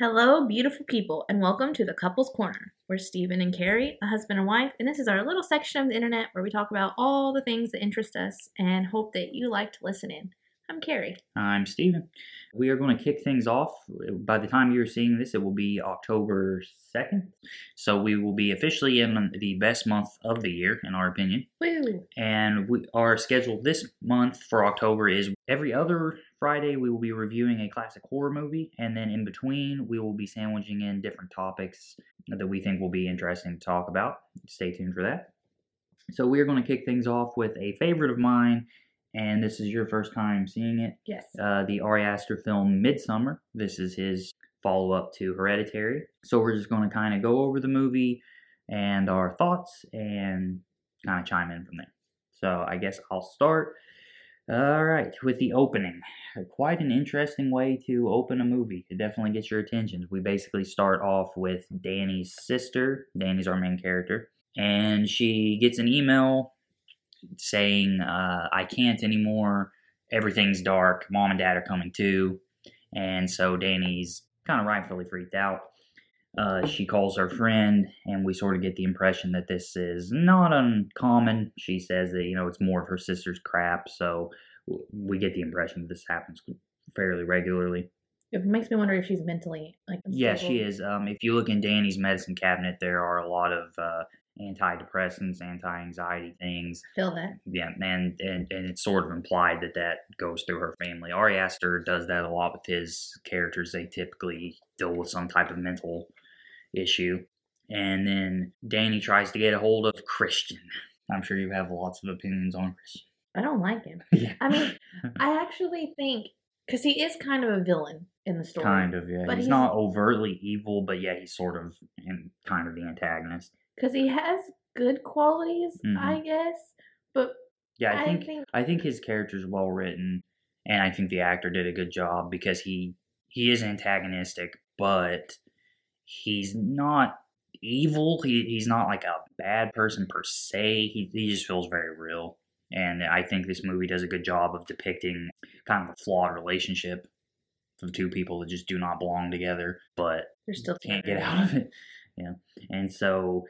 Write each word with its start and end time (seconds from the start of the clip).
Hello, 0.00 0.46
beautiful 0.46 0.86
people, 0.86 1.26
and 1.28 1.42
welcome 1.42 1.74
to 1.74 1.84
the 1.84 1.92
Couples 1.92 2.30
Corner. 2.34 2.72
We're 2.88 2.96
Stephen 2.96 3.42
and 3.42 3.54
Carrie, 3.54 3.98
a 4.02 4.06
husband 4.06 4.38
and 4.38 4.48
wife, 4.48 4.72
and 4.78 4.88
this 4.88 4.98
is 4.98 5.08
our 5.08 5.26
little 5.26 5.42
section 5.42 5.82
of 5.82 5.88
the 5.88 5.94
internet 5.94 6.28
where 6.32 6.42
we 6.42 6.48
talk 6.48 6.70
about 6.70 6.94
all 6.96 7.34
the 7.34 7.42
things 7.42 7.70
that 7.72 7.82
interest 7.82 8.16
us 8.16 8.48
and 8.58 8.86
hope 8.86 9.12
that 9.12 9.34
you 9.34 9.50
like 9.50 9.74
to 9.74 9.78
listen 9.82 10.10
in. 10.10 10.30
I'm 10.70 10.80
Carrie. 10.80 11.16
I'm 11.36 11.66
Steven. 11.66 12.08
We 12.54 12.70
are 12.70 12.76
going 12.76 12.96
to 12.96 13.04
kick 13.04 13.22
things 13.22 13.46
off. 13.46 13.72
By 14.10 14.38
the 14.38 14.46
time 14.46 14.72
you're 14.72 14.86
seeing 14.86 15.18
this, 15.18 15.34
it 15.34 15.42
will 15.42 15.52
be 15.52 15.82
October 15.84 16.62
2nd. 16.96 17.26
So 17.74 18.00
we 18.00 18.16
will 18.16 18.32
be 18.32 18.52
officially 18.52 19.00
in 19.00 19.32
the 19.38 19.58
best 19.60 19.86
month 19.86 20.08
of 20.24 20.40
the 20.40 20.50
year, 20.50 20.80
in 20.82 20.94
our 20.94 21.08
opinion. 21.08 21.46
Woo! 21.60 22.06
And 22.16 22.70
we, 22.70 22.86
our 22.94 23.18
schedule 23.18 23.60
this 23.62 23.86
month 24.00 24.42
for 24.44 24.64
October 24.64 25.10
is 25.10 25.28
every 25.46 25.74
other 25.74 26.20
Friday, 26.40 26.76
we 26.76 26.90
will 26.90 26.98
be 26.98 27.12
reviewing 27.12 27.60
a 27.60 27.68
classic 27.68 28.02
horror 28.08 28.32
movie. 28.32 28.72
And 28.78 28.96
then 28.96 29.10
in 29.10 29.24
between, 29.24 29.86
we 29.88 30.00
will 30.00 30.14
be 30.14 30.26
sandwiching 30.26 30.80
in 30.80 31.00
different 31.00 31.30
topics 31.30 31.96
that 32.28 32.46
we 32.46 32.60
think 32.60 32.80
will 32.80 32.90
be 32.90 33.06
interesting 33.06 33.58
to 33.58 33.64
talk 33.64 33.88
about. 33.88 34.16
Stay 34.48 34.72
tuned 34.72 34.94
for 34.94 35.02
that. 35.02 35.34
So 36.12 36.26
we 36.26 36.40
are 36.40 36.44
going 36.46 36.60
to 36.60 36.66
kick 36.66 36.84
things 36.84 37.06
off 37.06 37.36
with 37.36 37.56
a 37.56 37.76
favorite 37.78 38.10
of 38.10 38.18
mine 38.18 38.66
and 39.14 39.42
this 39.42 39.58
is 39.60 39.68
your 39.68 39.86
first 39.88 40.14
time 40.14 40.46
seeing 40.46 40.80
it. 40.80 40.96
Yes. 41.06 41.24
Uh, 41.40 41.64
the 41.66 41.80
Ari 41.80 42.04
Aster 42.04 42.36
film 42.36 42.82
Midsommar. 42.82 43.38
This 43.54 43.78
is 43.78 43.94
his 43.94 44.32
follow 44.62 44.92
up 44.92 45.12
to 45.14 45.34
Hereditary. 45.34 46.02
So 46.24 46.38
we're 46.38 46.56
just 46.56 46.70
going 46.70 46.88
to 46.88 46.94
kind 46.94 47.14
of 47.14 47.22
go 47.22 47.40
over 47.40 47.60
the 47.60 47.68
movie 47.68 48.22
and 48.68 49.10
our 49.10 49.34
thoughts 49.36 49.84
and 49.92 50.60
kind 51.04 51.20
of 51.20 51.26
chime 51.26 51.50
in 51.50 51.64
from 51.64 51.78
there. 51.78 51.92
So 52.30 52.64
I 52.66 52.76
guess 52.76 53.00
I'll 53.10 53.22
start. 53.22 53.74
All 54.52 54.84
right, 54.84 55.14
with 55.22 55.38
the 55.38 55.52
opening. 55.52 56.00
Quite 56.50 56.80
an 56.80 56.90
interesting 56.90 57.52
way 57.52 57.78
to 57.86 58.08
open 58.08 58.40
a 58.40 58.44
movie. 58.44 58.84
It 58.90 58.98
definitely 58.98 59.30
gets 59.30 59.48
your 59.48 59.60
attention. 59.60 60.08
We 60.10 60.18
basically 60.18 60.64
start 60.64 61.02
off 61.02 61.28
with 61.36 61.66
Danny's 61.80 62.34
sister. 62.36 63.06
Danny's 63.16 63.46
our 63.46 63.60
main 63.60 63.78
character. 63.78 64.30
And 64.56 65.08
she 65.08 65.56
gets 65.60 65.78
an 65.78 65.86
email 65.86 66.54
saying, 67.36 68.00
uh, 68.00 68.48
I 68.52 68.64
can't 68.64 69.04
anymore. 69.04 69.70
Everything's 70.10 70.62
dark. 70.62 71.06
Mom 71.12 71.30
and 71.30 71.38
dad 71.38 71.56
are 71.56 71.62
coming 71.62 71.92
too. 71.92 72.40
And 72.92 73.30
so 73.30 73.56
Danny's 73.56 74.22
kind 74.48 74.60
of 74.60 74.66
rightfully 74.66 75.04
freaked 75.08 75.34
out. 75.36 75.60
Uh, 76.38 76.64
she 76.64 76.86
calls 76.86 77.16
her 77.16 77.28
friend, 77.28 77.86
and 78.06 78.24
we 78.24 78.32
sort 78.32 78.54
of 78.54 78.62
get 78.62 78.76
the 78.76 78.84
impression 78.84 79.32
that 79.32 79.48
this 79.48 79.76
is 79.76 80.10
not 80.12 80.52
uncommon. 80.52 81.52
She 81.58 81.80
says 81.80 82.12
that, 82.12 82.24
you 82.24 82.36
know, 82.36 82.46
it's 82.46 82.60
more 82.60 82.82
of 82.82 82.88
her 82.88 82.98
sister's 82.98 83.40
crap. 83.44 83.88
So 83.88 84.30
we 84.92 85.18
get 85.18 85.34
the 85.34 85.40
impression 85.40 85.82
that 85.82 85.88
this 85.88 86.04
happens 86.08 86.40
fairly 86.94 87.24
regularly. 87.24 87.90
It 88.32 88.44
makes 88.44 88.70
me 88.70 88.76
wonder 88.76 88.94
if 88.94 89.06
she's 89.06 89.24
mentally 89.24 89.76
like. 89.88 89.98
Unstable. 90.04 90.20
Yeah, 90.20 90.36
she 90.36 90.58
is. 90.58 90.80
Um, 90.80 91.08
if 91.08 91.24
you 91.24 91.34
look 91.34 91.48
in 91.48 91.60
Danny's 91.60 91.98
medicine 91.98 92.36
cabinet, 92.36 92.76
there 92.80 93.04
are 93.04 93.18
a 93.18 93.28
lot 93.28 93.52
of 93.52 93.74
uh, 93.76 94.04
antidepressants, 94.40 95.42
anti-anxiety 95.42 96.36
things. 96.40 96.80
Feel 96.94 97.12
that. 97.16 97.38
Yeah, 97.44 97.70
and, 97.80 98.14
and 98.20 98.46
and 98.50 98.70
it's 98.70 98.84
sort 98.84 99.06
of 99.06 99.10
implied 99.10 99.62
that 99.62 99.74
that 99.74 99.96
goes 100.16 100.44
through 100.46 100.60
her 100.60 100.76
family. 100.80 101.10
Ari 101.10 101.38
Aster 101.38 101.82
does 101.84 102.06
that 102.06 102.22
a 102.22 102.30
lot 102.30 102.52
with 102.52 102.66
his 102.66 103.18
characters. 103.24 103.72
They 103.72 103.86
typically 103.86 104.56
deal 104.78 104.94
with 104.94 105.10
some 105.10 105.26
type 105.26 105.50
of 105.50 105.58
mental 105.58 106.06
issue. 106.74 107.24
And 107.68 108.06
then 108.06 108.52
Danny 108.66 109.00
tries 109.00 109.30
to 109.32 109.38
get 109.38 109.54
a 109.54 109.58
hold 109.58 109.86
of 109.86 110.04
Christian. 110.04 110.58
I'm 111.12 111.22
sure 111.22 111.38
you 111.38 111.52
have 111.52 111.70
lots 111.70 112.00
of 112.02 112.10
opinions 112.10 112.54
on 112.54 112.74
Christian. 112.74 113.02
I 113.36 113.42
don't 113.42 113.60
like 113.60 113.84
him. 113.84 114.02
yeah. 114.12 114.34
I 114.40 114.48
mean, 114.48 114.76
I 115.20 115.40
actually 115.42 115.92
think 115.96 116.26
because 116.66 116.82
he 116.82 117.02
is 117.02 117.16
kind 117.16 117.44
of 117.44 117.50
a 117.50 117.64
villain 117.64 118.06
in 118.26 118.38
the 118.38 118.44
story. 118.44 118.64
Kind 118.64 118.94
of, 118.94 119.08
yeah. 119.08 119.24
But 119.26 119.36
he's, 119.36 119.44
he's 119.44 119.48
not 119.48 119.72
overtly 119.72 120.38
evil, 120.42 120.82
but 120.82 121.00
yeah, 121.00 121.14
he's 121.18 121.34
sort 121.34 121.56
of 121.56 121.72
in, 121.98 122.30
kind 122.46 122.68
of 122.68 122.74
the 122.74 122.82
antagonist 122.82 123.52
because 123.76 123.92
he 123.92 124.08
has 124.08 124.40
good 124.76 125.02
qualities, 125.04 125.78
mm-hmm. 125.84 125.98
I 125.98 126.20
guess. 126.20 126.74
But 127.14 127.32
yeah, 127.78 127.92
I, 127.92 128.02
I 128.02 128.04
think, 128.04 128.26
think 128.26 128.44
I 128.52 128.62
think 128.62 128.82
his 128.82 129.00
character 129.00 129.36
is 129.36 129.46
well 129.46 129.70
written, 129.70 130.22
and 130.66 130.82
I 130.82 130.90
think 130.90 131.10
the 131.10 131.20
actor 131.20 131.50
did 131.50 131.66
a 131.66 131.72
good 131.72 131.90
job 131.90 132.30
because 132.30 132.60
he 132.60 132.94
he 133.28 133.50
is 133.50 133.62
antagonistic, 133.62 134.52
but 134.76 135.36
he's 136.10 136.54
not 136.54 137.18
evil. 137.62 138.20
He 138.22 138.44
he's 138.48 138.66
not 138.66 138.88
like 138.88 139.04
a 139.04 139.16
bad 139.38 139.72
person 139.72 140.06
per 140.08 140.22
se. 140.24 140.88
He 140.88 141.10
he 141.12 141.30
just 141.30 141.46
feels 141.46 141.68
very 141.68 141.96
real. 141.96 142.38
And 142.72 143.02
I 143.02 143.22
think 143.22 143.46
this 143.46 143.64
movie 143.64 143.86
does 143.86 144.02
a 144.02 144.08
good 144.08 144.24
job 144.24 144.54
of 144.54 144.66
depicting 144.66 145.28
kind 145.66 145.88
of 145.88 145.94
a 145.94 146.04
flawed 146.04 146.34
relationship 146.34 147.06
of 147.82 147.92
two 147.92 148.08
people 148.08 148.40
that 148.40 148.48
just 148.48 148.68
do 148.68 148.78
not 148.78 149.00
belong 149.00 149.30
together, 149.30 149.80
but 149.96 150.24
they're 150.46 150.54
still 150.54 150.76
can't 150.84 151.04
get 151.04 151.20
out 151.22 151.44
of 151.44 151.54
it. 151.54 151.70
Yeah. 152.16 152.32
And 152.68 152.92
so 152.92 153.46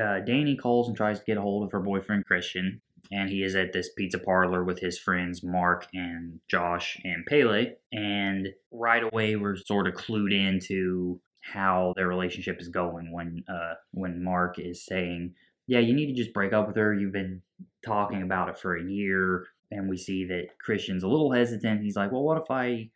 uh, 0.00 0.20
Danny 0.20 0.54
calls 0.56 0.86
and 0.86 0.96
tries 0.96 1.18
to 1.18 1.24
get 1.24 1.36
a 1.36 1.40
hold 1.40 1.64
of 1.64 1.72
her 1.72 1.80
boyfriend 1.80 2.26
Christian, 2.26 2.80
and 3.10 3.28
he 3.28 3.42
is 3.42 3.56
at 3.56 3.72
this 3.72 3.90
pizza 3.96 4.20
parlor 4.20 4.62
with 4.62 4.78
his 4.78 5.00
friends 5.00 5.42
Mark 5.42 5.88
and 5.92 6.38
Josh 6.48 6.96
and 7.02 7.26
Pelle. 7.26 7.64
And 7.90 8.50
right 8.70 9.02
away, 9.02 9.34
we're 9.34 9.56
sort 9.56 9.88
of 9.88 9.94
clued 9.94 10.32
into 10.32 11.20
how 11.42 11.92
their 11.96 12.08
relationship 12.08 12.60
is 12.60 12.68
going 12.68 13.12
when 13.12 13.44
uh, 13.48 13.74
when 13.92 14.22
Mark 14.22 14.58
is 14.58 14.84
saying, 14.84 15.34
"Yeah, 15.66 15.80
you 15.80 15.94
need 15.94 16.06
to 16.06 16.14
just 16.14 16.32
break 16.32 16.52
up 16.52 16.66
with 16.66 16.76
her. 16.76 16.94
You've 16.94 17.12
been 17.12 17.42
talking 17.84 18.22
about 18.22 18.48
it 18.48 18.58
for 18.58 18.76
a 18.76 18.82
year." 18.82 19.46
And 19.70 19.88
we 19.88 19.96
see 19.96 20.26
that 20.26 20.58
Christian's 20.58 21.02
a 21.02 21.08
little 21.08 21.32
hesitant. 21.32 21.82
He's 21.82 21.96
like, 21.96 22.12
"Well, 22.12 22.22
what 22.22 22.40
if 22.42 22.50
I 22.50 22.90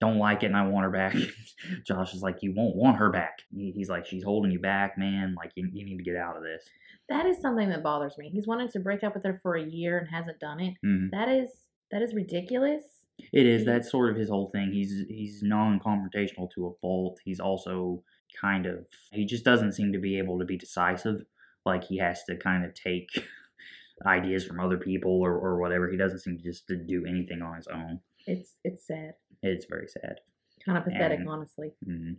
don't 0.00 0.18
like 0.18 0.42
it 0.42 0.46
and 0.46 0.56
I 0.56 0.66
want 0.66 0.84
her 0.84 0.90
back. 0.90 1.14
Josh 1.86 2.14
is 2.14 2.22
like, 2.22 2.38
you 2.42 2.52
won't 2.54 2.76
want 2.76 2.96
her 2.96 3.10
back. 3.10 3.38
He's 3.54 3.88
like, 3.88 4.06
she's 4.06 4.24
holding 4.24 4.50
you 4.50 4.58
back, 4.58 4.98
man. 4.98 5.34
Like, 5.36 5.52
you, 5.54 5.68
you 5.72 5.84
need 5.84 5.98
to 5.98 6.02
get 6.02 6.16
out 6.16 6.36
of 6.36 6.42
this. 6.42 6.64
That 7.08 7.26
is 7.26 7.40
something 7.40 7.68
that 7.70 7.82
bothers 7.82 8.16
me. 8.18 8.30
He's 8.30 8.46
wanted 8.46 8.70
to 8.70 8.80
break 8.80 9.04
up 9.04 9.14
with 9.14 9.24
her 9.24 9.38
for 9.42 9.54
a 9.54 9.62
year 9.62 9.98
and 9.98 10.08
hasn't 10.08 10.40
done 10.40 10.60
it. 10.60 10.74
Mm-hmm. 10.84 11.08
That 11.12 11.28
is 11.28 11.50
that 11.90 12.00
is 12.02 12.14
ridiculous. 12.14 12.84
It 13.32 13.46
is. 13.46 13.64
That's 13.64 13.90
sort 13.90 14.10
of 14.10 14.16
his 14.16 14.28
whole 14.28 14.50
thing. 14.50 14.70
He's 14.72 15.04
he's 15.08 15.42
non-confrontational 15.42 16.50
to 16.54 16.66
a 16.66 16.74
fault. 16.80 17.18
He's 17.24 17.40
also 17.40 18.02
kind 18.40 18.66
of 18.66 18.86
he 19.12 19.24
just 19.24 19.44
doesn't 19.44 19.72
seem 19.72 19.92
to 19.92 19.98
be 19.98 20.18
able 20.18 20.38
to 20.38 20.44
be 20.44 20.56
decisive. 20.56 21.22
Like 21.64 21.84
he 21.84 21.98
has 21.98 22.24
to 22.24 22.36
kind 22.36 22.64
of 22.64 22.74
take 22.74 23.08
ideas 24.06 24.44
from 24.44 24.60
other 24.60 24.78
people 24.78 25.20
or, 25.20 25.32
or 25.32 25.60
whatever. 25.60 25.90
He 25.90 25.96
doesn't 25.96 26.20
seem 26.20 26.38
to 26.38 26.42
just 26.42 26.66
to 26.68 26.76
do 26.76 27.04
anything 27.06 27.42
on 27.42 27.56
his 27.56 27.68
own. 27.68 28.00
It's 28.26 28.56
it's 28.64 28.86
sad. 28.86 29.14
It's 29.42 29.66
very 29.66 29.88
sad. 29.88 30.20
Kind 30.64 30.78
of 30.78 30.84
pathetic, 30.84 31.20
and, 31.20 31.28
honestly. 31.28 31.72
Mm-hmm. 31.86 32.12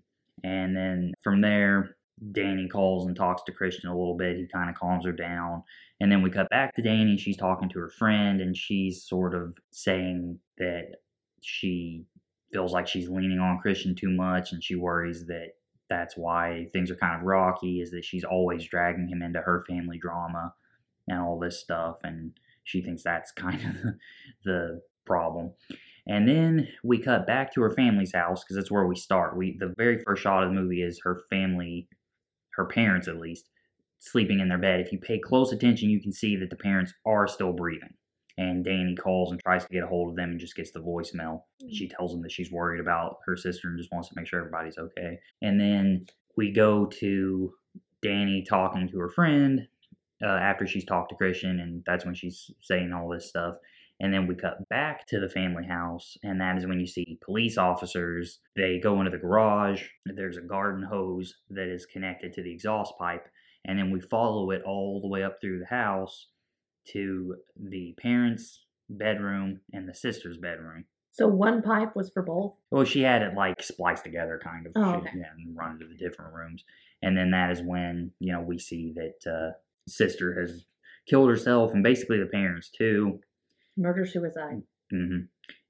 And 0.44 0.75
then 0.75 1.13
from 1.24 1.42
there, 1.42 1.96
Danny 2.31 2.68
calls 2.68 3.07
and 3.07 3.16
talks 3.16 3.44
to 3.44 3.51
Christian 3.51 3.90
a 3.90 3.97
little 3.97 4.16
bit. 4.16 4.38
He 4.38 4.47
kind 4.47 4.69
of 4.69 4.75
calms 4.75 5.06
her 5.06 5.12
down. 5.12 5.63
And 6.00 6.12
then 6.12 6.22
we 6.22 6.29
cut 6.29 6.50
back 6.50 6.75
to 6.75 6.81
Danny. 6.81 7.18
She's 7.18 7.38
talking 7.38 7.69
to 7.69 7.79
her 7.79 7.90
friend, 7.90 8.41
and 8.41 8.56
she's 8.56 9.03
sort 9.03 9.34
of 9.35 9.57
saying 9.72 10.40
that 10.57 10.97
she 11.41 12.06
feels 12.51 12.72
like 12.72 12.88
she's 12.88 13.09
leaning 13.09 13.40
on 13.40 13.59
Christian 13.59 13.96
too 13.96 14.09
much, 14.09 14.51
and 14.51 14.63
she 14.63 14.75
worries 14.75 15.25
that 15.28 15.50
that's 15.90 16.16
why 16.16 16.68
things 16.74 16.90
are 16.91 16.96
kind 16.96 17.16
of 17.16 17.25
rocky, 17.25 17.81
is 17.81 17.91
that 17.91 18.06
she's 18.06 18.24
always 18.24 18.66
dragging 18.66 19.07
him 19.07 19.22
into 19.22 19.41
her 19.41 19.63
family 19.68 19.97
drama 19.97 20.53
and 21.07 21.19
all 21.19 21.40
this 21.40 21.59
stuff. 21.59 21.97
And 22.03 22.31
she 22.63 22.81
thinks 22.81 23.03
that's 23.03 23.31
kind 23.35 23.62
of 23.66 23.94
the 24.45 24.81
problem. 25.06 25.51
And 26.07 26.28
then 26.28 26.68
we 26.84 27.00
cut 27.00 27.25
back 27.25 27.53
to 27.53 27.62
her 27.62 27.72
family's 27.72 28.13
house 28.13 28.44
because 28.44 28.57
that's 28.57 28.72
where 28.72 28.85
we 28.85 28.95
start. 28.95 29.38
We 29.38 29.57
the 29.57 29.74
very 29.78 30.00
first 30.00 30.22
shot 30.22 30.44
of 30.44 30.50
the 30.50 30.59
movie 30.59 30.81
is 30.81 31.00
her 31.03 31.22
family, 31.30 31.88
her 32.56 32.66
parents 32.66 33.08
at 33.08 33.19
least, 33.19 33.50
sleeping 34.00 34.40
in 34.40 34.50
their 34.50 34.58
bed. 34.58 34.80
If 34.80 34.91
you 34.91 35.00
pay 35.00 35.19
close 35.19 35.52
attention, 35.52 35.90
you 35.90 36.02
can 36.02 36.12
see 36.12 36.36
that 36.38 36.50
the 36.50 36.56
parents 36.56 36.94
are 37.06 37.28
still 37.28 37.53
breathing. 37.53 37.94
And 38.38 38.66
Danny 38.66 38.96
calls 38.96 39.31
and 39.31 39.40
tries 39.41 39.64
to 39.64 39.72
get 39.72 39.84
a 39.84 39.88
hold 39.88 40.09
of 40.09 40.16
them 40.16 40.31
and 40.31 40.40
just 40.40 40.56
gets 40.56 40.72
the 40.72 40.80
voicemail. 40.80 41.44
She 41.72 41.88
tells 41.88 42.12
them 42.12 42.22
that 42.24 42.31
she's 42.31 42.52
worried 42.52 42.81
about 42.81 43.18
her 43.25 43.38
sister 43.38 43.68
and 43.68 43.78
just 43.78 43.92
wants 43.92 44.09
to 44.09 44.16
make 44.18 44.28
sure 44.28 44.40
everybody's 44.40 44.78
okay. 44.78 45.19
And 45.44 45.60
then 45.60 46.07
we 46.36 46.51
go 46.51 46.88
to 46.88 47.54
Danny 48.01 48.44
talking 48.48 48.89
to 48.89 49.00
her 49.00 49.10
friend 49.10 49.68
uh, 50.24 50.28
after 50.28 50.66
she's 50.66 50.86
talked 50.86 51.10
to 51.10 51.16
Christian, 51.16 51.60
and 51.60 51.83
that's 51.86 52.06
when 52.06 52.16
she's 52.16 52.50
saying 52.62 52.92
all 52.92 53.07
this 53.07 53.30
stuff. 53.30 53.56
And 54.00 54.13
then 54.13 54.28
we 54.28 54.36
cut 54.36 54.68
back 54.69 55.07
to 55.07 55.19
the 55.19 55.30
family 55.30 55.66
house, 55.66 56.18
and 56.24 56.42
that 56.42 56.57
is 56.57 56.66
when 56.66 56.80
you 56.80 56.88
see 56.88 57.19
police 57.24 57.57
officers. 57.57 58.40
They 58.56 58.80
go 58.80 59.00
into 59.00 59.12
the 59.12 59.18
garage. 59.18 59.84
There's 60.06 60.38
a 60.38 60.42
garden 60.42 60.84
hose 60.84 61.34
that 61.51 61.68
is 61.68 61.86
connected 61.86 62.34
to 62.34 62.44
the 62.44 62.51
exhaust 62.51 62.94
pipe, 63.00 63.28
and 63.66 63.78
then 63.78 63.92
we 63.92 64.01
follow 64.01 64.51
it 64.51 64.63
all 64.66 65.00
the 65.01 65.07
way 65.07 65.24
up 65.24 65.38
through 65.40 65.60
the 65.60 65.66
house 65.66 66.28
to 66.90 67.36
the 67.56 67.95
parents' 68.01 68.66
bedroom 68.90 69.62
and 69.72 69.88
the 69.88 69.94
sister's 69.94 70.38
bedroom. 70.38 70.86
So 71.12 71.28
one 71.28 71.62
pipe 71.62 71.95
was 71.95 72.10
for 72.10 72.24
both. 72.24 72.56
Well, 72.72 72.86
she 72.86 73.01
had 73.01 73.22
it 73.22 73.36
like 73.36 73.62
spliced 73.62 74.04
together, 74.04 74.42
kind 74.44 74.66
of. 74.66 74.72
Oh, 74.75 74.95
okay. 74.95 75.12
run 75.54 75.78
to 75.80 75.86
the 75.86 75.95
different 75.95 76.34
rooms, 76.34 76.63
and 77.04 77.16
then 77.16 77.31
that 77.31 77.51
is 77.51 77.62
when 77.62 78.12
you 78.19 78.34
know 78.34 78.42
we 78.42 78.57
see 78.57 78.94
that 78.95 79.31
uh, 79.31 79.51
sister 79.88 80.42
has 80.42 80.66
killed 81.07 81.30
herself, 81.30 81.72
and 81.74 81.84
basically 81.84 82.18
the 82.18 82.25
parents 82.25 82.72
too 82.75 83.19
murder 83.78 84.06
suicide. 84.06 84.62
Mm-hmm. 84.94 85.20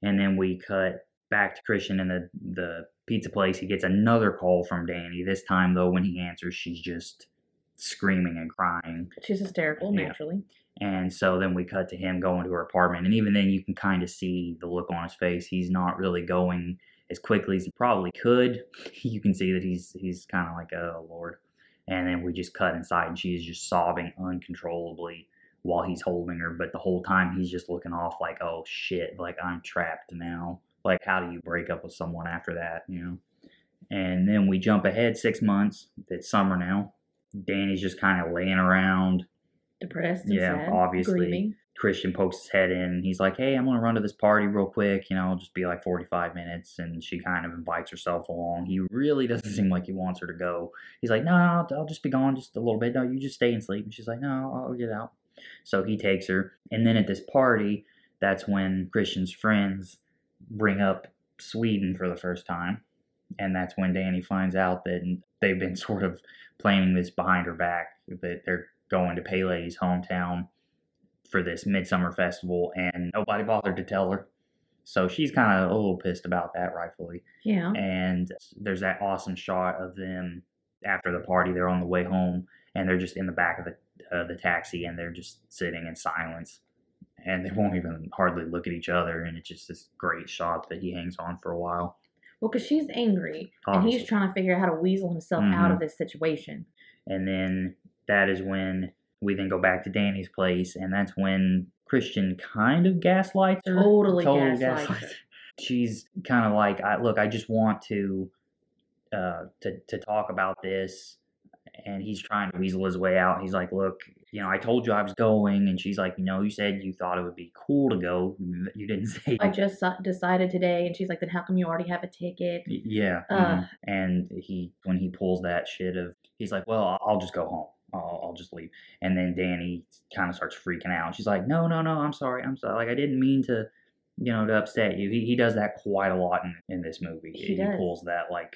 And 0.01 0.19
then 0.19 0.37
we 0.37 0.59
cut 0.59 1.05
back 1.29 1.55
to 1.55 1.61
Christian 1.63 1.99
in 1.99 2.07
the 2.07 2.29
the 2.53 2.85
pizza 3.05 3.29
place. 3.29 3.57
He 3.57 3.67
gets 3.67 3.83
another 3.83 4.31
call 4.31 4.63
from 4.63 4.85
Danny. 4.85 5.23
This 5.23 5.43
time, 5.43 5.73
though, 5.73 5.89
when 5.89 6.03
he 6.03 6.19
answers, 6.19 6.55
she's 6.55 6.79
just 6.79 7.27
screaming 7.75 8.37
and 8.37 8.49
crying. 8.49 9.09
She's 9.23 9.39
hysterical, 9.39 9.93
Yeah. 9.93 10.07
naturally. 10.07 10.43
And 10.81 11.11
so 11.13 11.37
then 11.39 11.53
we 11.53 11.65
cut 11.65 11.89
to 11.89 11.97
him 11.97 12.19
going 12.19 12.45
to 12.45 12.51
her 12.51 12.61
apartment. 12.61 13.05
And 13.05 13.13
even 13.13 13.33
then, 13.33 13.49
you 13.49 13.63
can 13.63 13.75
kind 13.75 14.01
of 14.03 14.09
see 14.09 14.57
the 14.59 14.67
look 14.67 14.89
on 14.89 15.03
his 15.03 15.13
face. 15.15 15.45
He's 15.45 15.69
not 15.69 15.97
really 15.97 16.25
going 16.25 16.79
as 17.11 17.19
quickly 17.19 17.57
as 17.57 17.65
he 17.65 17.71
probably 17.71 18.11
could. 18.21 18.63
You 19.03 19.19
can 19.21 19.33
see 19.33 19.51
that 19.53 19.63
he's 19.63 19.91
he's 19.99 20.25
kind 20.25 20.47
of 20.49 20.55
like, 20.55 20.71
oh, 20.73 21.05
Lord. 21.09 21.35
And 21.87 22.07
then 22.07 22.23
we 22.23 22.31
just 22.31 22.53
cut 22.53 22.75
inside, 22.75 23.07
and 23.09 23.19
she's 23.19 23.43
just 23.43 23.67
sobbing 23.67 24.13
uncontrollably 24.17 25.27
while 25.63 25.83
he's 25.83 26.01
holding 26.01 26.37
her. 26.39 26.51
But 26.51 26.71
the 26.71 26.77
whole 26.77 27.01
time, 27.03 27.35
he's 27.35 27.49
just 27.49 27.69
looking 27.69 27.93
off 27.93 28.17
like, 28.21 28.41
oh, 28.41 28.63
shit, 28.67 29.17
like 29.19 29.37
I'm 29.43 29.61
trapped 29.61 30.13
now. 30.13 30.59
Like, 30.85 30.99
how 31.03 31.19
do 31.21 31.31
you 31.31 31.41
break 31.41 31.69
up 31.69 31.83
with 31.83 31.93
someone 31.93 32.27
after 32.27 32.53
that, 32.55 32.83
you 32.87 33.03
know? 33.03 33.17
And 33.89 34.27
then 34.27 34.47
we 34.47 34.59
jump 34.59 34.85
ahead 34.85 35.17
six 35.17 35.41
months. 35.41 35.87
It's 36.09 36.29
summer 36.29 36.57
now. 36.57 36.93
Danny's 37.45 37.81
just 37.81 37.99
kind 37.99 38.25
of 38.25 38.33
laying 38.33 38.53
around. 38.59 39.25
Depressed 39.81 40.25
and 40.25 40.33
Yeah, 40.35 40.65
sad. 40.65 40.73
obviously. 40.73 41.13
Grieving. 41.19 41.55
Christian 41.75 42.13
pokes 42.13 42.37
his 42.43 42.49
head 42.49 42.71
in. 42.71 43.01
He's 43.03 43.19
like, 43.19 43.35
"Hey, 43.35 43.55
I'm 43.55 43.65
gonna 43.65 43.81
run 43.81 43.95
to 43.95 44.01
this 44.01 44.13
party 44.13 44.45
real 44.45 44.67
quick. 44.67 45.09
You 45.09 45.15
know, 45.15 45.25
it'll 45.25 45.37
just 45.37 45.55
be 45.55 45.65
like 45.65 45.83
45 45.83 46.35
minutes." 46.35 46.77
And 46.77 47.03
she 47.03 47.19
kind 47.19 47.45
of 47.47 47.51
invites 47.53 47.89
herself 47.89 48.29
along. 48.29 48.67
He 48.67 48.79
really 48.91 49.25
doesn't 49.27 49.51
seem 49.51 49.69
like 49.69 49.87
he 49.87 49.91
wants 49.91 50.19
her 50.21 50.27
to 50.27 50.33
go. 50.33 50.71
He's 51.01 51.09
like, 51.09 51.23
"No, 51.23 51.31
no 51.31 51.43
I'll, 51.43 51.67
I'll 51.79 51.85
just 51.85 52.03
be 52.03 52.09
gone 52.09 52.35
just 52.35 52.55
a 52.55 52.59
little 52.59 52.79
bit. 52.79 52.93
No, 52.93 53.01
you 53.01 53.19
just 53.19 53.35
stay 53.35 53.53
and 53.53 53.63
sleep." 53.63 53.85
And 53.85 53.93
she's 53.93 54.07
like, 54.07 54.21
"No, 54.21 54.53
I'll 54.67 54.73
get 54.75 54.91
out." 54.91 55.13
So 55.63 55.83
he 55.83 55.97
takes 55.97 56.27
her, 56.27 56.53
and 56.71 56.85
then 56.85 56.97
at 56.97 57.07
this 57.07 57.21
party, 57.31 57.85
that's 58.19 58.47
when 58.47 58.89
Christian's 58.91 59.31
friends 59.33 59.97
bring 60.49 60.79
up 60.81 61.07
Sweden 61.39 61.95
for 61.97 62.07
the 62.09 62.15
first 62.17 62.45
time, 62.45 62.81
and 63.39 63.55
that's 63.55 63.73
when 63.77 63.93
Danny 63.93 64.21
finds 64.21 64.55
out 64.55 64.83
that 64.85 65.19
they've 65.41 65.59
been 65.59 65.75
sort 65.87 66.03
of 66.03 66.19
planning 66.59 66.93
this 66.95 67.09
behind 67.09 67.45
her 67.47 67.53
back. 67.53 67.87
That 68.07 68.41
they're 68.45 68.67
going 68.89 69.15
to 69.15 69.21
Pelle's 69.21 69.77
hometown 69.77 70.47
for 71.31 71.41
this 71.41 71.65
midsummer 71.65 72.11
festival 72.11 72.71
and 72.75 73.09
nobody 73.15 73.43
bothered 73.43 73.75
to 73.77 73.83
tell 73.83 74.11
her 74.11 74.27
so 74.83 75.07
she's 75.07 75.31
kind 75.31 75.63
of 75.63 75.71
a 75.71 75.73
little 75.73 75.97
pissed 75.97 76.25
about 76.25 76.53
that 76.53 76.75
rightfully 76.75 77.23
Yeah. 77.43 77.71
and 77.71 78.29
there's 78.57 78.81
that 78.81 79.01
awesome 79.01 79.35
shot 79.35 79.81
of 79.81 79.95
them 79.95 80.43
after 80.85 81.11
the 81.11 81.25
party 81.25 81.51
they're 81.51 81.69
on 81.69 81.79
the 81.79 81.87
way 81.87 82.03
home 82.03 82.45
and 82.75 82.87
they're 82.87 82.99
just 82.99 83.17
in 83.17 83.25
the 83.25 83.31
back 83.31 83.57
of 83.57 83.65
the 83.65 83.75
uh, 84.11 84.23
the 84.25 84.35
taxi 84.35 84.85
and 84.85 84.97
they're 84.97 85.11
just 85.11 85.39
sitting 85.51 85.85
in 85.87 85.95
silence 85.95 86.61
and 87.25 87.45
they 87.45 87.51
won't 87.51 87.75
even 87.75 88.09
hardly 88.13 88.43
look 88.45 88.67
at 88.67 88.73
each 88.73 88.89
other 88.89 89.23
and 89.23 89.37
it's 89.37 89.47
just 89.47 89.67
this 89.67 89.89
great 89.97 90.29
shot 90.29 90.67
that 90.69 90.79
he 90.81 90.91
hangs 90.93 91.15
on 91.19 91.37
for 91.41 91.51
a 91.51 91.57
while 91.59 91.97
Well, 92.41 92.49
because 92.51 92.67
she's 92.67 92.87
angry 92.93 93.53
and 93.67 93.83
he's 93.87 94.05
trying 94.05 94.27
to 94.27 94.33
figure 94.33 94.55
out 94.55 94.59
how 94.61 94.65
to 94.75 94.81
weasel 94.81 95.09
himself 95.11 95.43
out 95.43 95.69
Mhm. 95.71 95.73
of 95.75 95.79
this 95.79 95.97
situation. 95.97 96.65
And 97.07 97.27
then 97.27 97.75
that 98.07 98.29
is 98.29 98.41
when 98.41 98.91
we 99.21 99.35
then 99.35 99.47
go 99.49 99.59
back 99.61 99.83
to 99.85 99.89
Danny's 99.89 100.27
place, 100.29 100.75
and 100.75 100.91
that's 100.91 101.15
when 101.15 101.67
Christian 101.85 102.35
kind 102.37 102.85
of 102.87 102.99
gaslights 102.99 103.61
her. 103.67 103.75
Totally 103.75 104.25
gaslights 104.25 104.87
her. 104.87 105.07
She's 105.59 106.09
kind 106.25 106.45
of 106.45 106.53
like, 106.53 106.81
I, 106.81 106.97
"Look, 107.01 107.17
I 107.19 107.27
just 107.27 107.49
want 107.49 107.81
to, 107.83 108.29
uh, 109.13 109.45
to 109.61 109.79
to 109.79 109.97
talk 109.99 110.29
about 110.29 110.61
this," 110.61 111.17
and 111.85 112.01
he's 112.03 112.21
trying 112.21 112.51
to 112.51 112.57
weasel 112.57 112.85
his 112.85 112.97
way 112.97 113.17
out. 113.17 113.41
He's 113.41 113.53
like, 113.53 113.71
"Look, 113.71 113.99
you 114.31 114.41
know, 114.41 114.49
I 114.49 114.57
told 114.57 114.85
you 114.85 114.93
I 114.93 115.01
was 115.01 115.13
going," 115.13 115.67
and 115.67 115.79
she's 115.79 115.97
like, 115.97 116.17
"No, 116.19 116.41
you 116.41 116.49
said 116.49 116.81
you 116.83 116.93
thought 116.93 117.17
it 117.17 117.23
would 117.23 117.35
be 117.35 117.51
cool 117.55 117.89
to 117.89 117.97
go. 117.97 118.35
You 118.75 118.87
didn't 118.87 119.07
say." 119.25 119.37
I 119.39 119.49
just 119.49 119.83
decided 120.01 120.49
today, 120.51 120.85
and 120.87 120.95
she's 120.95 121.09
like, 121.09 121.19
"Then 121.19 121.29
how 121.29 121.43
come 121.43 121.57
you 121.57 121.65
already 121.65 121.89
have 121.89 122.03
a 122.03 122.07
ticket?" 122.07 122.63
Yeah. 122.67 123.21
Uh. 123.29 123.35
mhm. 123.35 123.69
And 123.87 124.31
he, 124.37 124.71
when 124.83 124.97
he 124.97 125.09
pulls 125.09 125.41
that 125.41 125.67
shit 125.67 125.97
of, 125.97 126.15
he's 126.37 126.51
like, 126.51 126.65
well, 126.67 126.97
I'll- 127.05 127.19
just 127.19 127.33
go 127.33 127.47
home. 127.47 127.67
I'll, 127.93 128.21
I'll 128.23 128.33
just 128.33 128.53
leave. 128.53 128.69
And 129.03 129.15
then 129.15 129.35
Danny 129.35 129.83
kind 130.15 130.29
of 130.29 130.35
starts 130.35 130.55
freaking 130.55 130.91
out. 130.91 131.13
She's 131.15 131.27
like, 131.27 131.47
no, 131.47 131.67
no, 131.67 131.81
no, 131.83 131.99
I'm 131.99 132.11
sorry. 132.13 132.41
I'm 132.43 132.57
sorry. 132.57 132.75
Like, 132.75 132.89
I 132.89 132.95
didn't 132.95 133.19
mean 133.19 133.43
to, 133.43 133.65
you 134.17 134.31
know, 134.33 134.47
to 134.47 134.53
upset 134.57 134.97
you. 134.97 135.11
He, 135.11 135.25
he 135.25 135.35
does 135.35 135.53
that 135.55 135.75
quite 135.75 136.11
a 136.11 136.15
lot 136.15 136.41
in, 136.43 136.55
in 136.69 136.81
this 136.81 137.01
movie. 137.03 137.33
He 137.33 137.55
does. 137.55 137.75
pulls 137.77 138.01
that, 138.05 138.31
like, 138.31 138.55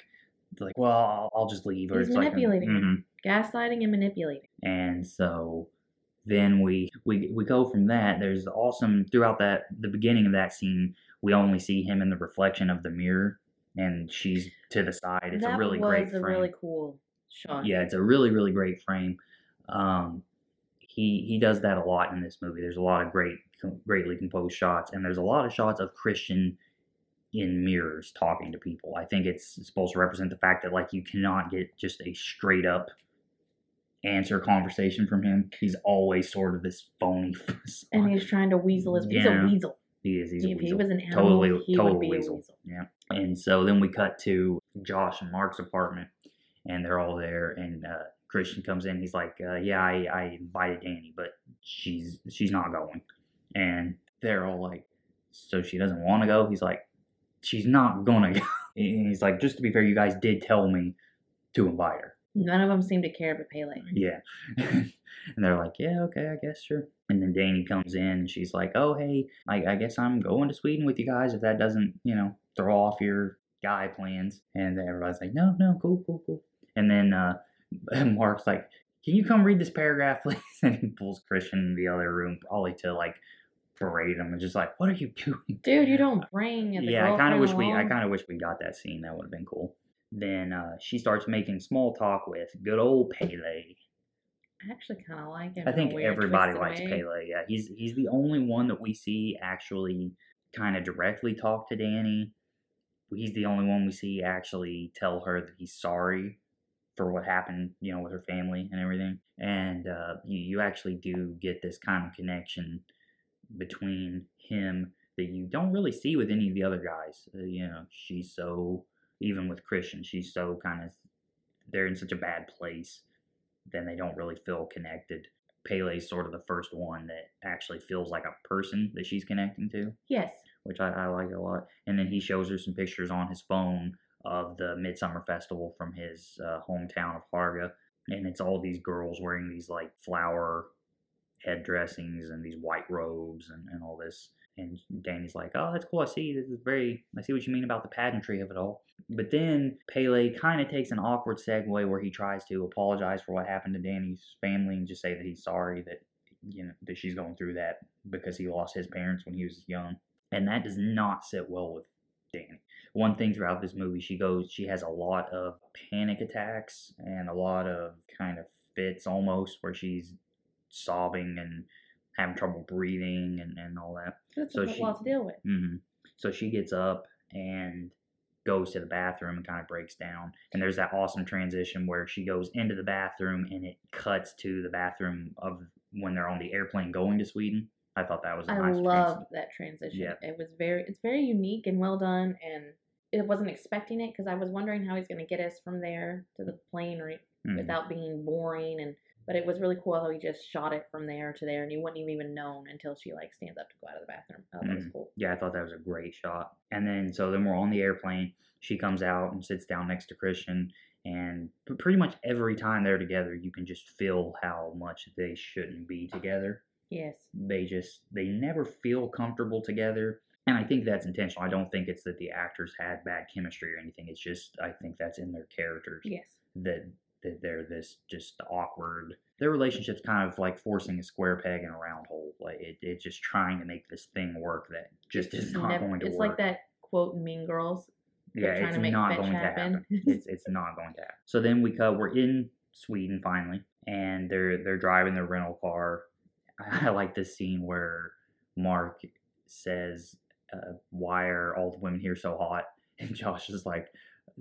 like, 0.60 0.76
well, 0.78 1.30
I'll, 1.34 1.46
just 1.48 1.66
leave. 1.66 1.90
He's 1.90 2.08
it's 2.08 2.10
like, 2.10 2.32
manipulating 2.34 2.68
her. 2.70 2.80
mhm. 2.80 3.04
Gaslighting 3.24 3.82
and 3.82 3.90
manipulating. 3.90 4.48
And 4.62 5.06
so 5.06 5.68
then 6.26 6.60
we, 6.60 6.90
we 7.04 7.30
we 7.34 7.44
go 7.44 7.68
from 7.68 7.86
that. 7.88 8.20
There's 8.20 8.46
awesome 8.46 9.04
throughout 9.10 9.38
that 9.40 9.66
the 9.80 9.88
beginning 9.88 10.26
of 10.26 10.32
that 10.32 10.52
scene. 10.52 10.94
We 11.22 11.34
only 11.34 11.58
see 11.58 11.82
him 11.82 12.02
in 12.02 12.10
the 12.10 12.16
reflection 12.16 12.70
of 12.70 12.82
the 12.82 12.90
mirror, 12.90 13.40
and 13.76 14.12
she's 14.12 14.48
to 14.70 14.82
the 14.82 14.92
side. 14.92 15.30
It's 15.32 15.44
that 15.44 15.54
a 15.54 15.58
really 15.58 15.78
was 15.78 15.88
great 15.88 16.08
a 16.08 16.10
frame. 16.10 16.22
really 16.22 16.52
cool 16.60 16.98
shot. 17.30 17.66
Yeah, 17.66 17.82
it's 17.82 17.94
a 17.94 18.00
really 18.00 18.30
really 18.30 18.52
great 18.52 18.82
frame. 18.82 19.16
Um, 19.68 20.22
he 20.78 21.24
he 21.26 21.38
does 21.38 21.60
that 21.62 21.78
a 21.78 21.84
lot 21.84 22.12
in 22.12 22.22
this 22.22 22.38
movie. 22.40 22.60
There's 22.60 22.76
a 22.76 22.82
lot 22.82 23.04
of 23.04 23.12
great 23.12 23.38
greatly 23.86 24.16
composed 24.16 24.56
shots, 24.56 24.92
and 24.92 25.04
there's 25.04 25.18
a 25.18 25.22
lot 25.22 25.44
of 25.44 25.52
shots 25.52 25.80
of 25.80 25.94
Christian 25.94 26.56
in 27.32 27.64
mirrors 27.64 28.12
talking 28.18 28.52
to 28.52 28.58
people. 28.58 28.94
I 28.96 29.04
think 29.04 29.26
it's 29.26 29.58
supposed 29.66 29.92
to 29.92 29.98
represent 29.98 30.30
the 30.30 30.36
fact 30.36 30.62
that 30.62 30.72
like 30.72 30.92
you 30.92 31.02
cannot 31.02 31.50
get 31.50 31.76
just 31.76 32.00
a 32.06 32.14
straight 32.14 32.64
up 32.64 32.88
answer 34.04 34.38
conversation 34.38 35.06
from 35.06 35.22
him. 35.22 35.50
He's 35.60 35.76
always 35.84 36.30
sort 36.30 36.54
of 36.54 36.62
this 36.62 36.88
phony. 37.00 37.34
And 37.92 38.10
he's 38.10 38.26
trying 38.26 38.50
to 38.50 38.56
weasel 38.56 38.94
his. 38.94 39.06
He's 39.06 39.26
a 39.26 39.42
weasel. 39.44 39.78
he 40.02 40.20
is. 40.20 40.30
He's 40.30 40.44
a 40.44 40.50
if 40.50 40.60
he 40.60 40.72
was 40.72 40.90
an 40.90 41.00
animal, 41.00 41.22
totally, 41.22 41.64
he 41.66 41.76
total 41.76 41.92
would 41.94 42.00
be 42.00 42.10
weasel. 42.10 42.34
a 42.34 42.36
weasel. 42.38 42.58
Yeah. 42.64 42.84
And 43.10 43.38
so 43.38 43.64
then 43.64 43.80
we 43.80 43.88
cut 43.88 44.18
to 44.20 44.62
Josh 44.82 45.20
and 45.22 45.32
Mark's 45.32 45.58
apartment, 45.58 46.08
and 46.66 46.84
they're 46.84 46.98
all 46.98 47.16
there. 47.16 47.52
And 47.52 47.84
uh, 47.84 48.04
Christian 48.28 48.62
comes 48.62 48.86
in. 48.86 49.00
He's 49.00 49.14
like, 49.14 49.36
uh, 49.46 49.56
"Yeah, 49.56 49.82
I, 49.82 50.06
I 50.12 50.22
invited 50.38 50.82
Danny, 50.82 51.12
but 51.16 51.38
she's 51.60 52.20
she's 52.30 52.50
not 52.50 52.72
going." 52.72 53.00
And 53.54 53.96
they're 54.20 54.46
all 54.46 54.62
like, 54.62 54.84
"So 55.30 55.62
she 55.62 55.78
doesn't 55.78 56.00
want 56.00 56.22
to 56.22 56.26
go?" 56.26 56.46
He's 56.46 56.62
like, 56.62 56.87
"She's 57.42 57.66
not 57.66 58.04
gonna 58.04 58.32
go." 58.32 58.40
And 58.76 59.08
he's 59.08 59.22
like, 59.22 59.40
"Just 59.40 59.56
to 59.56 59.62
be 59.62 59.72
fair, 59.72 59.82
you 59.82 59.94
guys 59.96 60.14
did 60.22 60.42
tell 60.42 60.68
me 60.68 60.94
to 61.54 61.66
invite 61.66 62.00
her." 62.00 62.14
None 62.34 62.60
of 62.60 62.68
them 62.68 62.82
seem 62.82 63.02
to 63.02 63.10
care 63.10 63.34
but 63.34 63.50
Pelle. 63.50 63.72
Yeah. 63.92 64.20
and 64.58 64.92
they're 65.36 65.58
like, 65.58 65.74
yeah, 65.78 66.02
okay, 66.02 66.28
I 66.28 66.36
guess, 66.46 66.62
sure. 66.62 66.88
And 67.08 67.22
then 67.22 67.32
Danny 67.32 67.64
comes 67.64 67.94
in 67.94 68.06
and 68.06 68.30
she's 68.30 68.54
like, 68.54 68.72
oh, 68.74 68.94
hey, 68.94 69.26
I, 69.48 69.64
I 69.64 69.76
guess 69.76 69.98
I'm 69.98 70.20
going 70.20 70.48
to 70.48 70.54
Sweden 70.54 70.86
with 70.86 70.98
you 70.98 71.06
guys 71.06 71.34
if 71.34 71.40
that 71.40 71.58
doesn't, 71.58 71.98
you 72.04 72.14
know, 72.14 72.36
throw 72.56 72.76
off 72.76 73.00
your 73.00 73.38
guy 73.62 73.88
plans. 73.88 74.40
And 74.54 74.78
then 74.78 74.86
everybody's 74.88 75.20
like, 75.20 75.34
no, 75.34 75.54
no, 75.58 75.78
cool, 75.80 76.02
cool, 76.06 76.22
cool. 76.26 76.42
And 76.76 76.90
then 76.90 77.12
uh, 77.12 77.38
Mark's 78.04 78.46
like, 78.46 78.68
can 79.04 79.14
you 79.14 79.24
come 79.24 79.42
read 79.42 79.58
this 79.58 79.70
paragraph, 79.70 80.18
please? 80.22 80.38
And 80.62 80.76
he 80.76 80.88
pulls 80.88 81.22
Christian 81.26 81.60
in 81.60 81.74
the 81.74 81.88
other 81.88 82.12
room, 82.12 82.38
probably 82.46 82.74
to 82.80 82.92
like 82.92 83.16
berate 83.78 84.16
him 84.16 84.32
and 84.32 84.40
just 84.40 84.54
like, 84.54 84.78
what 84.78 84.88
are 84.88 84.94
you 84.94 85.08
doing? 85.24 85.60
Dude, 85.62 85.88
you 85.88 85.96
don't 85.96 86.24
bring 86.30 86.72
the 86.72 86.92
yeah, 86.92 87.12
I 87.12 87.16
kind 87.16 87.34
of 87.34 87.40
wish 87.40 87.52
we, 87.52 87.72
I 87.72 87.84
kind 87.84 88.04
of 88.04 88.10
wish 88.10 88.22
we 88.28 88.36
got 88.36 88.60
that 88.60 88.76
scene. 88.76 89.02
That 89.02 89.16
would 89.16 89.24
have 89.24 89.30
been 89.30 89.46
cool. 89.46 89.76
Then 90.10 90.52
uh, 90.52 90.76
she 90.80 90.98
starts 90.98 91.28
making 91.28 91.60
small 91.60 91.94
talk 91.94 92.26
with 92.26 92.48
good 92.62 92.78
old 92.78 93.10
Pelle. 93.10 93.30
I 93.30 94.72
actually 94.72 95.04
kind 95.06 95.20
of 95.20 95.28
like 95.28 95.54
him. 95.54 95.68
I 95.68 95.72
think 95.72 95.98
everybody 96.00 96.54
likes 96.54 96.80
way. 96.80 96.88
Pelle. 96.88 97.22
Yeah, 97.22 97.42
he's 97.46 97.68
he's 97.76 97.94
the 97.94 98.08
only 98.08 98.40
one 98.40 98.68
that 98.68 98.80
we 98.80 98.94
see 98.94 99.36
actually 99.40 100.12
kind 100.56 100.76
of 100.76 100.84
directly 100.84 101.34
talk 101.34 101.68
to 101.68 101.76
Danny. 101.76 102.32
He's 103.14 103.32
the 103.34 103.46
only 103.46 103.66
one 103.66 103.86
we 103.86 103.92
see 103.92 104.22
actually 104.22 104.92
tell 104.96 105.20
her 105.20 105.40
that 105.40 105.54
he's 105.58 105.72
sorry 105.72 106.38
for 106.96 107.12
what 107.12 107.24
happened, 107.24 107.70
you 107.80 107.94
know, 107.94 108.00
with 108.00 108.12
her 108.12 108.24
family 108.28 108.68
and 108.72 108.80
everything. 108.80 109.18
And 109.38 109.86
uh, 109.86 110.14
you 110.24 110.38
you 110.38 110.60
actually 110.60 110.96
do 110.96 111.36
get 111.40 111.62
this 111.62 111.78
kind 111.78 112.06
of 112.06 112.14
connection 112.14 112.80
between 113.56 114.24
him 114.36 114.92
that 115.16 115.30
you 115.30 115.46
don't 115.46 115.72
really 115.72 115.92
see 115.92 116.16
with 116.16 116.30
any 116.30 116.48
of 116.48 116.54
the 116.54 116.62
other 116.62 116.78
guys. 116.78 117.28
Uh, 117.34 117.44
you 117.44 117.66
know, 117.66 117.84
she's 117.90 118.34
so 118.34 118.84
even 119.20 119.48
with 119.48 119.64
Christian, 119.64 120.02
she's 120.04 120.32
so 120.32 120.58
kind 120.62 120.84
of 120.84 120.90
they're 121.72 121.86
in 121.86 121.96
such 121.96 122.12
a 122.12 122.16
bad 122.16 122.48
place 122.56 123.02
then 123.70 123.84
they 123.84 123.96
don't 123.96 124.16
really 124.16 124.36
feel 124.46 124.66
connected. 124.72 125.26
Pelle's 125.66 126.08
sort 126.08 126.26
of 126.26 126.32
the 126.32 126.42
first 126.46 126.70
one 126.72 127.06
that 127.08 127.30
actually 127.44 127.78
feels 127.80 128.10
like 128.10 128.24
a 128.24 128.48
person 128.48 128.90
that 128.94 129.06
she's 129.06 129.24
connecting 129.24 129.68
to, 129.70 129.92
Yes. 130.08 130.32
which 130.64 130.80
I, 130.80 130.88
I 130.90 131.06
like 131.08 131.30
a 131.32 131.38
lot. 131.38 131.66
And 131.86 131.98
then 131.98 132.06
he 132.06 132.20
shows 132.20 132.48
her 132.48 132.58
some 132.58 132.74
pictures 132.74 133.10
on 133.10 133.28
his 133.28 133.42
phone 133.42 133.94
of 134.24 134.56
the 134.56 134.76
Midsummer 134.76 135.22
Festival 135.26 135.74
from 135.76 135.92
his 135.92 136.38
uh, 136.42 136.60
hometown 136.68 137.16
of 137.16 137.22
Harga. 137.32 137.72
And 138.08 138.26
it's 138.26 138.40
all 138.40 138.60
these 138.60 138.80
girls 138.80 139.20
wearing 139.20 139.50
these 139.50 139.68
like 139.68 139.90
flower 140.02 140.68
head 141.44 141.62
dressings 141.62 142.30
and 142.30 142.44
these 142.44 142.56
white 142.60 142.88
robes 142.90 143.50
and, 143.50 143.68
and 143.72 143.82
all 143.82 143.96
this. 143.96 144.30
And 144.56 144.80
Danny's 145.02 145.36
like, 145.36 145.52
oh, 145.54 145.70
that's 145.72 145.86
cool. 145.88 146.00
I 146.00 146.06
see. 146.06 146.34
This 146.34 146.48
is 146.48 146.58
very, 146.64 147.04
I 147.16 147.22
see 147.22 147.32
what 147.32 147.46
you 147.46 147.52
mean 147.52 147.64
about 147.64 147.84
the 147.84 147.88
pageantry 147.88 148.40
of 148.40 148.50
it 148.50 148.56
all. 148.56 148.82
But 149.08 149.30
then 149.30 149.78
Pelle 149.88 150.30
kind 150.40 150.60
of 150.60 150.68
takes 150.68 150.90
an 150.90 150.98
awkward 150.98 151.38
segue 151.38 151.88
where 151.88 152.00
he 152.00 152.10
tries 152.10 152.44
to 152.46 152.64
apologize 152.64 153.22
for 153.22 153.32
what 153.32 153.46
happened 153.46 153.74
to 153.74 153.80
Danny's 153.80 154.34
family 154.40 154.74
and 154.74 154.88
just 154.88 155.00
say 155.00 155.14
that 155.14 155.24
he's 155.24 155.44
sorry 155.44 155.82
that, 155.82 156.00
you 156.48 156.64
know, 156.64 156.72
that 156.82 156.98
she's 156.98 157.14
going 157.14 157.36
through 157.36 157.54
that 157.54 157.78
because 158.10 158.36
he 158.36 158.48
lost 158.48 158.74
his 158.74 158.88
parents 158.88 159.24
when 159.24 159.34
he 159.34 159.44
was 159.44 159.62
young. 159.68 159.96
And 160.32 160.48
that 160.48 160.64
does 160.64 160.76
not 160.76 161.24
sit 161.24 161.48
well 161.48 161.72
with 161.74 161.84
Danny. 162.32 162.60
one 162.92 163.14
thing 163.14 163.32
throughout 163.32 163.62
this 163.62 163.74
movie, 163.74 164.00
she 164.00 164.18
goes, 164.18 164.50
she 164.50 164.66
has 164.66 164.82
a 164.82 164.88
lot 164.88 165.32
of 165.32 165.54
panic 165.90 166.20
attacks 166.20 166.92
and 166.98 167.28
a 167.28 167.34
lot 167.34 167.66
of 167.66 167.92
kind 168.16 168.38
of 168.38 168.46
fits 168.74 169.06
almost 169.06 169.58
where 169.60 169.74
she's 169.74 170.14
sobbing 170.68 171.36
and 171.38 171.64
having 172.16 172.34
trouble 172.36 172.64
breathing 172.68 173.38
and, 173.42 173.58
and 173.58 173.78
all 173.78 173.94
that. 173.94 174.18
That's 174.36 174.54
So 174.54 174.62
a 174.62 174.68
she- 174.68 174.82
lot 174.82 174.98
to 174.98 175.04
deal 175.04 175.24
with. 175.24 175.36
hmm 175.44 175.76
So 176.16 176.30
she 176.30 176.50
gets 176.50 176.72
up 176.72 177.04
and 177.32 177.90
goes 178.46 178.72
to 178.72 178.80
the 178.80 178.86
bathroom 178.86 179.36
and 179.36 179.46
kind 179.46 179.60
of 179.60 179.68
breaks 179.68 179.94
down. 179.94 180.32
And 180.52 180.62
there's 180.62 180.76
that 180.76 180.92
awesome 180.94 181.24
transition 181.24 181.86
where 181.86 182.06
she 182.06 182.24
goes 182.24 182.50
into 182.54 182.74
the 182.74 182.82
bathroom 182.82 183.46
and 183.50 183.64
it 183.64 183.76
cuts 183.92 184.34
to 184.40 184.62
the 184.62 184.68
bathroom 184.70 185.34
of 185.38 185.60
when 185.92 186.14
they're 186.14 186.28
on 186.28 186.38
the 186.38 186.52
airplane 186.52 186.90
going 186.90 187.18
to 187.18 187.24
Sweden. 187.24 187.68
I 187.96 188.04
thought 188.04 188.22
that 188.22 188.36
was 188.36 188.48
a 188.48 188.52
I 188.52 188.70
nice 188.70 188.76
loved 188.76 189.26
that 189.32 189.52
transition. 189.52 189.98
Yeah. 190.00 190.14
It 190.22 190.36
was 190.38 190.48
very, 190.56 190.84
it's 190.88 191.00
very 191.02 191.20
unique 191.20 191.66
and 191.66 191.78
well 191.78 191.98
done, 191.98 192.36
and 192.44 192.64
it 193.10 193.26
wasn't 193.26 193.50
expecting 193.50 194.00
it 194.00 194.12
because 194.12 194.28
I 194.28 194.34
was 194.34 194.50
wondering 194.50 194.84
how 194.86 194.94
he's 194.94 195.08
going 195.08 195.18
to 195.18 195.26
get 195.26 195.40
us 195.40 195.58
from 195.64 195.80
there 195.80 196.24
to 196.36 196.44
the 196.44 196.58
plane 196.70 197.00
or 197.00 197.12
Mhm. 197.46 197.56
without 197.56 197.88
being 197.88 198.24
boring 198.24 198.80
and. 198.80 198.94
But 199.28 199.36
it 199.36 199.44
was 199.46 199.60
really 199.60 199.76
cool 199.84 200.00
how 200.00 200.08
he 200.08 200.18
just 200.18 200.48
shot 200.50 200.72
it 200.72 200.86
from 200.90 201.06
there 201.06 201.34
to 201.34 201.44
there, 201.44 201.62
and 201.62 201.70
you 201.70 201.80
wouldn't 201.82 202.08
even 202.10 202.32
known 202.34 202.66
until 202.68 202.96
she 202.96 203.12
like 203.12 203.34
stands 203.34 203.58
up 203.58 203.68
to 203.68 203.74
go 203.82 203.88
out 203.88 203.96
of 203.96 204.00
the 204.00 204.06
bathroom. 204.06 204.42
Oh, 204.54 204.60
that 204.66 204.74
was 204.74 204.86
Mhm. 204.86 204.92
cool. 204.92 205.12
Yeah, 205.16 205.34
I 205.34 205.36
thought 205.36 205.52
that 205.52 205.62
was 205.62 205.72
a 205.74 205.78
great 205.78 206.14
shot. 206.14 206.56
And 206.72 206.86
then 206.86 207.12
so 207.12 207.30
then 207.30 207.44
we're 207.44 207.54
on 207.54 207.68
the 207.70 207.82
airplane. 207.82 208.32
She 208.60 208.78
comes 208.78 209.02
out 209.02 209.32
and 209.34 209.44
sits 209.44 209.66
down 209.66 209.86
next 209.86 210.06
to 210.06 210.14
Christian, 210.14 210.72
and 211.04 211.50
pretty 211.78 211.98
much 211.98 212.16
every 212.24 212.56
time 212.56 212.82
they're 212.84 212.96
together, 212.98 213.34
you 213.34 213.52
can 213.52 213.66
just 213.66 213.90
feel 213.98 214.34
how 214.42 214.72
much 214.76 215.10
they 215.16 215.34
shouldn't 215.34 215.86
be 215.86 216.08
together. 216.08 216.64
Yes. 216.88 217.28
They 217.34 217.66
just 217.66 218.04
they 218.10 218.28
never 218.28 218.64
feel 218.64 219.08
comfortable 219.10 219.60
together. 219.60 220.22
And 220.46 220.56
I 220.56 220.64
think 220.64 220.86
that's 220.86 221.04
intentional. 221.04 221.44
I 221.44 221.50
don't 221.50 221.70
think 221.70 221.88
it's 221.88 222.02
that 222.04 222.16
the 222.16 222.30
actors 222.30 222.74
had 222.80 223.04
bad 223.04 223.26
chemistry 223.32 223.74
or 223.74 223.78
anything. 223.78 224.08
It's 224.08 224.22
just 224.22 224.58
I 224.58 224.70
think 224.72 224.96
that's 224.96 225.18
in 225.18 225.32
their 225.32 225.44
characters 225.54 226.00
Yes. 226.06 226.38
that 226.54 226.90
that 227.22 227.40
they're 227.42 227.64
this 227.68 227.96
just 228.10 228.40
awkward. 228.50 229.14
Their 229.40 229.50
relationship's 229.50 230.00
kind 230.04 230.28
of 230.30 230.38
like 230.38 230.58
forcing 230.58 230.98
a 230.98 231.02
square 231.02 231.40
peg 231.42 231.62
in 231.62 231.68
a 231.70 231.78
round 231.78 232.06
hole. 232.06 232.32
Like 232.40 232.58
it, 232.60 232.78
it's 232.82 233.02
just 233.04 233.22
trying 233.22 233.58
to 233.60 233.64
make 233.64 233.88
this 233.88 234.06
thing 234.14 234.40
work 234.40 234.68
that 234.70 234.90
just 235.10 235.34
is 235.34 235.44
It's 235.46 235.52
not 235.52 235.68
never- 235.68 235.86
going 235.86 236.00
to 236.00 236.06
It's 236.06 236.16
work. 236.16 236.30
It's 236.32 236.38
like 236.40 236.46
that 236.46 236.58
quote 236.82 237.14
in 237.14 237.24
Mean 237.24 237.46
Girls. 237.46 237.90
They're 238.34 238.44
yeah, 238.54 238.58
trying 238.60 238.64
it's 238.68 238.76
to 238.76 238.82
make 238.82 238.92
not 238.92 239.16
going 239.16 239.32
to 239.32 239.38
happen. 239.38 239.72
happen. 239.74 239.84
it's 240.06 240.26
it's 240.26 240.44
not 240.48 240.76
going 240.76 240.92
to 240.94 241.00
happen. 241.00 241.14
So 241.24 241.40
then 241.40 241.62
we 241.62 241.72
cut. 241.72 241.96
We're 241.98 242.16
in 242.16 242.50
Sweden 242.72 243.20
finally, 243.24 243.62
and 243.86 244.28
they're 244.30 244.62
they're 244.62 244.78
driving 244.78 245.14
their 245.14 245.24
rental 245.26 245.58
car. 245.60 246.02
I 246.72 246.90
like 246.90 247.14
this 247.14 247.36
scene 247.36 247.62
where 247.64 248.12
Mark 248.56 249.00
says, 249.46 250.16
uh, 250.52 250.74
"Why 250.90 251.24
are 251.28 251.54
all 251.56 251.70
the 251.72 251.78
women 251.78 252.00
here 252.00 252.16
so 252.16 252.36
hot?" 252.36 252.64
And 253.00 253.14
Josh 253.14 253.48
is 253.48 253.64
like, 253.64 253.86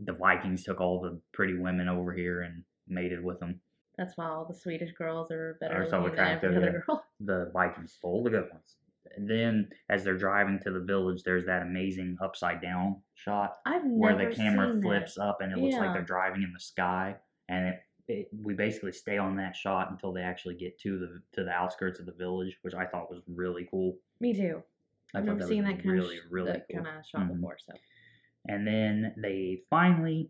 "The 0.06 0.14
Vikings 0.14 0.64
took 0.64 0.80
all 0.82 1.02
the 1.02 1.22
pretty 1.34 1.56
women 1.58 1.88
over 1.88 2.14
here 2.14 2.42
and 2.42 2.64
mated 2.88 3.24
with 3.24 3.40
them. 3.40 3.62
That's 3.98 4.16
why 4.18 4.26
all 4.28 4.46
the 4.46 4.54
Swedish 4.54 4.92
girls 4.94 5.32
are 5.32 5.58
better 5.60 5.84
Are 5.84 5.90
so 5.90 6.00
looking 6.02 6.18
than 6.18 6.26
every 6.28 6.50
attractive, 6.50 6.58
other 6.64 6.84
girl. 6.88 7.04
The 7.20 7.50
Vikings 7.54 7.94
stole 7.94 8.24
the 8.24 8.30
good 8.30 8.50
ones." 8.52 8.78
And 9.16 9.28
then, 9.30 9.70
as 9.90 10.04
they're 10.04 10.18
driving 10.18 10.60
to 10.60 10.72
the 10.72 10.82
village, 10.82 11.24
there's 11.24 11.46
that 11.46 11.64
amazing 11.64 12.18
upside 12.22 12.62
down 12.62 13.02
shot 13.16 13.58
I've 13.66 13.84
where 13.86 14.16
the 14.16 14.36
camera 14.36 14.68
seen 14.68 14.76
that. 14.82 14.82
flips 14.84 15.18
up 15.18 15.42
and 15.42 15.52
it 15.52 15.58
looks 15.58 15.76
like 15.78 15.94
they're 15.94 16.04
driving 16.04 16.44
in 16.44 16.54
the 16.54 16.60
sky 16.60 17.16
and 17.50 17.68
it, 17.70 17.80
it 18.10 18.28
we 18.44 18.54
basically 18.54 18.92
stay 18.92 19.18
on 19.18 19.36
that 19.38 19.56
shot 19.56 19.90
until 19.92 20.12
they 20.14 20.22
actually 20.22 20.56
get 20.56 20.78
to 20.82 21.00
the 21.00 21.22
to 21.34 21.44
the 21.44 21.50
outskirts 21.52 22.00
of 22.00 22.06
the 22.06 22.12
village 22.12 22.58
which 22.62 22.74
i 22.76 22.86
thought 22.86 23.10
was 23.10 23.22
really 23.28 23.68
cool 23.72 23.98
Me 24.20 24.34
too. 24.34 24.62
i 25.16 25.20
I've 25.20 25.26
never 25.26 25.40
that 25.40 25.48
seen 25.48 25.64
that 25.64 25.76
kind 25.82 25.86
really 25.90 26.18
of 26.18 26.24
really 26.30 26.52
that 26.52 26.66
cool 26.72 26.84
kind 26.84 26.98
of 27.00 27.06
shot 27.06 27.22
Mhm. 27.22 27.36
before. 27.36 27.58
So 27.58 27.74
and 28.48 28.66
then 28.66 29.14
they 29.18 29.62
finally 29.70 30.30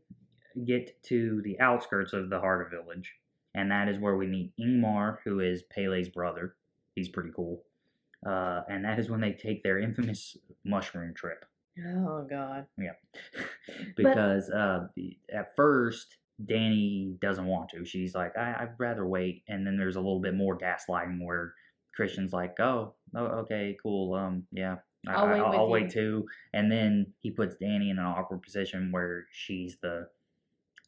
get 0.66 1.02
to 1.04 1.42
the 1.44 1.60
outskirts 1.60 2.14
of 2.14 2.30
the 2.30 2.40
Harga 2.40 2.70
village 2.70 3.14
and 3.54 3.72
that 3.72 3.88
is 3.88 4.00
where 4.00 4.18
we 4.18 4.28
meet 4.28 4.52
ingmar 4.60 5.18
who 5.24 5.40
is 5.40 5.64
pelle's 5.64 6.10
brother 6.10 6.56
he's 6.96 7.10
pretty 7.10 7.32
cool 7.36 7.64
uh, 8.26 8.62
and 8.70 8.84
that 8.84 9.00
is 9.00 9.10
when 9.10 9.22
they 9.22 9.32
take 9.32 9.62
their 9.64 9.80
infamous 9.80 10.36
mushroom 10.66 11.14
trip 11.14 11.46
oh 11.86 12.26
god, 12.30 12.66
Yeah, 12.78 12.94
because 13.96 14.50
uh, 14.50 14.88
at 15.34 15.56
first 15.56 16.18
Danny 16.44 17.16
doesn't 17.22 17.46
want 17.46 17.70
to. 17.70 17.86
She's 17.86 18.16
like, 18.16 18.38
I, 18.38 18.56
I'd 18.60 18.76
rather 18.78 19.06
wait. 19.06 19.44
And 19.48 19.66
then 19.66 19.78
there's 19.78 19.96
a 19.96 20.02
little 20.02 20.20
bit 20.20 20.36
more 20.36 20.58
gaslighting 20.58 21.24
where 21.24 21.54
Christian's 21.96 22.34
like, 22.34 22.60
oh, 22.60 22.94
oh 23.16 23.26
okay, 23.26 23.78
cool. 23.82 24.14
Um, 24.14 24.44
yeah, 24.52 24.78
I, 25.08 25.14
I'll 25.14 25.28
wait 25.28 25.40
I'll, 25.40 25.50
with 25.50 25.56
I'll 25.60 25.66
you." 25.66 25.72
wait 25.72 25.90
too. 25.90 26.26
And 26.54 26.72
then 26.72 27.14
he 27.22 27.32
puts 27.32 27.56
Danny 27.56 27.90
in 27.90 28.00
an 28.00 28.06
awkward 28.06 28.42
position 28.42 28.92
where 28.92 29.26
she's 29.32 29.78
the 29.82 30.08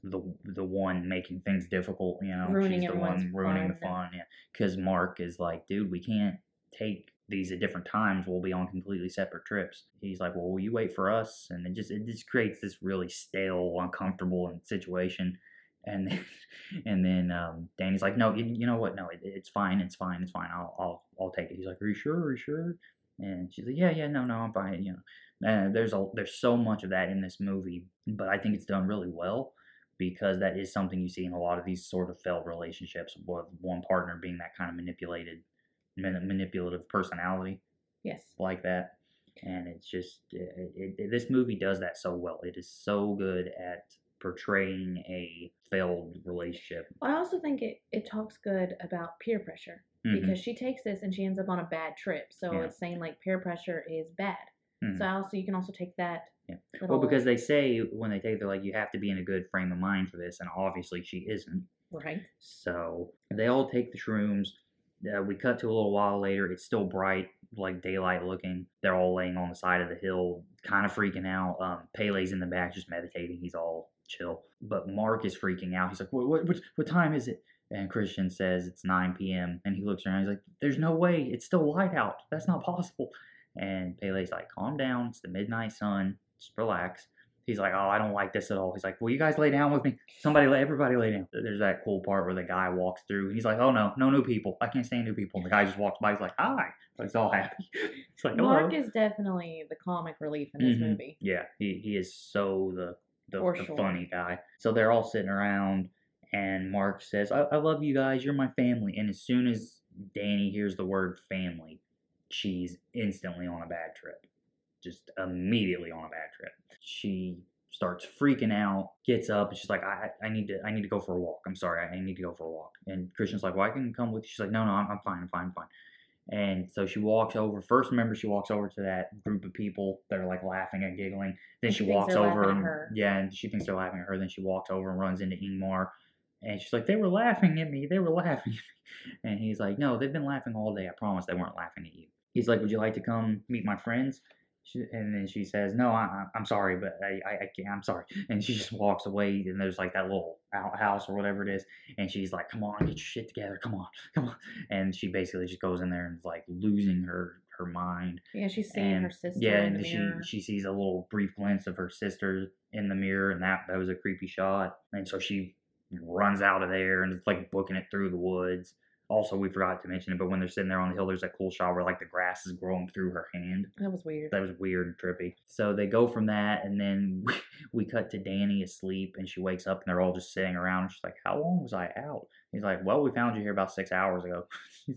the 0.03 0.21
the 0.45 0.63
one 0.63 1.07
making 1.07 1.41
things 1.41 1.67
difficult. 1.67 2.19
You 2.21 2.35
know, 2.35 2.47
Ruining 2.49 2.81
she's 2.81 2.89
the 2.89 2.95
one 2.95 3.31
ruining 3.33 3.67
the 3.67 3.75
fun. 3.75 3.91
fun. 3.91 4.09
Yeah, 4.15 4.23
because 4.51 4.77
Mark 4.77 5.19
is 5.19 5.39
like, 5.39 5.67
dude, 5.67 5.91
we 5.91 5.99
can't 5.99 6.35
take 6.77 7.11
these 7.27 7.51
at 7.51 7.59
different 7.59 7.87
times. 7.87 8.25
We'll 8.27 8.41
be 8.41 8.53
on 8.53 8.67
completely 8.67 9.09
separate 9.09 9.45
trips. 9.45 9.83
He's 10.01 10.19
like, 10.19 10.35
well, 10.35 10.49
will 10.49 10.59
you 10.59 10.71
wait 10.71 10.95
for 10.95 11.11
us? 11.11 11.47
And 11.49 11.65
it 11.67 11.73
just 11.73 11.91
it 11.91 12.05
just 12.05 12.27
creates 12.29 12.59
this 12.61 12.77
really 12.81 13.09
stale, 13.09 13.75
uncomfortable 13.79 14.59
situation. 14.63 15.37
And 15.85 16.07
then, 16.07 16.25
and 16.85 17.05
then 17.05 17.31
um, 17.31 17.69
Danny's 17.77 18.01
like, 18.01 18.17
no, 18.17 18.33
you, 18.33 18.45
you 18.45 18.65
know 18.65 18.77
what? 18.77 18.95
No, 18.95 19.07
it, 19.09 19.19
it's 19.21 19.49
fine. 19.49 19.79
It's 19.79 19.95
fine. 19.95 20.21
It's 20.21 20.31
fine. 20.31 20.49
I'll, 20.53 20.75
I'll 20.79 21.03
I'll 21.19 21.31
take 21.31 21.51
it. 21.51 21.57
He's 21.57 21.65
like, 21.67 21.81
are 21.81 21.87
you 21.87 21.93
sure? 21.93 22.19
Are 22.19 22.31
you 22.31 22.37
sure? 22.37 22.75
And 23.19 23.53
she's 23.53 23.65
like, 23.65 23.75
yeah, 23.77 23.91
yeah, 23.91 24.07
no, 24.07 24.25
no, 24.25 24.35
I'm 24.35 24.53
fine. 24.53 24.83
You 24.83 24.93
know, 25.41 25.49
uh, 25.49 25.71
there's 25.71 25.93
a 25.93 26.05
there's 26.13 26.39
so 26.39 26.55
much 26.57 26.83
of 26.83 26.91
that 26.91 27.09
in 27.09 27.21
this 27.21 27.39
movie, 27.39 27.85
but 28.07 28.29
I 28.29 28.37
think 28.37 28.55
it's 28.55 28.65
done 28.65 28.87
really 28.87 29.09
well 29.09 29.53
because 29.97 30.39
that 30.39 30.57
is 30.57 30.71
something 30.71 30.99
you 31.01 31.09
see 31.09 31.25
in 31.25 31.33
a 31.33 31.39
lot 31.39 31.59
of 31.59 31.65
these 31.65 31.85
sort 31.85 32.09
of 32.09 32.21
failed 32.21 32.45
relationships, 32.45 33.17
with 33.25 33.45
one 33.59 33.81
partner 33.81 34.17
being 34.21 34.37
that 34.37 34.55
kind 34.57 34.69
of 34.69 34.75
manipulated, 34.77 35.43
manipulative 35.97 36.87
personality 36.87 37.61
yes, 38.03 38.23
like 38.39 38.63
that. 38.63 38.91
And 39.43 39.67
it's 39.67 39.89
just 39.89 40.21
it, 40.31 40.95
it- 40.97 41.11
this 41.11 41.29
movie 41.29 41.55
does 41.55 41.79
that 41.81 41.97
so 41.97 42.15
well. 42.15 42.39
It 42.43 42.55
is 42.57 42.69
so 42.71 43.15
good 43.15 43.47
at 43.47 43.83
portraying 44.21 44.97
a 45.07 45.51
failed 45.71 46.17
relationship. 46.25 46.87
I 47.01 47.13
also 47.13 47.39
think 47.39 47.61
it 47.61 47.81
it 47.91 48.07
talks 48.09 48.37
good 48.37 48.75
about 48.81 49.19
peer 49.19 49.39
pressure 49.39 49.83
Mhm. 50.05 50.21
because 50.21 50.39
she 50.39 50.55
takes 50.55 50.83
this 50.83 51.03
and 51.03 51.13
she 51.13 51.25
ends 51.25 51.39
up 51.39 51.49
on 51.49 51.59
a 51.59 51.65
bad 51.65 51.97
trip. 51.97 52.31
So 52.31 52.51
Yeah. 52.51 52.63
it's 52.65 52.77
saying 52.77 52.99
like 52.99 53.19
peer 53.21 53.39
pressure 53.39 53.83
is 53.89 54.09
bad. 54.11 54.37
Mhm. 54.83 54.97
So 54.97 55.05
also 55.05 55.37
you 55.37 55.45
can 55.45 55.55
also 55.55 55.73
take 55.73 55.95
that. 55.97 56.29
Yeah. 56.47 56.55
Well, 56.87 56.99
because 56.99 57.23
they 57.25 57.37
say 57.37 57.79
when 57.79 58.09
they 58.09 58.19
take, 58.19 58.39
they're 58.39 58.47
like, 58.47 58.63
you 58.63 58.73
have 58.73 58.91
to 58.91 58.97
be 58.97 59.11
in 59.11 59.19
a 59.19 59.23
good 59.23 59.47
frame 59.51 59.71
of 59.71 59.77
mind 59.77 60.09
for 60.09 60.17
this, 60.17 60.39
and 60.39 60.49
obviously 60.55 61.03
she 61.03 61.27
isn't. 61.29 61.67
right. 61.91 62.21
So 62.37 63.13
they 63.31 63.47
all 63.47 63.67
take 63.69 63.91
the 63.91 63.97
shrooms. 63.97 64.49
Uh, 65.11 65.23
we 65.23 65.33
cut 65.35 65.57
to 65.59 65.65
a 65.67 65.73
little 65.73 65.91
while 65.91 66.19
later. 66.19 66.51
It's 66.51 66.63
still 66.63 66.85
bright, 66.85 67.29
like 67.55 67.81
daylight 67.81 68.23
looking. 68.25 68.67
They're 68.81 68.93
all 68.95 69.15
laying 69.15 69.37
on 69.37 69.49
the 69.49 69.55
side 69.55 69.81
of 69.81 69.89
the 69.89 69.95
hill, 69.95 70.45
kind 70.63 70.85
of 70.85 70.93
freaking 70.93 71.25
out. 71.25 71.57
Um, 71.61 71.87
Pelle's 71.95 72.31
in 72.31 72.39
the 72.39 72.45
back, 72.45 72.73
just 72.73 72.89
meditating. 72.91 73.39
He's 73.41 73.55
all 73.55 73.91
chill. 74.09 74.41
But 74.61 74.89
Mark 74.89 75.23
is 75.25 75.37
freaking 75.37 75.75
out. 75.75 75.89
He's 75.89 75.99
like, 76.01 76.11
what, 76.11 76.27
what, 76.27 76.45
what, 76.47 76.57
what 76.75 76.87
time 76.87 77.13
is 77.13 77.27
it? 77.29 77.41
And 77.71 77.89
Christian 77.89 78.29
says 78.29 78.67
it's 78.67 78.83
9 78.83 79.15
p.m. 79.17 79.61
And 79.63 79.75
he 79.75 79.83
looks 79.85 80.05
around. 80.05 80.21
He's 80.21 80.29
like, 80.29 80.41
there's 80.61 80.77
no 80.79 80.93
way. 80.95 81.29
It's 81.31 81.45
still 81.45 81.71
light 81.73 81.93
out. 81.95 82.15
That's 82.31 82.47
not 82.47 82.63
possible. 82.63 83.11
And 83.55 83.97
Pelle's 83.99 84.31
like, 84.31 84.49
calm 84.49 84.75
down. 84.75 85.07
It's 85.07 85.21
the 85.21 85.27
midnight 85.29 85.71
sun. 85.71 86.17
Just 86.39 86.51
relax. 86.57 87.07
He's 87.45 87.57
like, 87.59 87.73
oh, 87.75 87.89
I 87.89 87.97
don't 87.97 88.13
like 88.13 88.31
this 88.31 88.51
at 88.51 88.57
all. 88.57 88.73
He's 88.73 88.83
like, 88.83 89.01
will 89.01 89.09
you 89.09 89.17
guys 89.17 89.37
lay 89.39 89.49
down 89.49 89.71
with 89.71 89.83
me? 89.83 89.97
Somebody, 90.19 90.45
lay, 90.47 90.61
everybody 90.61 90.95
lay 90.97 91.11
down. 91.11 91.27
There's 91.33 91.59
that 91.59 91.83
cool 91.83 92.01
part 92.01 92.25
where 92.25 92.35
the 92.35 92.43
guy 92.43 92.69
walks 92.69 93.01
through. 93.07 93.33
He's 93.33 93.43
like, 93.45 93.57
oh 93.57 93.71
no, 93.71 93.91
no 93.97 94.11
new 94.11 94.21
people. 94.23 94.57
I 94.61 94.67
can't 94.67 94.85
stand 94.85 95.05
new 95.05 95.15
people. 95.15 95.39
And 95.39 95.45
the 95.47 95.49
guy 95.49 95.65
just 95.65 95.77
walks 95.77 95.97
by. 95.99 96.11
He's 96.11 96.21
like, 96.21 96.33
hi. 96.37 96.67
So 96.97 97.03
he's 97.03 97.15
all 97.15 97.31
happy. 97.31 97.55
It's 98.13 98.23
like, 98.25 98.35
hello. 98.35 98.49
Mark 98.49 98.73
is 98.73 98.89
definitely 98.93 99.63
the 99.69 99.77
comic 99.77 100.15
relief 100.19 100.49
in 100.53 100.59
this 100.65 100.77
Mhm. 100.77 100.89
movie. 100.91 101.17
Yeah, 101.21 101.43
he, 101.57 101.79
he 101.83 101.95
is 101.95 102.13
so 102.13 102.71
the 102.75 102.95
the, 103.31 103.39
the 103.39 103.65
sure. 103.65 103.77
funny 103.77 104.07
guy. 104.11 104.39
So 104.57 104.71
they're 104.71 104.91
all 104.91 105.03
sitting 105.03 105.29
around, 105.29 105.89
and 106.33 106.71
Mark 106.71 107.01
says, 107.01 107.31
I, 107.31 107.41
"I 107.43 107.57
love 107.57 107.83
you 107.83 107.93
guys. 107.93 108.23
You're 108.23 108.33
my 108.33 108.49
family." 108.49 108.95
And 108.97 109.09
as 109.09 109.21
soon 109.21 109.47
as 109.47 109.77
Danny 110.13 110.49
hears 110.49 110.75
the 110.75 110.85
word 110.85 111.19
family, 111.29 111.79
she's 112.29 112.77
instantly 112.93 113.47
on 113.47 113.63
a 113.63 113.67
bad 113.67 113.95
trip. 113.95 114.25
Just 114.83 115.11
immediately 115.17 115.91
on 115.91 116.05
a 116.05 116.09
bad 116.09 116.31
trip. 116.37 116.51
She 116.79 117.39
starts 117.71 118.05
freaking 118.19 118.53
out, 118.53 118.91
gets 119.05 119.29
up, 119.29 119.49
and 119.49 119.57
she's 119.57 119.69
like, 119.69 119.83
I, 119.83 120.09
I 120.23 120.29
need 120.29 120.47
to 120.47 120.59
I 120.65 120.71
need 120.71 120.81
to 120.81 120.87
go 120.87 120.99
for 120.99 121.15
a 121.15 121.19
walk. 121.19 121.41
I'm 121.47 121.55
sorry, 121.55 121.85
I 121.85 121.99
need 121.99 122.15
to 122.15 122.21
go 122.21 122.33
for 122.33 122.45
a 122.45 122.51
walk. 122.51 122.73
And 122.87 123.13
Christian's 123.15 123.43
like, 123.43 123.55
Well, 123.55 123.67
I 123.67 123.71
can 123.71 123.93
come 123.93 124.11
with 124.11 124.23
you. 124.23 124.29
She's 124.29 124.39
like, 124.39 124.51
No, 124.51 124.65
no, 124.65 124.71
I'm, 124.71 124.87
I'm 124.91 124.99
fine, 124.99 125.19
I'm 125.21 125.27
fine, 125.27 125.45
I'm 125.45 125.51
fine. 125.51 125.67
And 126.31 126.67
so 126.71 126.85
she 126.85 126.99
walks 126.99 127.35
over. 127.35 127.61
First, 127.61 127.89
remember, 127.89 128.13
she 128.13 128.27
walks 128.27 128.51
over 128.51 128.67
to 128.69 128.81
that 128.81 129.23
group 129.23 129.45
of 129.45 129.53
people 129.53 130.01
that 130.09 130.19
are 130.19 130.27
like 130.27 130.43
laughing 130.43 130.83
and 130.83 130.95
giggling. 130.95 131.35
Then 131.61 131.71
she 131.71 131.85
she 131.85 131.91
walks 131.91 132.13
over 132.13 132.49
and 132.51 132.95
yeah, 132.95 133.17
and 133.17 133.33
she 133.33 133.49
thinks 133.49 133.65
they're 133.65 133.75
laughing 133.75 133.99
at 133.99 134.05
her. 134.07 134.17
Then 134.17 134.29
she 134.29 134.41
walks 134.41 134.69
over 134.69 134.91
and 134.91 134.99
runs 134.99 135.21
into 135.21 135.35
Ingmar, 135.37 135.89
and 136.43 136.61
she's 136.61 136.71
like, 136.71 136.85
"They 136.85 136.97
were 136.97 137.07
laughing 137.07 137.59
at 137.59 137.71
me. 137.71 137.87
They 137.87 137.99
were 137.99 138.11
laughing." 138.11 138.53
at 138.53 138.57
me." 138.57 138.59
And 139.23 139.39
he's 139.39 139.59
like, 139.59 139.77
"No, 139.77 139.97
they've 139.97 140.11
been 140.11 140.25
laughing 140.25 140.55
all 140.55 140.73
day. 140.73 140.87
I 140.87 140.91
promise 140.97 141.25
they 141.25 141.35
weren't 141.35 141.55
laughing 141.55 141.85
at 141.85 141.93
you." 141.93 142.07
He's 142.33 142.47
like, 142.47 142.59
"Would 142.61 142.71
you 142.71 142.77
like 142.77 142.95
to 142.95 143.01
come 143.01 143.41
meet 143.47 143.65
my 143.65 143.77
friends?" 143.77 144.21
She, 144.63 144.83
and 144.91 145.15
then 145.15 145.25
she 145.27 145.43
says, 145.45 145.73
"No, 145.73 145.89
I, 145.89 146.03
I- 146.03 146.25
I'm 146.35 146.45
sorry, 146.45 146.77
but 146.77 146.99
I, 147.03 147.19
I, 147.27 147.33
I 147.35 147.49
can't. 147.55 147.69
I'm 147.73 147.83
sorry." 147.83 148.05
And 148.29 148.43
she 148.43 148.53
just 148.55 148.71
walks 148.71 149.05
away. 149.07 149.43
And 149.47 149.59
there's 149.59 149.77
like 149.79 149.93
that 149.93 150.03
little 150.03 150.39
outhouse 150.53 151.09
or 151.09 151.15
whatever 151.15 151.47
it 151.47 151.53
is, 151.53 151.63
and 151.97 152.09
she's 152.11 152.31
like, 152.31 152.49
"Come 152.49 152.63
on, 152.63 152.77
get 152.81 152.89
your 152.89 152.97
shit 152.97 153.27
together. 153.27 153.59
Come 153.61 153.75
on, 153.75 153.87
come 154.15 154.25
on." 154.25 154.35
And 154.69 154.95
she 154.95 155.07
basically 155.07 155.47
just 155.47 155.61
goes 155.61 155.81
in 155.81 155.89
there 155.89 156.05
and 156.05 156.17
is 156.17 156.25
like 156.25 156.43
losing 156.47 157.01
her 157.03 157.41
her 157.57 157.65
mind. 157.65 158.21
Yeah, 158.33 158.47
she's 158.47 158.71
seeing 158.71 158.85
And 158.93 159.03
her 159.05 159.11
sister 159.11 159.39
yeah, 159.41 159.61
and 159.61 159.85
she 159.85 159.97
mirror. 159.97 160.21
she 160.23 160.39
sees 160.39 160.65
a 160.65 160.69
little 160.71 161.07
brief 161.11 161.31
glimpse 161.35 161.65
of 161.67 161.75
her 161.77 161.89
sister 161.89 162.51
in 162.71 162.87
the 162.89 162.95
mirror, 162.95 163.31
and 163.31 163.41
that 163.41 163.61
that 163.69 163.77
was 163.77 163.89
a 163.89 163.95
creepy 163.95 164.27
shot. 164.27 164.77
And 164.93 165.07
so 165.07 165.17
she 165.19 165.55
runs 165.91 166.41
out 166.43 166.61
of 166.61 166.69
there 166.69 167.01
and 167.01 167.11
it's 167.13 167.25
like 167.25 167.49
booking 167.49 167.75
it 167.75 167.85
through 167.89 168.11
the 168.11 168.17
woods. 168.17 168.75
Also, 169.09 169.35
we 169.35 169.49
forgot 169.49 169.81
to 169.81 169.87
mention 169.87 170.13
it, 170.13 170.19
but 170.19 170.29
when 170.29 170.39
they're 170.39 170.47
sitting 170.47 170.69
there 170.69 170.79
on 170.79 170.89
the 170.89 170.95
hill, 170.95 171.07
there's 171.07 171.21
that 171.21 171.35
cool 171.35 171.49
shot 171.49 171.73
where 171.73 171.83
like 171.83 171.97
the 171.97 172.05
grass 172.05 172.45
is 172.45 172.53
growing 172.53 172.87
through 172.93 173.09
her 173.09 173.27
hand. 173.33 173.65
that 173.77 173.91
was 173.91 174.05
weird. 174.05 174.29
That 174.31 174.41
was 174.41 174.51
weird 174.59 174.85
and 174.85 174.95
trippy. 174.97 175.33
So 175.47 175.73
they 175.73 175.87
go 175.87 176.07
from 176.07 176.27
that, 176.27 176.63
and 176.63 176.79
then 176.79 177.23
we, 177.25 177.33
we 177.73 177.85
cut 177.85 178.11
to 178.11 178.19
Danny 178.19 178.61
asleep, 178.61 179.15
and 179.17 179.27
she 179.27 179.41
wakes 179.41 179.65
up, 179.65 179.79
and 179.81 179.85
they're 179.87 179.99
all 179.99 180.13
just 180.13 180.31
sitting 180.31 180.55
around. 180.55 180.83
And 180.83 180.91
she's 180.91 181.03
like, 181.03 181.15
"How 181.25 181.39
long 181.41 181.63
was 181.63 181.73
I 181.73 181.91
out?" 181.97 182.27
He's 182.51 182.61
like, 182.63 182.85
"Well, 182.85 183.01
we 183.01 183.11
found 183.11 183.35
you 183.35 183.41
here 183.41 183.51
about 183.51 183.73
six 183.73 183.91
hours 183.91 184.25
ago." 184.25 184.45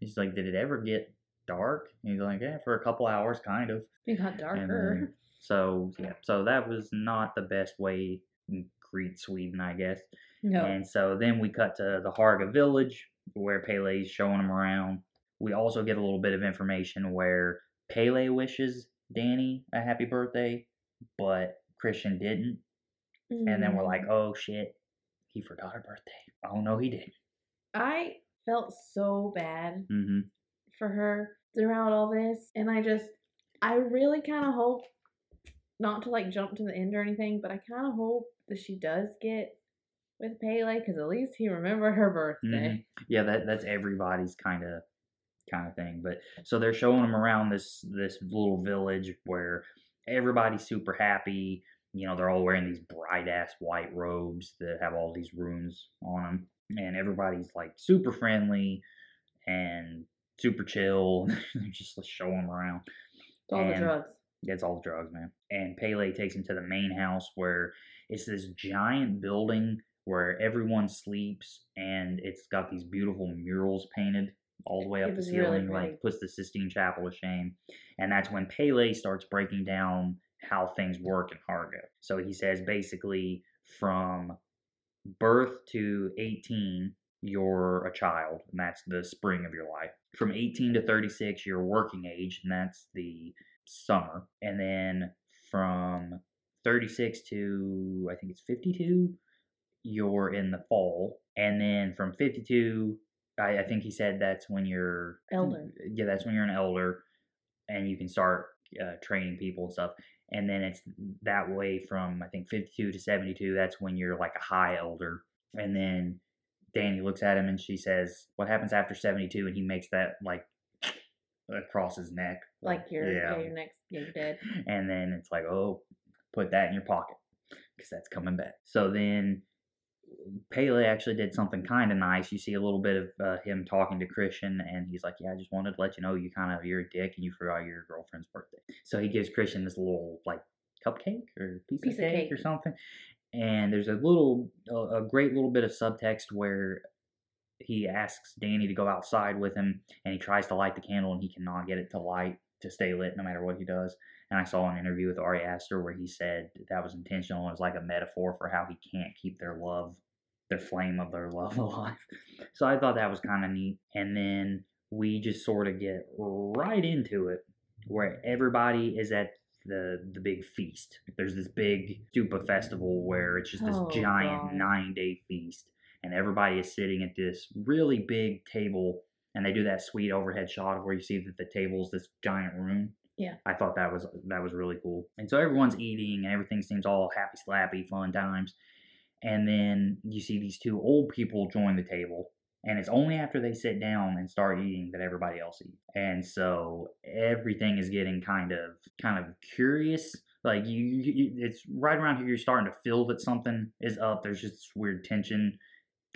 she's 0.00 0.16
like, 0.16 0.34
"Did 0.34 0.46
it 0.46 0.54
ever 0.56 0.78
get 0.78 1.14
dark?" 1.46 1.90
And 2.02 2.12
he's 2.12 2.20
like, 2.22 2.40
"Yeah, 2.40 2.58
for 2.64 2.74
a 2.74 2.82
couple 2.82 3.06
hours, 3.06 3.38
kind 3.44 3.70
of." 3.70 3.84
It 4.06 4.18
got 4.18 4.38
darker. 4.38 4.66
then- 4.66 5.14
so 5.40 5.92
yeah, 5.98 6.12
so 6.22 6.44
that 6.44 6.68
was 6.68 6.88
not 6.92 7.34
the 7.34 7.42
best 7.42 7.78
way 7.78 8.20
mm, 8.50 8.54
in 8.54 8.66
Crete, 8.80 9.18
Sweden, 9.18 9.60
I 9.60 9.72
guess. 9.72 10.00
no. 10.42 10.64
And 10.64 10.86
so 10.86 11.16
then 11.18 11.38
we 11.40 11.48
cut 11.48 11.74
to 11.76 12.00
the 12.02 12.12
Harga 12.12 12.52
village 12.52 13.08
where 13.34 13.60
Pelle's 13.62 14.08
showing 14.10 14.38
them 14.38 14.50
around. 14.50 15.00
We 15.40 15.52
also 15.52 15.82
get 15.82 15.96
a 15.96 16.00
little 16.00 16.20
bit 16.20 16.32
of 16.34 16.42
information 16.42 17.12
where 17.12 17.60
Pelle 17.90 18.32
wishes 18.32 18.88
Danny 19.14 19.64
a 19.74 19.80
happy 19.80 20.04
birthday, 20.04 20.66
but 21.18 21.54
Christian 21.80 22.18
didn't. 22.18 22.58
And 23.30 23.62
then 23.62 23.74
we're 23.74 23.84
like, 23.84 24.02
Mm. 24.02 24.10
oh 24.10 24.34
shit, 24.34 24.74
he 25.32 25.40
forgot 25.42 25.72
her 25.72 25.80
birthday. 25.86 26.12
Oh 26.46 26.60
no, 26.60 26.76
he 26.78 26.90
didn't. 26.90 27.14
I 27.74 28.16
felt 28.44 28.74
so 28.92 29.32
bad 29.34 29.86
hmm 29.88 30.20
for 30.78 30.88
her 30.88 31.36
throughout 31.56 31.92
all 31.92 32.10
this, 32.10 32.50
and 32.54 32.70
I 32.70 32.82
just, 32.82 33.04
I 33.62 33.74
really 33.74 34.20
kind 34.20 34.46
of 34.46 34.54
hope 34.54 34.82
not 35.80 36.02
to 36.02 36.10
like 36.10 36.30
jump 36.30 36.56
to 36.56 36.64
the 36.64 36.74
end 36.76 36.94
or 36.94 37.00
anything, 37.00 37.40
but 37.42 37.50
I 37.50 37.58
kind 37.70 37.86
of 37.86 37.94
hope 37.94 38.24
that 38.48 38.58
she 38.58 38.78
does 38.78 39.08
get 39.20 39.56
with 40.22 40.40
Pelle 40.40 40.78
because 40.78 40.96
at 40.96 41.08
least 41.08 41.34
he 41.36 41.48
remembered 41.48 41.92
her 41.92 42.10
birthday. 42.10 42.68
Mm-hmm. 42.68 43.04
Yeah, 43.08 43.24
that 43.24 43.46
that's 43.46 43.64
everybody's 43.64 44.36
kind 44.36 44.62
of 44.62 44.82
kind 45.50 45.66
of 45.66 45.74
thing. 45.74 46.00
But 46.02 46.18
so 46.44 46.58
they're 46.58 46.72
showing 46.72 47.04
him 47.04 47.16
around 47.16 47.50
this 47.50 47.84
this 47.90 48.18
little 48.22 48.62
village 48.62 49.12
where 49.26 49.64
everybody's 50.08 50.62
super 50.62 50.96
happy. 50.98 51.64
You 51.92 52.06
know, 52.06 52.16
they're 52.16 52.30
all 52.30 52.44
wearing 52.44 52.66
these 52.66 52.80
bright 52.80 53.28
ass 53.28 53.50
white 53.58 53.94
robes 53.94 54.54
that 54.60 54.78
have 54.80 54.94
all 54.94 55.12
these 55.12 55.34
runes 55.34 55.88
on 56.02 56.22
them, 56.22 56.46
and 56.78 56.96
everybody's 56.96 57.50
like 57.54 57.72
super 57.76 58.12
friendly 58.12 58.80
and 59.46 60.04
super 60.38 60.64
chill. 60.64 61.26
They're 61.54 61.70
just 61.72 61.98
showing 62.06 62.46
them 62.46 62.50
around. 62.50 62.80
It's 63.16 63.52
all 63.52 63.68
the 63.68 63.74
drugs. 63.74 64.06
Gets 64.44 64.62
all 64.62 64.76
the 64.76 64.88
drugs, 64.88 65.12
man. 65.12 65.30
And 65.50 65.76
Pelle 65.76 66.12
takes 66.12 66.34
him 66.34 66.44
to 66.44 66.54
the 66.54 66.62
main 66.62 66.90
house 66.96 67.30
where 67.34 67.74
it's 68.08 68.24
this 68.24 68.46
giant 68.56 69.20
building 69.20 69.78
where 70.04 70.40
everyone 70.40 70.88
sleeps, 70.88 71.64
and 71.76 72.20
it's 72.22 72.46
got 72.50 72.70
these 72.70 72.84
beautiful 72.84 73.32
murals 73.36 73.86
painted 73.94 74.32
all 74.64 74.82
the 74.82 74.88
way 74.88 75.02
up 75.02 75.10
the 75.10 75.16
was 75.16 75.30
really 75.30 75.58
ceiling, 75.58 75.68
like 75.68 76.00
puts 76.00 76.18
the 76.20 76.28
Sistine 76.28 76.70
Chapel 76.70 77.08
to 77.08 77.16
shame. 77.16 77.54
And 77.98 78.10
that's 78.10 78.30
when 78.30 78.46
Pelle 78.46 78.94
starts 78.94 79.24
breaking 79.24 79.64
down 79.64 80.16
how 80.48 80.72
things 80.76 80.98
work 81.00 81.32
in 81.32 81.38
Harga. 81.48 81.80
So 82.00 82.18
he 82.18 82.32
says 82.32 82.60
basically 82.66 83.42
from 83.78 84.36
birth 85.18 85.64
to 85.72 86.10
18, 86.18 86.92
you're 87.22 87.86
a 87.86 87.92
child, 87.92 88.40
and 88.50 88.58
that's 88.58 88.82
the 88.86 89.04
spring 89.04 89.44
of 89.46 89.54
your 89.54 89.68
life. 89.70 89.90
From 90.16 90.32
18 90.32 90.74
to 90.74 90.82
36, 90.82 91.46
you're 91.46 91.62
working 91.62 92.04
age, 92.04 92.40
and 92.42 92.52
that's 92.52 92.88
the 92.94 93.32
summer. 93.64 94.26
And 94.42 94.58
then 94.58 95.12
from 95.50 96.20
36 96.64 97.22
to, 97.30 98.08
I 98.10 98.16
think 98.16 98.32
it's 98.32 98.42
52, 98.46 99.12
you're 99.82 100.32
in 100.34 100.50
the 100.50 100.64
fall. 100.68 101.20
And 101.36 101.60
then 101.60 101.94
from 101.96 102.12
52, 102.14 102.96
I, 103.40 103.58
I 103.58 103.62
think 103.64 103.82
he 103.82 103.90
said 103.90 104.18
that's 104.20 104.48
when 104.50 104.66
you're 104.66 105.18
Elder. 105.32 105.70
Yeah, 105.92 106.04
that's 106.04 106.24
when 106.26 106.34
you're 106.34 106.44
an 106.44 106.50
elder, 106.50 107.02
and 107.68 107.88
you 107.88 107.96
can 107.96 108.08
start 108.08 108.46
uh, 108.82 108.92
training 109.02 109.38
people 109.38 109.64
and 109.64 109.72
stuff. 109.72 109.92
And 110.30 110.48
then 110.48 110.62
it's 110.62 110.80
that 111.22 111.50
way 111.50 111.84
from 111.88 112.22
I 112.22 112.28
think 112.28 112.48
52 112.48 112.92
to 112.92 112.98
72. 112.98 113.54
That's 113.54 113.80
when 113.80 113.96
you're 113.96 114.18
like 114.18 114.32
a 114.36 114.42
high 114.44 114.76
elder. 114.78 115.22
And 115.54 115.74
then 115.76 116.20
Danny 116.74 117.00
looks 117.02 117.22
at 117.22 117.36
him 117.36 117.48
and 117.48 117.60
she 117.60 117.76
says, 117.76 118.28
"What 118.36 118.48
happens 118.48 118.72
after 118.72 118.94
72?" 118.94 119.46
And 119.46 119.54
he 119.54 119.62
makes 119.62 119.88
that 119.92 120.14
like 120.24 120.44
across 121.50 121.96
his 121.96 122.12
neck, 122.12 122.40
Like 122.62 122.86
your 122.90 123.12
yeah. 123.12 123.36
Yeah. 123.36 123.42
your 123.42 123.52
next 123.54 123.74
yeah, 123.90 124.00
you're 124.00 124.12
dead. 124.12 124.38
and 124.66 124.88
then 124.88 125.14
it's 125.18 125.30
like, 125.30 125.44
"Oh, 125.44 125.82
put 126.32 126.50
that 126.52 126.68
in 126.68 126.74
your 126.74 126.84
pocket 126.84 127.16
because 127.76 127.90
that's 127.90 128.08
coming 128.08 128.36
back." 128.36 128.54
So 128.64 128.90
then 128.90 129.42
Pelle 130.52 130.84
actually 130.84 131.16
did 131.16 131.34
something 131.34 131.62
kind 131.64 131.90
of 131.92 131.98
nice. 131.98 132.32
You 132.32 132.38
see 132.38 132.54
a 132.54 132.60
little 132.60 132.80
bit 132.80 132.96
of 132.96 133.08
uh, 133.24 133.36
him 133.44 133.64
talking 133.68 133.98
to 134.00 134.06
Christian, 134.06 134.60
and 134.60 134.86
he's 134.90 135.02
like, 135.04 135.14
"Yeah, 135.20 135.32
I 135.32 135.36
just 135.36 135.52
wanted 135.52 135.72
to 135.72 135.80
let 135.80 135.96
you 135.96 136.02
know 136.02 136.14
you 136.14 136.30
kind 136.30 136.52
of 136.52 136.64
you're 136.64 136.80
a 136.80 136.90
dick 136.90 137.14
and 137.16 137.24
you 137.24 137.32
forgot 137.38 137.64
your 137.64 137.84
girlfriend's 137.88 138.28
birthday." 138.32 138.58
So 138.84 139.00
he 139.00 139.08
gives 139.08 139.28
Christian 139.30 139.64
this 139.64 139.76
little 139.76 140.20
like 140.26 140.40
cupcake 140.86 141.24
or 141.38 141.62
piece, 141.68 141.80
Piece 141.80 141.98
of, 141.98 142.04
of 142.04 142.10
cake 142.10 142.28
cake. 142.28 142.32
or 142.32 142.38
something. 142.38 142.72
And 143.34 143.72
there's 143.72 143.88
a 143.88 143.94
little, 143.94 144.50
a, 144.68 144.96
a 144.96 145.08
great 145.08 145.32
little 145.32 145.50
bit 145.50 145.64
of 145.64 145.70
subtext 145.70 146.24
where 146.32 146.82
he 147.58 147.88
asks 147.88 148.34
Danny 148.40 148.66
to 148.66 148.74
go 148.74 148.86
outside 148.88 149.38
with 149.38 149.54
him, 149.54 149.80
and 150.04 150.12
he 150.12 150.18
tries 150.18 150.46
to 150.48 150.54
light 150.54 150.74
the 150.74 150.82
candle, 150.82 151.12
and 151.12 151.22
he 151.22 151.32
cannot 151.32 151.66
get 151.66 151.78
it 151.78 151.90
to 151.92 151.98
light 151.98 152.36
to 152.60 152.70
stay 152.70 152.94
lit 152.94 153.16
no 153.16 153.22
matter 153.22 153.44
what 153.44 153.58
he 153.58 153.64
does. 153.64 153.96
And 154.32 154.40
I 154.40 154.44
saw 154.44 154.66
an 154.70 154.78
interview 154.78 155.08
with 155.08 155.18
Ari 155.18 155.42
Aster 155.42 155.82
where 155.82 155.92
he 155.92 156.06
said 156.06 156.48
that 156.70 156.82
was 156.82 156.94
intentional. 156.94 157.46
It 157.48 157.50
was 157.50 157.60
like 157.60 157.74
a 157.76 157.82
metaphor 157.82 158.34
for 158.38 158.48
how 158.48 158.66
he 158.66 158.78
can't 158.90 159.12
keep 159.20 159.38
their 159.38 159.58
love, 159.60 159.94
their 160.48 160.58
flame 160.58 161.00
of 161.00 161.12
their 161.12 161.30
love 161.34 161.58
alive. 161.58 161.98
So 162.54 162.66
I 162.66 162.78
thought 162.78 162.94
that 162.94 163.10
was 163.10 163.20
kind 163.20 163.44
of 163.44 163.50
neat. 163.50 163.76
And 163.94 164.16
then 164.16 164.64
we 164.90 165.20
just 165.20 165.44
sort 165.44 165.68
of 165.68 165.78
get 165.78 166.06
right 166.16 166.82
into 166.82 167.28
it 167.28 167.40
where 167.88 168.22
everybody 168.24 168.96
is 168.98 169.12
at 169.12 169.32
the 169.66 169.98
the 170.14 170.20
big 170.20 170.46
feast. 170.56 170.98
There's 171.18 171.34
this 171.34 171.48
big 171.48 172.00
stupa 172.16 172.46
festival 172.46 173.04
where 173.04 173.36
it's 173.36 173.50
just 173.50 173.66
this 173.66 173.76
Oh, 173.76 173.90
giant 173.90 174.42
God. 174.44 174.54
nine 174.54 174.94
day 174.94 175.20
feast, 175.28 175.66
and 176.02 176.14
everybody 176.14 176.58
is 176.58 176.74
sitting 176.74 177.02
at 177.02 177.14
this 177.16 177.48
really 177.66 177.98
big 177.98 178.46
table, 178.46 179.02
and 179.34 179.44
they 179.44 179.52
do 179.52 179.64
that 179.64 179.82
sweet 179.82 180.10
overhead 180.10 180.50
shot 180.50 180.82
where 180.84 180.94
you 180.94 181.02
see 181.02 181.18
that 181.18 181.36
the 181.36 181.44
table's 181.52 181.90
this 181.90 182.08
giant 182.24 182.54
room. 182.54 182.94
Yeah. 183.18 183.34
I 183.46 183.54
thought 183.54 183.76
that 183.76 183.92
was 183.92 184.06
that 184.28 184.42
was 184.42 184.52
really 184.52 184.76
cool. 184.82 185.06
And 185.18 185.28
so 185.28 185.38
everyone's 185.38 185.78
eating, 185.78 186.24
and 186.24 186.32
everything 186.32 186.62
seems 186.62 186.86
all 186.86 187.10
happy, 187.14 187.38
slappy, 187.48 187.88
fun 187.88 188.12
times. 188.12 188.54
And 189.22 189.46
then 189.46 189.98
you 190.02 190.20
see 190.20 190.40
these 190.40 190.58
two 190.58 190.80
old 190.80 191.10
people 191.10 191.48
join 191.52 191.76
the 191.76 191.84
table, 191.84 192.30
and 192.64 192.78
it's 192.78 192.88
only 192.88 193.16
after 193.16 193.40
they 193.40 193.52
sit 193.52 193.80
down 193.80 194.16
and 194.18 194.30
start 194.30 194.60
eating 194.60 194.90
that 194.92 195.00
everybody 195.00 195.40
else 195.40 195.60
eats. 195.64 195.84
And 195.94 196.24
so 196.24 196.88
everything 197.04 197.78
is 197.78 197.90
getting 197.90 198.20
kind 198.20 198.52
of 198.52 198.58
kind 199.00 199.18
of 199.18 199.26
curious. 199.54 200.14
Like 200.44 200.66
you, 200.66 200.84
you, 200.84 201.32
it's 201.36 201.62
right 201.72 201.96
around 201.96 202.16
here. 202.16 202.26
You're 202.26 202.38
starting 202.38 202.72
to 202.72 202.76
feel 202.82 203.06
that 203.06 203.20
something 203.20 203.70
is 203.80 203.98
up. 203.98 204.22
There's 204.24 204.40
just 204.40 204.54
this 204.54 204.70
weird 204.74 205.04
tension 205.04 205.56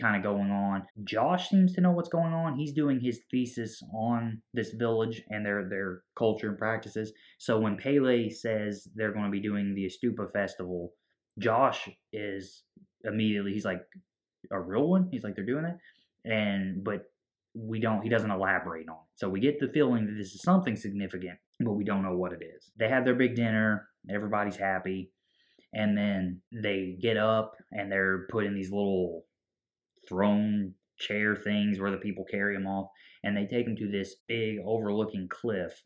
kind 0.00 0.16
of 0.16 0.22
going 0.22 0.50
on. 0.50 0.84
Josh 1.04 1.48
seems 1.48 1.72
to 1.74 1.80
know 1.80 1.92
what's 1.92 2.08
going 2.08 2.32
on. 2.32 2.56
He's 2.56 2.72
doing 2.72 3.00
his 3.00 3.20
thesis 3.30 3.82
on 3.94 4.42
this 4.52 4.72
village 4.72 5.22
and 5.30 5.44
their 5.44 5.68
their 5.68 6.02
culture 6.16 6.48
and 6.48 6.58
practices. 6.58 7.12
So 7.38 7.58
when 7.58 7.76
Pelle 7.76 8.30
says 8.30 8.88
they're 8.94 9.12
going 9.12 9.24
to 9.24 9.30
be 9.30 9.40
doing 9.40 9.74
the 9.74 9.86
Estupa 9.86 10.30
festival, 10.32 10.92
Josh 11.38 11.88
is 12.12 12.62
immediately 13.04 13.52
he's 13.52 13.64
like 13.64 13.82
a 14.50 14.60
real 14.60 14.88
one. 14.88 15.08
He's 15.10 15.24
like 15.24 15.34
they're 15.34 15.46
doing 15.46 15.64
it, 15.64 16.30
and 16.30 16.84
but 16.84 17.04
we 17.54 17.80
don't. 17.80 18.02
He 18.02 18.08
doesn't 18.08 18.30
elaborate 18.30 18.88
on 18.88 18.96
it. 18.96 19.16
So 19.16 19.28
we 19.28 19.40
get 19.40 19.60
the 19.60 19.68
feeling 19.68 20.06
that 20.06 20.14
this 20.16 20.34
is 20.34 20.42
something 20.42 20.76
significant, 20.76 21.38
but 21.60 21.72
we 21.72 21.84
don't 21.84 22.02
know 22.02 22.16
what 22.16 22.32
it 22.32 22.42
is. 22.42 22.70
They 22.78 22.88
have 22.88 23.04
their 23.04 23.14
big 23.14 23.34
dinner. 23.34 23.88
Everybody's 24.10 24.56
happy. 24.56 25.10
And 25.72 25.96
then 25.96 26.40
they 26.52 26.96
get 27.00 27.16
up 27.16 27.54
and 27.72 27.90
they're 27.90 28.26
put 28.30 28.44
in 28.44 28.54
these 28.54 28.70
little 28.70 29.24
throne 30.08 30.74
chair 30.98 31.36
things 31.36 31.78
where 31.78 31.90
the 31.90 31.96
people 31.98 32.24
carry 32.24 32.54
them 32.54 32.66
off. 32.66 32.88
And 33.24 33.36
they 33.36 33.46
take 33.46 33.66
them 33.66 33.76
to 33.76 33.88
this 33.88 34.16
big 34.28 34.58
overlooking 34.64 35.28
cliff 35.28 35.82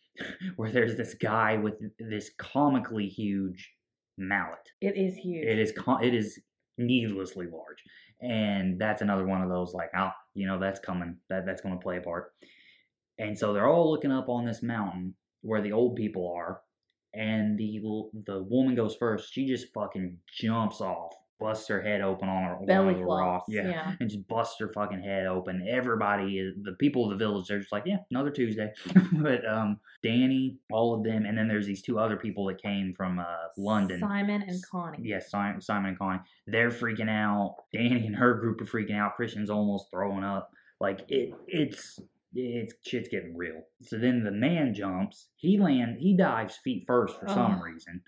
where 0.56 0.70
there's 0.70 0.96
this 0.96 1.14
guy 1.14 1.56
with 1.56 1.74
this 1.98 2.30
comically 2.38 3.08
huge 3.08 3.72
mallet. 4.18 4.70
It 4.80 4.96
is 4.96 5.16
huge. 5.16 5.46
It 5.46 5.58
is 5.58 5.72
co- 5.72 5.98
it 6.02 6.14
is 6.14 6.40
needlessly 6.78 7.46
large, 7.46 7.82
and 8.20 8.80
that's 8.80 9.02
another 9.02 9.26
one 9.26 9.42
of 9.42 9.48
those 9.48 9.74
like, 9.74 9.90
oh, 9.96 10.10
you 10.34 10.46
know, 10.46 10.58
that's 10.58 10.80
coming. 10.80 11.16
That 11.28 11.46
that's 11.46 11.62
going 11.62 11.74
to 11.78 11.82
play 11.82 11.98
a 11.98 12.02
part. 12.02 12.32
And 13.18 13.38
so 13.38 13.52
they're 13.52 13.68
all 13.68 13.90
looking 13.90 14.12
up 14.12 14.28
on 14.28 14.44
this 14.44 14.62
mountain, 14.62 15.14
where 15.42 15.60
the 15.62 15.72
old 15.72 15.96
people 15.96 16.32
are, 16.36 16.60
and 17.14 17.58
the 17.58 17.80
the 18.26 18.42
woman 18.42 18.74
goes 18.74 18.96
first. 18.96 19.32
She 19.32 19.46
just 19.46 19.72
fucking 19.74 20.18
jumps 20.38 20.80
off, 20.80 21.14
busts 21.38 21.68
her 21.68 21.82
head 21.82 22.00
open 22.00 22.28
on 22.28 22.44
her 22.44 22.66
Belly 22.66 22.94
the 22.94 23.00
flops. 23.00 23.20
rocks. 23.20 23.44
Yeah. 23.48 23.94
And 23.98 24.08
just 24.08 24.26
busts 24.28 24.56
her 24.60 24.72
fucking 24.72 25.02
head 25.02 25.26
open. 25.26 25.66
Everybody, 25.68 26.38
is 26.38 26.54
the 26.62 26.72
people 26.72 27.04
of 27.04 27.10
the 27.10 27.24
village, 27.24 27.48
they're 27.48 27.58
just 27.58 27.72
like, 27.72 27.84
yeah, 27.86 27.98
another 28.10 28.30
Tuesday. 28.30 28.72
but 29.12 29.46
um, 29.48 29.78
Danny, 30.02 30.58
all 30.70 30.94
of 30.94 31.04
them, 31.04 31.24
and 31.26 31.36
then 31.36 31.48
there's 31.48 31.66
these 31.66 31.82
two 31.82 31.98
other 31.98 32.16
people 32.16 32.46
that 32.46 32.62
came 32.62 32.94
from 32.96 33.18
uh, 33.18 33.24
London. 33.56 34.00
Simon 34.00 34.42
and 34.42 34.62
Connie. 34.70 34.98
Yes, 35.02 35.30
Simon, 35.30 35.60
Simon 35.60 35.90
and 35.90 35.98
Connie. 35.98 36.20
They're 36.46 36.70
freaking 36.70 37.10
out. 37.10 37.56
Danny 37.72 38.06
and 38.06 38.16
her 38.16 38.34
group 38.34 38.60
are 38.60 38.64
freaking 38.64 38.96
out. 38.96 39.16
Christian's 39.16 39.50
almost 39.50 39.90
throwing 39.90 40.24
up. 40.24 40.50
Like 40.80 41.04
it, 41.08 41.32
it's 41.46 42.00
it's 42.34 42.74
shit's 42.86 43.08
getting 43.08 43.36
real. 43.36 43.62
So 43.82 43.98
then 43.98 44.24
the 44.24 44.30
man 44.30 44.74
jumps. 44.74 45.28
He 45.36 45.58
land. 45.58 45.98
He 46.00 46.16
dives 46.16 46.56
feet 46.56 46.84
first 46.86 47.18
for 47.18 47.28
some 47.28 47.60
reason, 47.62 48.02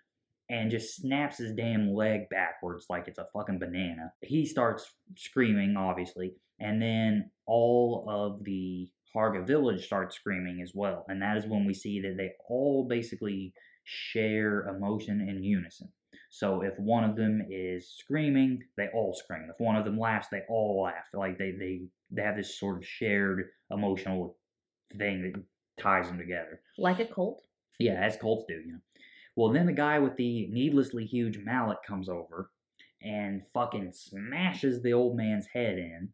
and 0.51 0.71
just 0.71 0.97
snaps 0.97 1.39
his 1.39 1.53
damn 1.55 1.93
leg 1.95 2.29
backwards 2.31 2.87
like 2.91 3.09
it's 3.09 3.19
a 3.19 3.27
fucking 3.33 3.59
banana. 3.59 4.13
He 4.21 4.45
starts 4.45 4.93
screaming, 5.17 5.77
obviously, 5.77 6.35
and 6.61 6.81
then 6.81 7.31
all 7.47 8.07
of 8.09 8.45
the 8.45 8.89
Harga 9.15 9.47
village 9.47 9.85
starts 9.87 10.17
screaming 10.17 10.61
as 10.63 10.73
well. 10.75 11.05
And 11.09 11.23
that 11.23 11.37
is 11.37 11.47
when 11.47 11.65
we 11.65 11.75
see 11.75 12.01
that 12.01 12.17
they 12.17 12.33
all 12.49 12.87
basically 12.89 13.55
share 13.85 14.67
emotion 14.69 15.21
in 15.21 15.43
unison. 15.43 15.89
So 16.31 16.63
if 16.63 16.77
one 16.79 17.05
of 17.05 17.15
them 17.15 17.47
is 17.49 17.95
screaming, 17.97 18.61
they 18.77 18.89
all 18.93 19.15
scream. 19.15 19.49
If 19.51 19.61
one 19.61 19.77
of 19.77 19.85
them 19.85 19.99
laughs, 19.99 20.29
they 20.33 20.43
all 20.49 20.83
laugh. 20.83 21.07
Like 21.13 21.39
they 21.39 21.53
they 21.53 21.83
they 22.11 22.23
have 22.23 22.37
this 22.37 22.59
sort 22.59 22.79
of 22.79 22.87
shared 22.87 23.45
emotional 23.71 24.37
thing 24.99 25.23
that 25.23 25.43
ties 25.81 26.09
them 26.09 26.19
together. 26.19 26.61
Like 26.77 26.99
a 26.99 27.07
cult. 27.07 27.43
Yeah, 27.79 27.95
as 27.95 28.17
cults 28.17 28.47
do, 28.49 28.55
you 28.55 28.73
know. 28.73 28.79
Well, 29.37 29.53
then 29.53 29.67
the 29.67 29.73
guy 29.73 29.99
with 29.99 30.17
the 30.17 30.47
needlessly 30.49 31.05
huge 31.05 31.39
mallet 31.39 31.79
comes 31.87 32.09
over 32.09 32.51
and 33.03 33.43
fucking 33.53 33.93
smashes 33.93 34.83
the 34.83 34.93
old 34.93 35.17
man's 35.17 35.47
head 35.53 35.79
in. 35.79 36.09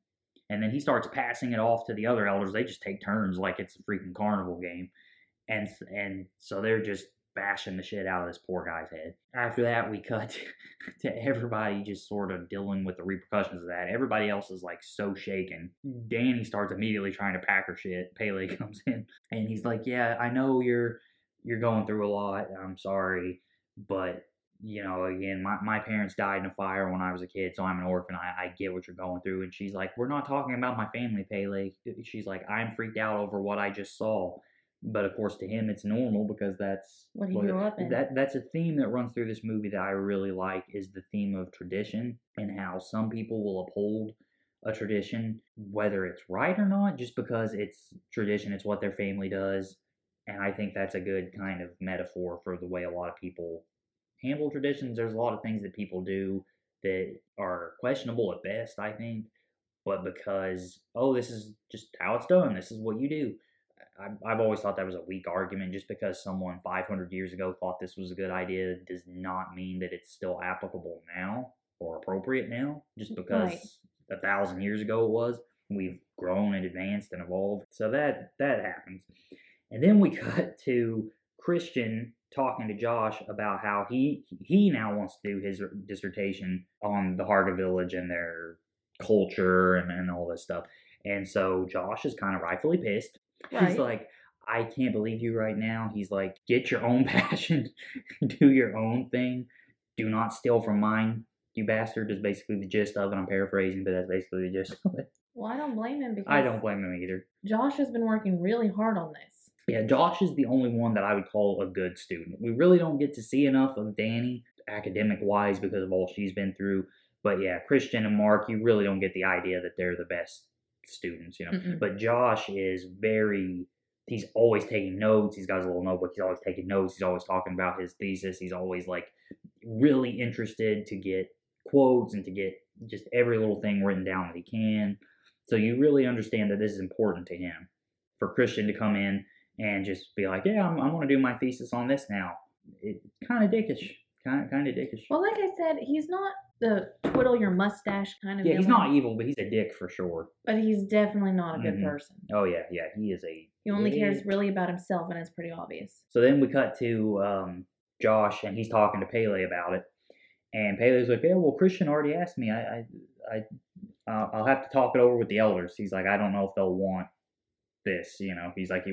And 0.48 0.62
then 0.62 0.70
he 0.70 0.80
starts 0.80 1.08
passing 1.12 1.52
it 1.52 1.60
off 1.60 1.86
to 1.86 1.94
the 1.94 2.06
other 2.06 2.26
elders. 2.26 2.52
They 2.52 2.64
just 2.64 2.82
take 2.82 3.00
turns 3.00 3.38
like 3.38 3.60
it's 3.60 3.76
a 3.76 3.82
freaking 3.82 4.14
carnival 4.14 4.58
game. 4.60 4.90
And 5.48 5.68
and 5.94 6.26
so 6.38 6.60
they're 6.60 6.82
just 6.82 7.06
bashing 7.36 7.76
the 7.76 7.82
shit 7.82 8.06
out 8.06 8.22
of 8.22 8.28
this 8.28 8.38
poor 8.38 8.64
guy's 8.64 8.90
head. 8.90 9.14
After 9.34 9.62
that, 9.62 9.88
we 9.88 10.00
cut 10.00 10.36
to 11.02 11.22
everybody 11.22 11.84
just 11.84 12.08
sort 12.08 12.32
of 12.32 12.48
dealing 12.48 12.84
with 12.84 12.96
the 12.96 13.04
repercussions 13.04 13.62
of 13.62 13.68
that. 13.68 13.88
Everybody 13.92 14.28
else 14.28 14.50
is 14.50 14.62
like 14.62 14.82
so 14.82 15.14
shaken. 15.14 15.70
Danny 16.08 16.42
starts 16.42 16.72
immediately 16.72 17.12
trying 17.12 17.34
to 17.34 17.46
pack 17.46 17.66
her 17.68 17.76
shit. 17.76 18.14
Pelle 18.16 18.46
comes 18.58 18.82
in 18.86 19.06
and 19.30 19.48
he's 19.48 19.64
like, 19.64 19.82
"Yeah, 19.86 20.16
I 20.20 20.30
know 20.30 20.60
you're 20.60 20.98
you're 21.44 21.60
going 21.60 21.86
through 21.86 22.06
a 22.06 22.12
lot. 22.12 22.48
I'm 22.62 22.78
sorry, 22.78 23.40
but 23.88 24.24
you 24.62 24.84
know, 24.84 25.04
again, 25.04 25.42
my, 25.42 25.56
my 25.62 25.78
parents 25.78 26.14
died 26.14 26.40
in 26.40 26.46
a 26.46 26.54
fire 26.54 26.90
when 26.92 27.00
I 27.00 27.12
was 27.12 27.22
a 27.22 27.26
kid, 27.26 27.52
so 27.54 27.64
I'm 27.64 27.78
an 27.78 27.86
orphan. 27.86 28.16
I, 28.16 28.44
I 28.44 28.54
get 28.58 28.72
what 28.72 28.86
you're 28.86 28.96
going 28.96 29.22
through. 29.22 29.42
And 29.42 29.54
she's 29.54 29.72
like, 29.72 29.96
We're 29.96 30.08
not 30.08 30.26
talking 30.26 30.54
about 30.54 30.76
my 30.76 30.86
family, 30.88 31.24
Pelle. 31.30 31.70
She's 32.04 32.26
like, 32.26 32.48
I'm 32.48 32.74
freaked 32.74 32.98
out 32.98 33.20
over 33.20 33.40
what 33.40 33.58
I 33.58 33.70
just 33.70 33.96
saw. 33.96 34.36
But 34.82 35.04
of 35.04 35.14
course, 35.14 35.36
to 35.36 35.46
him, 35.46 35.68
it's 35.68 35.84
normal 35.84 36.26
because 36.26 36.56
that's 36.58 37.06
What 37.12 37.28
he 37.28 37.38
grew 37.38 37.58
up 37.58 37.78
in. 37.78 37.90
That 37.90 38.14
that's 38.14 38.34
a 38.34 38.40
theme 38.40 38.76
that 38.76 38.88
runs 38.88 39.12
through 39.12 39.28
this 39.28 39.44
movie 39.44 39.68
that 39.70 39.80
I 39.80 39.90
really 39.90 40.30
like 40.30 40.64
is 40.72 40.90
the 40.90 41.02
theme 41.12 41.36
of 41.36 41.52
tradition 41.52 42.18
and 42.38 42.58
how 42.58 42.78
some 42.78 43.10
people 43.10 43.44
will 43.44 43.66
uphold 43.66 44.14
a 44.64 44.72
tradition, 44.72 45.40
whether 45.56 46.06
it's 46.06 46.22
right 46.28 46.58
or 46.58 46.66
not, 46.66 46.96
just 46.96 47.16
because 47.16 47.54
it's 47.54 47.94
tradition, 48.12 48.52
it's 48.52 48.64
what 48.64 48.80
their 48.80 48.92
family 48.92 49.28
does. 49.28 49.76
And 50.30 50.42
I 50.42 50.52
think 50.52 50.74
that's 50.74 50.94
a 50.94 51.00
good 51.00 51.32
kind 51.36 51.60
of 51.60 51.70
metaphor 51.80 52.40
for 52.44 52.56
the 52.56 52.66
way 52.66 52.84
a 52.84 52.90
lot 52.90 53.08
of 53.08 53.16
people 53.16 53.64
handle 54.22 54.50
traditions. 54.50 54.96
There's 54.96 55.14
a 55.14 55.18
lot 55.18 55.34
of 55.34 55.42
things 55.42 55.62
that 55.62 55.74
people 55.74 56.02
do 56.02 56.44
that 56.82 57.16
are 57.38 57.72
questionable 57.80 58.32
at 58.32 58.42
best, 58.42 58.78
I 58.78 58.92
think, 58.92 59.26
but 59.84 60.04
because, 60.04 60.80
oh, 60.94 61.14
this 61.14 61.30
is 61.30 61.52
just 61.70 61.96
how 62.00 62.14
it's 62.14 62.26
done, 62.26 62.54
this 62.54 62.70
is 62.70 62.78
what 62.80 62.98
you 63.00 63.08
do. 63.08 63.34
I- 63.98 64.30
I've 64.30 64.40
always 64.40 64.60
thought 64.60 64.76
that 64.76 64.86
was 64.86 64.94
a 64.94 65.02
weak 65.02 65.26
argument. 65.28 65.72
Just 65.72 65.88
because 65.88 66.22
someone 66.22 66.60
500 66.62 67.12
years 67.12 67.32
ago 67.32 67.52
thought 67.60 67.80
this 67.80 67.96
was 67.96 68.10
a 68.12 68.14
good 68.14 68.30
idea 68.30 68.76
does 68.86 69.02
not 69.06 69.54
mean 69.54 69.78
that 69.80 69.92
it's 69.92 70.10
still 70.10 70.40
applicable 70.42 71.02
now 71.14 71.52
or 71.80 71.96
appropriate 71.96 72.48
now. 72.48 72.82
Just 72.96 73.14
because 73.14 73.50
Right. 74.08 74.18
a 74.18 74.20
thousand 74.20 74.62
years 74.62 74.80
ago 74.80 75.04
it 75.04 75.10
was, 75.10 75.40
we've 75.68 76.00
grown 76.16 76.54
and 76.54 76.64
advanced 76.64 77.12
and 77.12 77.20
evolved. 77.22 77.66
So 77.70 77.90
that 77.90 78.32
that 78.38 78.64
happens. 78.64 79.02
And 79.70 79.82
then 79.82 80.00
we 80.00 80.10
cut 80.16 80.58
to 80.64 81.10
Christian 81.38 82.12
talking 82.34 82.68
to 82.68 82.74
Josh 82.74 83.16
about 83.28 83.60
how 83.60 83.86
he 83.90 84.24
he 84.40 84.70
now 84.70 84.96
wants 84.96 85.16
to 85.16 85.34
do 85.34 85.40
his 85.44 85.60
dissertation 85.86 86.64
on 86.82 87.16
the 87.16 87.24
Harga 87.24 87.56
village 87.56 87.94
and 87.94 88.10
their 88.10 88.58
culture 89.00 89.76
and, 89.76 89.90
and 89.90 90.10
all 90.10 90.28
this 90.28 90.42
stuff. 90.42 90.64
And 91.04 91.26
so 91.26 91.66
Josh 91.70 92.04
is 92.04 92.14
kind 92.14 92.36
of 92.36 92.42
rightfully 92.42 92.78
pissed. 92.78 93.18
Right. 93.50 93.68
He's 93.68 93.78
like, 93.78 94.08
I 94.46 94.64
can't 94.64 94.92
believe 94.92 95.22
you 95.22 95.36
right 95.36 95.56
now. 95.56 95.90
He's 95.94 96.10
like, 96.10 96.36
get 96.46 96.70
your 96.70 96.84
own 96.84 97.04
passion, 97.06 97.70
do 98.26 98.50
your 98.50 98.76
own 98.76 99.08
thing, 99.10 99.46
do 99.96 100.08
not 100.08 100.34
steal 100.34 100.60
from 100.60 100.80
mine, 100.80 101.24
you 101.54 101.66
bastard. 101.66 102.10
Is 102.10 102.20
basically 102.20 102.60
the 102.60 102.66
gist 102.66 102.96
of 102.96 103.12
it. 103.12 103.16
I'm 103.16 103.26
paraphrasing, 103.26 103.84
but 103.84 103.92
that's 103.92 104.08
basically 104.08 104.48
the 104.48 104.52
gist 104.52 104.76
of 104.84 104.94
it. 104.98 105.10
Well, 105.34 105.50
I 105.50 105.56
don't 105.56 105.74
blame 105.74 106.02
him 106.02 106.14
because 106.14 106.30
I 106.30 106.42
don't 106.42 106.60
blame 106.60 106.78
him 106.78 107.00
either. 107.02 107.26
Josh 107.44 107.76
has 107.76 107.90
been 107.90 108.04
working 108.04 108.40
really 108.40 108.68
hard 108.68 108.98
on 108.98 109.12
this. 109.12 109.39
Yeah, 109.70 109.82
Josh 109.82 110.22
is 110.22 110.34
the 110.34 110.46
only 110.46 110.70
one 110.70 110.94
that 110.94 111.04
I 111.04 111.14
would 111.14 111.28
call 111.30 111.62
a 111.62 111.66
good 111.66 111.98
student. 111.98 112.40
We 112.40 112.50
really 112.50 112.78
don't 112.78 112.98
get 112.98 113.14
to 113.14 113.22
see 113.22 113.46
enough 113.46 113.76
of 113.76 113.96
Danny 113.96 114.44
academic 114.68 115.18
wise 115.22 115.58
because 115.58 115.82
of 115.82 115.92
all 115.92 116.12
she's 116.14 116.32
been 116.32 116.54
through. 116.56 116.86
But 117.22 117.40
yeah, 117.40 117.58
Christian 117.60 118.06
and 118.06 118.16
Mark, 118.16 118.48
you 118.48 118.62
really 118.62 118.84
don't 118.84 119.00
get 119.00 119.14
the 119.14 119.24
idea 119.24 119.60
that 119.60 119.72
they're 119.76 119.96
the 119.96 120.04
best 120.04 120.46
students, 120.86 121.38
you 121.38 121.46
know. 121.46 121.52
Mm-mm. 121.52 121.78
But 121.78 121.98
Josh 121.98 122.48
is 122.48 122.86
very 122.98 123.66
he's 124.06 124.24
always 124.34 124.64
taking 124.64 124.98
notes. 124.98 125.36
He's 125.36 125.46
got 125.46 125.58
his 125.58 125.66
little 125.66 125.84
notebook. 125.84 126.12
He's 126.14 126.22
always 126.22 126.40
taking 126.44 126.66
notes. 126.66 126.96
He's 126.96 127.02
always 127.02 127.24
talking 127.24 127.54
about 127.54 127.80
his 127.80 127.92
thesis. 127.94 128.38
He's 128.38 128.52
always 128.52 128.88
like 128.88 129.06
really 129.64 130.10
interested 130.10 130.86
to 130.86 130.96
get 130.96 131.28
quotes 131.68 132.14
and 132.14 132.24
to 132.24 132.30
get 132.30 132.54
just 132.86 133.04
every 133.12 133.38
little 133.38 133.60
thing 133.60 133.84
written 133.84 134.04
down 134.04 134.26
that 134.26 134.36
he 134.36 134.42
can. 134.42 134.98
So 135.48 135.56
you 135.56 135.78
really 135.78 136.06
understand 136.06 136.50
that 136.50 136.58
this 136.58 136.72
is 136.72 136.80
important 136.80 137.26
to 137.26 137.36
him. 137.36 137.68
For 138.18 138.34
Christian 138.34 138.66
to 138.66 138.72
come 138.72 138.96
in 138.96 139.24
and 139.60 139.84
just 139.84 140.14
be 140.16 140.26
like, 140.26 140.42
"Yeah, 140.44 140.66
I'm, 140.66 140.80
I'm 140.80 140.90
going 140.92 141.06
to 141.06 141.14
do 141.14 141.20
my 141.20 141.34
thesis 141.38 141.72
on 141.72 141.86
this 141.88 142.06
now." 142.10 142.32
It's 142.82 143.04
kind 143.26 143.44
of 143.44 143.50
dickish, 143.50 143.90
kind 144.24 144.44
of 144.44 144.50
kind 144.50 144.66
of 144.68 144.74
dickish. 144.74 145.02
Well, 145.10 145.22
like 145.22 145.36
I 145.38 145.48
said, 145.56 145.76
he's 145.80 146.08
not 146.08 146.32
the 146.60 146.92
twiddle 147.04 147.38
your 147.38 147.50
mustache 147.50 148.14
kind 148.22 148.38
of 148.40 148.46
yeah, 148.46 148.56
he's 148.56 148.66
not 148.66 148.90
evil, 148.92 149.16
but 149.16 149.24
he's 149.26 149.34
a 149.38 149.48
dick 149.48 149.72
for 149.78 149.88
sure. 149.88 150.28
but 150.44 150.56
he's 150.56 150.84
definitely 150.84 151.32
not 151.32 151.58
a 151.58 151.62
good 151.62 151.74
Mhm. 151.76 151.84
person. 151.84 152.16
Oh 152.32 152.44
yeah, 152.44 152.62
yeah, 152.70 152.88
he 152.96 153.12
is 153.12 153.24
a. 153.24 153.48
He 153.64 153.70
only 153.70 153.90
cares 153.90 154.24
really 154.24 154.48
about 154.48 154.68
himself, 154.68 155.10
and 155.10 155.18
it's 155.18 155.30
pretty 155.30 155.50
obvious. 155.50 156.02
So 156.10 156.20
then 156.22 156.40
we 156.40 156.48
cut 156.48 156.78
to 156.78 157.22
um, 157.22 157.66
Josh, 158.00 158.44
and 158.44 158.56
he's 158.56 158.68
talking 158.70 159.00
to 159.00 159.06
Pelle 159.06 159.34
about 159.44 159.74
it. 159.74 159.82
And 160.54 160.78
Pelle's 160.78 161.08
like, 161.08 161.22
"Yeah, 161.22 161.34
well, 161.34 161.52
Christian 161.52 161.88
already 161.88 162.14
asked 162.14 162.38
me. 162.38 162.50
I, 162.50 162.60
I, 162.60 162.84
I, 163.32 164.10
uh, 164.10 164.30
I'll 164.32 164.46
have 164.46 164.62
to 164.64 164.70
talk 164.72 164.96
it 164.96 165.00
over 165.00 165.16
with 165.16 165.28
the 165.28 165.38
elders." 165.38 165.74
He's 165.76 165.92
like, 165.92 166.06
"I 166.06 166.16
don't 166.16 166.32
know 166.32 166.44
if 166.48 166.54
they'll 166.56 166.74
want 166.74 167.08
this." 167.84 168.16
You 168.20 168.34
know, 168.34 168.52
he's 168.56 168.70
like, 168.70 168.84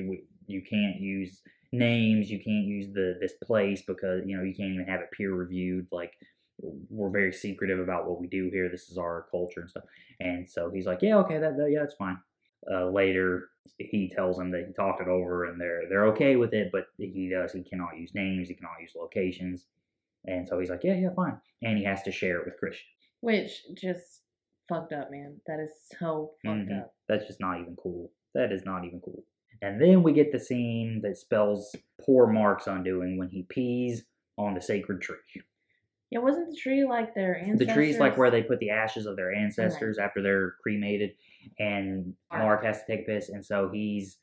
"You, 0.48 0.62
can't 0.62 1.00
use 1.00 1.42
names. 1.72 2.30
You 2.30 2.38
can't 2.38 2.66
use 2.66 2.92
the 2.92 3.16
this 3.20 3.34
place 3.44 3.82
because 3.86 4.22
you 4.26 4.36
know 4.36 4.42
you 4.42 4.54
can't 4.54 4.72
even 4.72 4.86
have 4.86 5.00
it 5.00 5.10
peer 5.12 5.32
reviewed. 5.34 5.86
Like, 5.92 6.12
we're 6.60 7.10
very 7.10 7.32
secretive 7.32 7.78
about 7.78 8.08
what 8.08 8.20
we 8.20 8.26
do 8.26 8.50
here. 8.52 8.68
This 8.68 8.88
is 8.90 8.98
our 8.98 9.26
culture 9.30 9.60
and 9.60 9.70
stuff." 9.70 9.84
And 10.20 10.48
so 10.48 10.70
he's 10.70 10.86
like, 10.86 11.02
"Yeah, 11.02 11.18
okay, 11.18 11.38
that, 11.38 11.56
that 11.56 11.70
yeah, 11.70 11.80
that's 11.80 11.94
fine." 11.94 12.18
Uh, 12.70 12.90
later, 12.90 13.50
he 13.78 14.10
tells 14.14 14.36
them 14.36 14.50
that 14.50 14.66
he 14.66 14.72
talked 14.72 15.00
it 15.00 15.08
over 15.08 15.44
and 15.44 15.60
they're 15.60 15.82
they're 15.88 16.06
okay 16.06 16.36
with 16.36 16.52
it, 16.52 16.70
but 16.72 16.86
he 16.98 17.28
does 17.28 17.52
he 17.52 17.62
cannot 17.62 17.96
use 17.96 18.12
names, 18.14 18.48
he 18.48 18.54
cannot 18.54 18.80
use 18.80 18.94
locations, 18.96 19.66
and 20.26 20.48
so 20.48 20.58
he's 20.58 20.70
like, 20.70 20.82
yeah, 20.82 20.94
yeah, 20.94 21.10
fine, 21.14 21.38
and 21.62 21.78
he 21.78 21.84
has 21.84 22.02
to 22.02 22.10
share 22.12 22.38
it 22.40 22.44
with 22.46 22.58
Christian. 22.58 22.86
Which 23.20 23.62
just 23.74 24.22
fucked 24.68 24.92
up, 24.92 25.10
man. 25.10 25.40
That 25.46 25.60
is 25.60 25.70
so 25.98 26.34
fucked 26.44 26.68
Mhm. 26.68 26.80
up. 26.80 26.94
That's 27.08 27.26
just 27.26 27.40
not 27.40 27.60
even 27.60 27.76
cool. 27.76 28.10
That 28.34 28.52
is 28.52 28.64
not 28.64 28.84
even 28.84 29.00
cool. 29.00 29.24
And 29.62 29.80
then 29.80 30.02
we 30.02 30.12
get 30.12 30.32
the 30.32 30.38
scene 30.40 31.00
that 31.02 31.16
spells 31.16 31.74
poor 32.00 32.26
Mark's 32.26 32.66
undoing 32.66 33.18
when 33.18 33.28
he 33.28 33.42
pees 33.44 34.04
on 34.36 34.54
the 34.54 34.60
sacred 34.60 35.00
tree. 35.02 35.16
Yeah, 36.10 36.20
wasn't 36.20 36.50
the 36.50 36.56
tree 36.56 36.84
like 36.86 37.14
their 37.14 37.36
ancestors? 37.36 37.66
The 37.66 37.72
tree's 37.74 37.98
like 37.98 38.16
where 38.16 38.30
they 38.30 38.42
put 38.42 38.60
the 38.60 38.70
ashes 38.70 39.04
of 39.04 39.16
their 39.16 39.32
ancestors 39.34 39.98
after 39.98 40.22
they're 40.22 40.52
cremated, 40.62 41.10
and 41.58 42.14
Right. 42.32 42.42
Mark 42.44 42.64
has 42.64 42.80
to 42.80 42.86
take 42.86 43.00
a 43.02 43.10
piss, 43.12 43.28
and 43.28 43.44
so 43.44 43.68
he's 43.68 44.18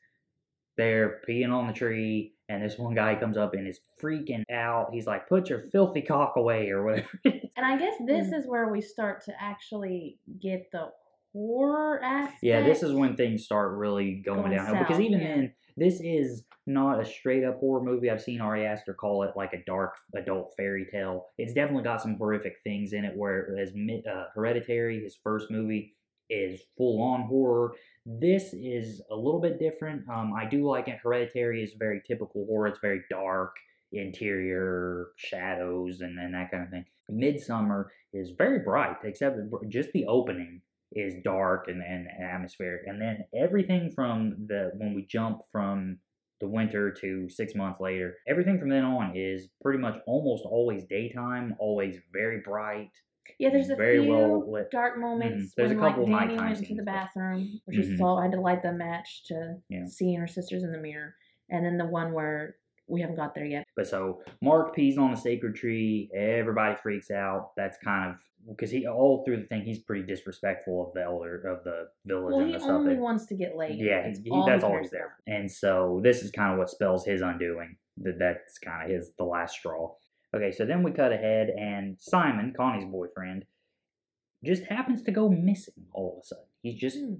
there 0.76 1.20
peeing 1.28 1.52
on 1.52 1.66
the 1.68 1.72
tree, 1.72 2.34
and 2.48 2.62
this 2.62 2.76
one 2.78 2.94
guy 2.94 3.14
comes 3.14 3.36
up 3.36 3.54
and 3.54 3.68
is 3.68 3.80
freaking 4.02 4.42
out. 4.50 4.92
He's 4.92 5.06
like, 5.06 5.28
"Put 5.28 5.48
your 5.48 5.60
filthy 5.70 6.02
cock 6.02 6.34
away," 6.36 6.70
or 6.70 6.82
whatever. 6.84 7.08
And 7.24 7.64
I 7.64 7.78
guess 7.78 7.94
this 8.04 8.28
Mm. 8.28 8.38
is 8.38 8.46
where 8.48 8.68
we 8.68 8.80
start 8.80 9.22
to 9.26 9.42
actually 9.42 10.18
get 10.40 10.70
the 10.72 10.90
horror 11.36 12.02
aspect. 12.02 12.38
Yeah, 12.42 12.62
this 12.62 12.82
is 12.82 12.92
when 12.92 13.14
things 13.16 13.44
start 13.44 13.72
really 13.72 14.22
going, 14.24 14.40
Going 14.40 14.56
downhill. 14.56 14.78
Because 14.78 15.00
even 15.00 15.20
yeah. 15.20 15.28
then, 15.28 15.52
this 15.76 16.00
is 16.00 16.44
not 16.66 17.00
a 17.00 17.04
straight 17.04 17.44
up 17.44 17.60
horror 17.60 17.82
movie. 17.82 18.10
I've 18.10 18.22
seen 18.22 18.40
Ari 18.40 18.64
Aster 18.64 18.94
call 18.94 19.22
it 19.22 19.32
like 19.36 19.52
a 19.52 19.62
dark 19.66 19.96
adult 20.14 20.54
fairy 20.56 20.86
tale. 20.90 21.26
It's 21.38 21.52
definitely 21.52 21.84
got 21.84 22.00
some 22.00 22.16
horrific 22.16 22.56
things 22.64 22.92
in 22.92 23.04
it. 23.04 23.12
Where 23.14 23.56
as 23.58 23.70
uh, 23.70 24.24
Hereditary, 24.34 25.02
his 25.02 25.16
first 25.22 25.50
movie, 25.50 25.94
is 26.30 26.60
full 26.76 27.02
on 27.02 27.22
horror. 27.22 27.74
This 28.04 28.52
is 28.52 29.02
a 29.10 29.16
little 29.16 29.40
bit 29.40 29.58
different. 29.58 30.08
Um, 30.08 30.32
I 30.36 30.46
do 30.46 30.66
like 30.66 30.88
it. 30.88 30.98
Hereditary 31.02 31.62
is 31.62 31.74
very 31.78 32.02
typical 32.06 32.46
horror. 32.46 32.68
It's 32.68 32.80
very 32.80 33.02
dark, 33.10 33.54
interior 33.92 35.08
shadows, 35.16 36.00
and, 36.00 36.18
and 36.18 36.34
that 36.34 36.50
kind 36.50 36.64
of 36.64 36.70
thing. 36.70 36.84
Midsommar 37.10 37.86
is 38.12 38.30
very 38.36 38.60
bright, 38.60 38.96
except 39.04 39.38
just 39.68 39.92
the 39.92 40.06
opening 40.06 40.62
is 40.92 41.14
dark 41.24 41.68
and, 41.68 41.82
and 41.82 42.08
atmospheric. 42.08 42.86
And 42.86 43.00
then 43.00 43.24
everything 43.34 43.90
from 43.94 44.46
the 44.48 44.70
when 44.76 44.94
we 44.94 45.04
jump 45.06 45.42
from 45.52 45.98
the 46.40 46.46
winter 46.46 46.90
to 46.92 47.28
six 47.28 47.54
months 47.54 47.80
later, 47.80 48.16
everything 48.28 48.58
from 48.58 48.68
then 48.68 48.84
on 48.84 49.16
is 49.16 49.48
pretty 49.62 49.78
much 49.78 49.96
almost 50.06 50.44
always 50.44 50.84
daytime, 50.84 51.56
always 51.58 51.96
very 52.12 52.40
bright. 52.40 52.90
Yeah, 53.38 53.50
there's 53.50 53.70
a 53.70 53.76
very 53.76 54.00
few 54.02 54.12
well 54.12 54.50
lit. 54.50 54.70
dark 54.70 54.98
moments 54.98 55.52
Mhm. 55.52 55.54
There's 55.56 55.70
a 55.72 55.74
couple 55.74 56.08
like 56.08 56.28
Danny 56.28 56.40
went 56.40 56.66
to 56.66 56.74
the 56.74 56.82
bathroom, 56.82 57.60
which 57.64 57.76
she 57.76 57.82
Mhm. 57.82 57.98
saw 57.98 58.18
I 58.18 58.22
had 58.24 58.32
to 58.32 58.40
light 58.40 58.62
the 58.62 58.72
match 58.72 59.24
to 59.24 59.60
Yeah. 59.68 59.86
seeing 59.86 60.18
her 60.20 60.26
sisters 60.28 60.62
in 60.62 60.70
the 60.72 60.78
mirror, 60.78 61.16
and 61.50 61.64
then 61.64 61.76
the 61.78 61.86
one 61.86 62.12
where 62.12 62.56
we 62.88 63.00
haven't 63.00 63.16
got 63.16 63.34
there 63.34 63.44
yet. 63.44 63.66
But 63.76 63.86
so 63.88 64.22
Mark 64.40 64.74
pees 64.74 64.98
on 64.98 65.10
the 65.10 65.16
sacred 65.16 65.54
tree. 65.56 66.10
Everybody 66.14 66.76
freaks 66.82 67.10
out. 67.10 67.50
That's 67.56 67.76
kind 67.78 68.10
of 68.10 68.16
because 68.48 68.70
he 68.70 68.86
all 68.86 69.24
through 69.24 69.38
the 69.38 69.46
thing 69.46 69.62
he's 69.62 69.80
pretty 69.80 70.04
disrespectful 70.06 70.86
of 70.86 70.94
the 70.94 71.02
elder 71.02 71.36
of 71.48 71.64
the 71.64 71.88
village 72.04 72.32
Well, 72.32 72.38
and 72.40 72.46
he 72.48 72.52
the 72.54 72.60
stuff. 72.60 72.70
only 72.70 72.94
that- 72.94 73.00
wants 73.02 73.26
to 73.26 73.34
get 73.34 73.56
laid. 73.56 73.78
Yeah, 73.78 74.02
That's 74.02 74.20
he, 74.20 74.30
all 74.30 74.46
that's 74.46 74.62
all 74.62 74.80
there. 74.92 75.16
And 75.26 75.50
so 75.50 76.00
this 76.04 76.22
is 76.22 76.30
kind 76.30 76.52
of 76.52 76.58
what 76.58 76.70
spells 76.70 77.04
his 77.04 77.22
undoing. 77.22 77.76
That 77.98 78.18
that's 78.18 78.58
kind 78.58 78.84
of 78.84 78.90
his 78.96 79.12
the 79.18 79.24
last 79.24 79.54
straw. 79.56 79.94
Okay, 80.34 80.52
so 80.52 80.64
then 80.66 80.82
we 80.82 80.90
cut 80.92 81.12
ahead, 81.12 81.48
and 81.48 81.96
Simon, 81.98 82.52
Connie's 82.54 82.84
boyfriend, 82.84 83.46
just 84.44 84.64
happens 84.64 85.02
to 85.04 85.10
go 85.10 85.28
missing 85.28 85.86
all 85.92 86.16
of 86.18 86.22
a 86.22 86.26
sudden. 86.26 86.44
He's 86.62 86.74
just 86.78 86.98
Hmm. 86.98 87.14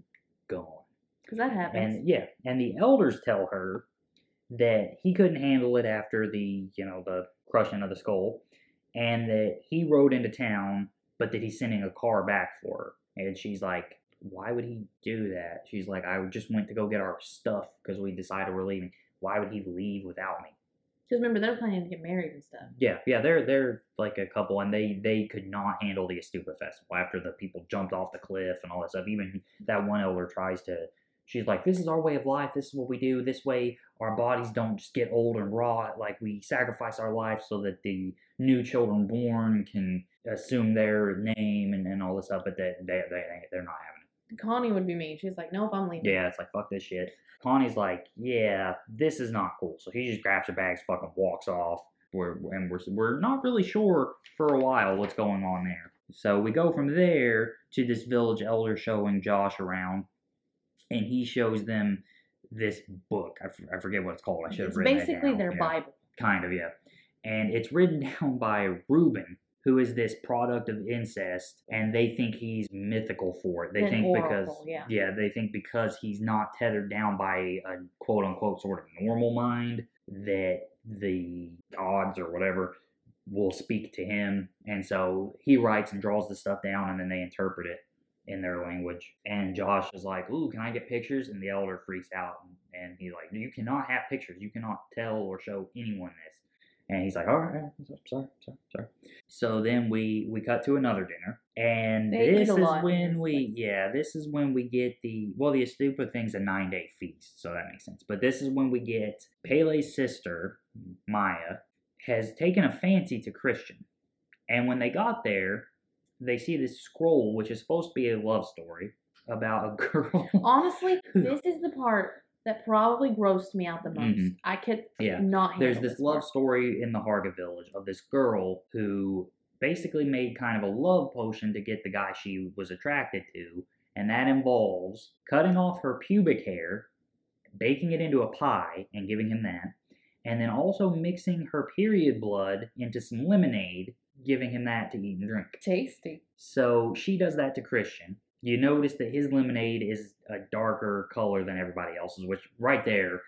gone. 0.48 0.82
Because 1.22 1.38
that 1.38 1.52
happens. 1.52 1.96
And 1.96 2.08
yeah, 2.08 2.26
and 2.44 2.60
the 2.60 2.76
elders 2.78 3.20
tell 3.24 3.46
her 3.50 3.86
that 4.50 4.98
he 5.02 5.14
couldn't 5.14 5.40
handle 5.40 5.76
it 5.76 5.86
after 5.86 6.30
the 6.30 6.68
you 6.74 6.84
know 6.84 7.02
the 7.04 7.26
crushing 7.50 7.82
of 7.82 7.90
the 7.90 7.96
skull, 7.96 8.42
and 8.94 9.28
that 9.28 9.60
he 9.68 9.84
rode 9.84 10.12
into 10.12 10.28
town, 10.28 10.88
but 11.18 11.32
that 11.32 11.42
he's 11.42 11.58
sending 11.58 11.82
a 11.82 11.90
car 11.90 12.22
back 12.22 12.60
for 12.62 12.78
her. 12.78 12.92
And 13.16 13.36
she's 13.36 13.62
like, 13.62 13.98
"Why 14.20 14.52
would 14.52 14.64
he 14.64 14.84
do 15.02 15.30
that?" 15.34 15.64
She's 15.68 15.88
like, 15.88 16.04
"I 16.04 16.24
just 16.26 16.50
went 16.50 16.68
to 16.68 16.74
go 16.74 16.88
get 16.88 17.00
our 17.00 17.18
stuff 17.20 17.68
because 17.82 18.00
we 18.00 18.12
decided 18.12 18.54
we're 18.54 18.64
leaving. 18.66 18.92
Why 19.20 19.38
would 19.38 19.52
he 19.52 19.64
leave 19.66 20.04
without 20.04 20.42
me?" 20.42 20.50
Because 21.08 21.22
remember, 21.22 21.38
they're 21.38 21.56
planning 21.56 21.84
to 21.84 21.88
get 21.88 22.02
married 22.02 22.32
and 22.32 22.42
stuff. 22.42 22.62
Yeah, 22.78 22.98
yeah, 23.06 23.20
they're 23.20 23.46
they're 23.46 23.82
like 23.96 24.18
a 24.18 24.26
couple, 24.26 24.60
and 24.60 24.74
they 24.74 25.00
they 25.02 25.26
could 25.26 25.46
not 25.46 25.82
handle 25.82 26.08
the 26.08 26.18
Astupa 26.18 26.58
festival 26.58 26.96
after 26.96 27.20
the 27.20 27.30
people 27.30 27.64
jumped 27.70 27.92
off 27.92 28.12
the 28.12 28.18
cliff 28.18 28.56
and 28.62 28.72
all 28.72 28.80
that 28.80 28.90
stuff. 28.90 29.06
Even 29.06 29.40
that 29.66 29.86
one 29.86 30.00
elder 30.00 30.26
tries 30.26 30.62
to. 30.62 30.86
She's 31.26 31.46
like, 31.46 31.64
"This 31.64 31.78
is 31.78 31.88
our 31.88 32.00
way 32.00 32.14
of 32.14 32.24
life. 32.24 32.52
This 32.54 32.66
is 32.66 32.74
what 32.74 32.88
we 32.88 32.98
do. 32.98 33.22
This 33.22 33.44
way, 33.44 33.78
our 34.00 34.16
bodies 34.16 34.50
don't 34.50 34.76
just 34.76 34.94
get 34.94 35.10
old 35.12 35.36
and 35.36 35.52
rot. 35.52 35.98
Like 35.98 36.20
we 36.20 36.40
sacrifice 36.40 36.98
our 36.98 37.12
life 37.12 37.42
so 37.46 37.60
that 37.62 37.82
the 37.82 38.14
new 38.38 38.62
children 38.62 39.06
born 39.06 39.66
can 39.70 40.04
assume 40.30 40.74
their 40.74 41.16
name 41.16 41.74
and, 41.74 41.86
and 41.86 42.02
all 42.02 42.16
this 42.16 42.26
stuff." 42.26 42.42
But 42.44 42.56
they 42.56 42.74
they 42.82 43.02
they 43.10 43.22
they're 43.50 43.62
not 43.62 43.74
having 43.86 44.02
it. 44.02 44.38
Connie 44.38 44.72
would 44.72 44.86
be 44.86 44.94
mean. 44.94 45.18
She's 45.18 45.36
like, 45.36 45.52
nope, 45.52 45.70
I'm 45.72 45.88
leaving. 45.88 46.10
Yeah, 46.10 46.26
it's 46.28 46.38
like 46.38 46.50
fuck 46.52 46.70
this 46.70 46.82
shit. 46.82 47.12
Connie's 47.42 47.76
like, 47.76 48.06
yeah, 48.16 48.74
this 48.88 49.20
is 49.20 49.30
not 49.30 49.52
cool. 49.60 49.76
So 49.78 49.90
he 49.90 50.10
just 50.10 50.22
grabs 50.22 50.48
her 50.48 50.52
bags, 50.52 50.80
fucking 50.86 51.12
walks 51.16 51.48
off. 51.48 51.80
We're 52.12 52.32
and 52.52 52.70
we're 52.70 52.80
we're 52.88 53.20
not 53.20 53.44
really 53.44 53.62
sure 53.62 54.14
for 54.36 54.54
a 54.54 54.58
while 54.58 54.96
what's 54.96 55.14
going 55.14 55.44
on 55.44 55.64
there. 55.64 55.92
So 56.12 56.38
we 56.38 56.50
go 56.50 56.72
from 56.72 56.94
there 56.94 57.54
to 57.72 57.84
this 57.84 58.04
village 58.04 58.42
elder 58.42 58.76
showing 58.76 59.20
Josh 59.20 59.60
around, 59.60 60.04
and 60.90 61.04
he 61.04 61.24
shows 61.24 61.64
them 61.64 62.02
this 62.50 62.80
book. 63.10 63.38
I, 63.42 63.46
f- 63.46 63.60
I 63.76 63.80
forget 63.80 64.04
what 64.04 64.14
it's 64.14 64.22
called. 64.22 64.44
I 64.48 64.50
should 64.50 64.60
have 64.60 64.68
It's 64.68 64.76
written 64.76 64.98
basically 64.98 65.30
down. 65.30 65.38
their 65.38 65.52
Yeah. 65.52 65.58
Bible. 65.58 65.94
Kind 66.18 66.44
of, 66.44 66.52
yeah. 66.52 66.68
And 67.24 67.52
it's 67.54 67.72
written 67.72 68.00
down 68.20 68.38
by 68.38 68.76
Ruben, 68.88 69.36
who 69.64 69.78
is 69.78 69.94
this 69.94 70.14
product 70.22 70.68
of 70.68 70.76
incest, 70.86 71.62
and 71.70 71.92
they 71.94 72.14
think 72.16 72.36
he's 72.36 72.68
mythical 72.70 73.34
for 73.42 73.64
it. 73.64 73.72
They 73.74 73.82
An 73.82 73.90
think 73.90 74.14
because 74.14 74.46
oracle, 74.48 74.64
yeah. 74.88 75.10
they 75.10 75.28
think 75.30 75.52
because 75.52 75.98
he's 76.00 76.20
not 76.20 76.54
tethered 76.56 76.88
down 76.88 77.16
by 77.18 77.36
a 77.66 77.78
quote 77.98 78.24
unquote 78.24 78.62
sort 78.62 78.78
of 78.80 78.84
normal 79.00 79.34
mind 79.34 79.84
that 80.08 80.60
the 80.88 81.50
gods 81.76 82.16
or 82.18 82.30
whatever 82.32 82.76
will 83.28 83.50
speak 83.50 83.92
to 83.94 84.04
him. 84.04 84.48
And 84.66 84.86
so 84.86 85.34
he 85.40 85.56
writes 85.56 85.90
and 85.90 86.00
draws 86.00 86.28
the 86.28 86.36
stuff 86.36 86.60
down 86.62 86.90
and 86.90 87.00
then 87.00 87.08
they 87.08 87.20
interpret 87.22 87.66
it 87.66 87.78
in 88.28 88.42
their 88.42 88.64
language. 88.64 89.14
And 89.24 89.54
Josh 89.54 89.88
is 89.94 90.04
like, 90.04 90.30
Ooh, 90.30 90.50
can 90.50 90.60
I 90.60 90.70
get 90.70 90.88
pictures? 90.88 91.28
And 91.28 91.42
the 91.42 91.50
elder 91.50 91.82
freaks 91.86 92.08
out 92.14 92.40
and 92.74 92.96
he's 92.98 93.12
like, 93.12 93.32
You 93.32 93.50
cannot 93.50 93.88
have 93.88 94.02
pictures. 94.08 94.36
You 94.40 94.50
cannot 94.50 94.80
tell 94.94 95.16
or 95.16 95.40
show 95.40 95.68
anyone 95.76 96.10
this. 96.24 96.36
And 96.88 97.02
he's 97.02 97.16
like, 97.16 97.28
All 97.28 97.38
right, 97.38 97.72
sorry, 98.08 98.26
sorry, 98.44 98.58
sorry. 98.70 98.86
So 99.28 99.62
then 99.62 99.88
we 99.88 100.26
we 100.30 100.40
cut 100.40 100.64
to 100.64 100.76
another 100.76 101.04
dinner. 101.04 101.40
And 101.56 102.12
They 102.12 102.32
this 102.32 102.48
is 102.48 102.68
when 102.82 103.18
we 103.18 103.52
yeah, 103.56 103.90
this 103.92 104.14
is 104.14 104.28
when 104.28 104.54
we 104.54 104.64
get 104.64 104.96
the 105.02 105.32
well 105.36 105.52
the 105.52 105.62
Astupa 105.62 106.12
thing's 106.12 106.34
a 106.34 106.40
nine 106.40 106.70
day 106.70 106.90
feast, 106.98 107.40
so 107.40 107.52
that 107.52 107.64
makes 107.70 107.84
sense. 107.84 108.04
But 108.06 108.20
this 108.20 108.42
is 108.42 108.50
when 108.50 108.70
we 108.70 108.80
get 108.80 109.24
Pelle's 109.44 109.94
sister, 109.94 110.58
Maja, 111.08 111.60
has 112.06 112.34
taken 112.34 112.64
a 112.64 112.72
fancy 112.72 113.20
to 113.22 113.30
Christian. 113.30 113.84
And 114.48 114.68
when 114.68 114.78
they 114.78 114.90
got 114.90 115.24
there, 115.24 115.66
they 116.20 116.38
see 116.38 116.56
this 116.56 116.80
scroll, 116.80 117.34
which 117.34 117.50
is 117.50 117.60
supposed 117.60 117.90
to 117.90 117.94
be 117.94 118.10
a 118.10 118.18
love 118.18 118.46
story 118.48 118.92
about 119.28 119.72
a 119.72 119.76
girl. 119.88 120.28
Honestly, 120.42 121.00
this 121.14 121.40
is 121.44 121.60
the 121.60 121.70
part 121.70 122.22
that 122.44 122.64
probably 122.64 123.10
grossed 123.10 123.54
me 123.54 123.66
out 123.66 123.82
the 123.82 123.90
most. 123.90 124.16
Mhm. 124.18 124.36
I 124.44 124.56
could 124.56 124.84
Yeah. 125.00 125.20
not 125.20 125.58
There's 125.58 125.80
this 125.80 125.98
love 125.98 126.20
part. 126.20 126.24
story 126.24 126.80
in 126.82 126.92
the 126.92 127.00
Harga 127.00 127.34
village 127.34 127.70
of 127.74 127.84
this 127.84 128.00
girl 128.02 128.62
who 128.72 129.30
basically 129.60 130.04
made 130.04 130.38
kind 130.38 130.56
of 130.56 130.62
a 130.62 130.72
love 130.74 131.12
potion 131.12 131.52
to 131.54 131.60
get 131.60 131.82
the 131.82 131.90
guy 131.90 132.12
she 132.12 132.52
was 132.56 132.70
attracted 132.70 133.24
to, 133.34 133.66
and 133.96 134.08
that 134.10 134.28
involves 134.28 135.12
cutting 135.28 135.56
off 135.56 135.80
her 135.82 135.98
pubic 135.98 136.44
hair, 136.44 136.88
baking 137.58 137.92
it 137.92 138.00
into 138.00 138.22
a 138.22 138.32
pie, 138.32 138.86
and 138.94 139.08
giving 139.08 139.28
him 139.30 139.42
that, 139.42 139.72
and 140.24 140.40
then 140.40 140.50
also 140.50 140.90
mixing 140.90 141.46
her 141.46 141.70
period 141.74 142.20
blood 142.20 142.70
into 142.76 143.00
some 143.00 143.24
lemonade, 143.26 143.94
giving 144.26 144.50
him 144.50 144.64
that 144.64 144.92
to 144.92 144.98
eat 144.98 145.18
and 145.18 145.28
drink. 145.28 145.46
Tasty. 145.62 146.22
So 146.36 146.94
she 146.96 147.16
does 147.16 147.36
that 147.36 147.54
to 147.54 147.62
Christian. 147.62 148.16
You 148.42 148.58
notice 148.58 148.94
that 148.94 149.12
his 149.12 149.32
lemonade 149.32 149.82
is 149.82 150.14
a 150.28 150.38
darker 150.52 151.08
color 151.12 151.44
than 151.44 151.58
everybody 151.58 151.96
else's, 151.96 152.26
which 152.26 152.40
right 152.58 152.84
there, 152.84 153.22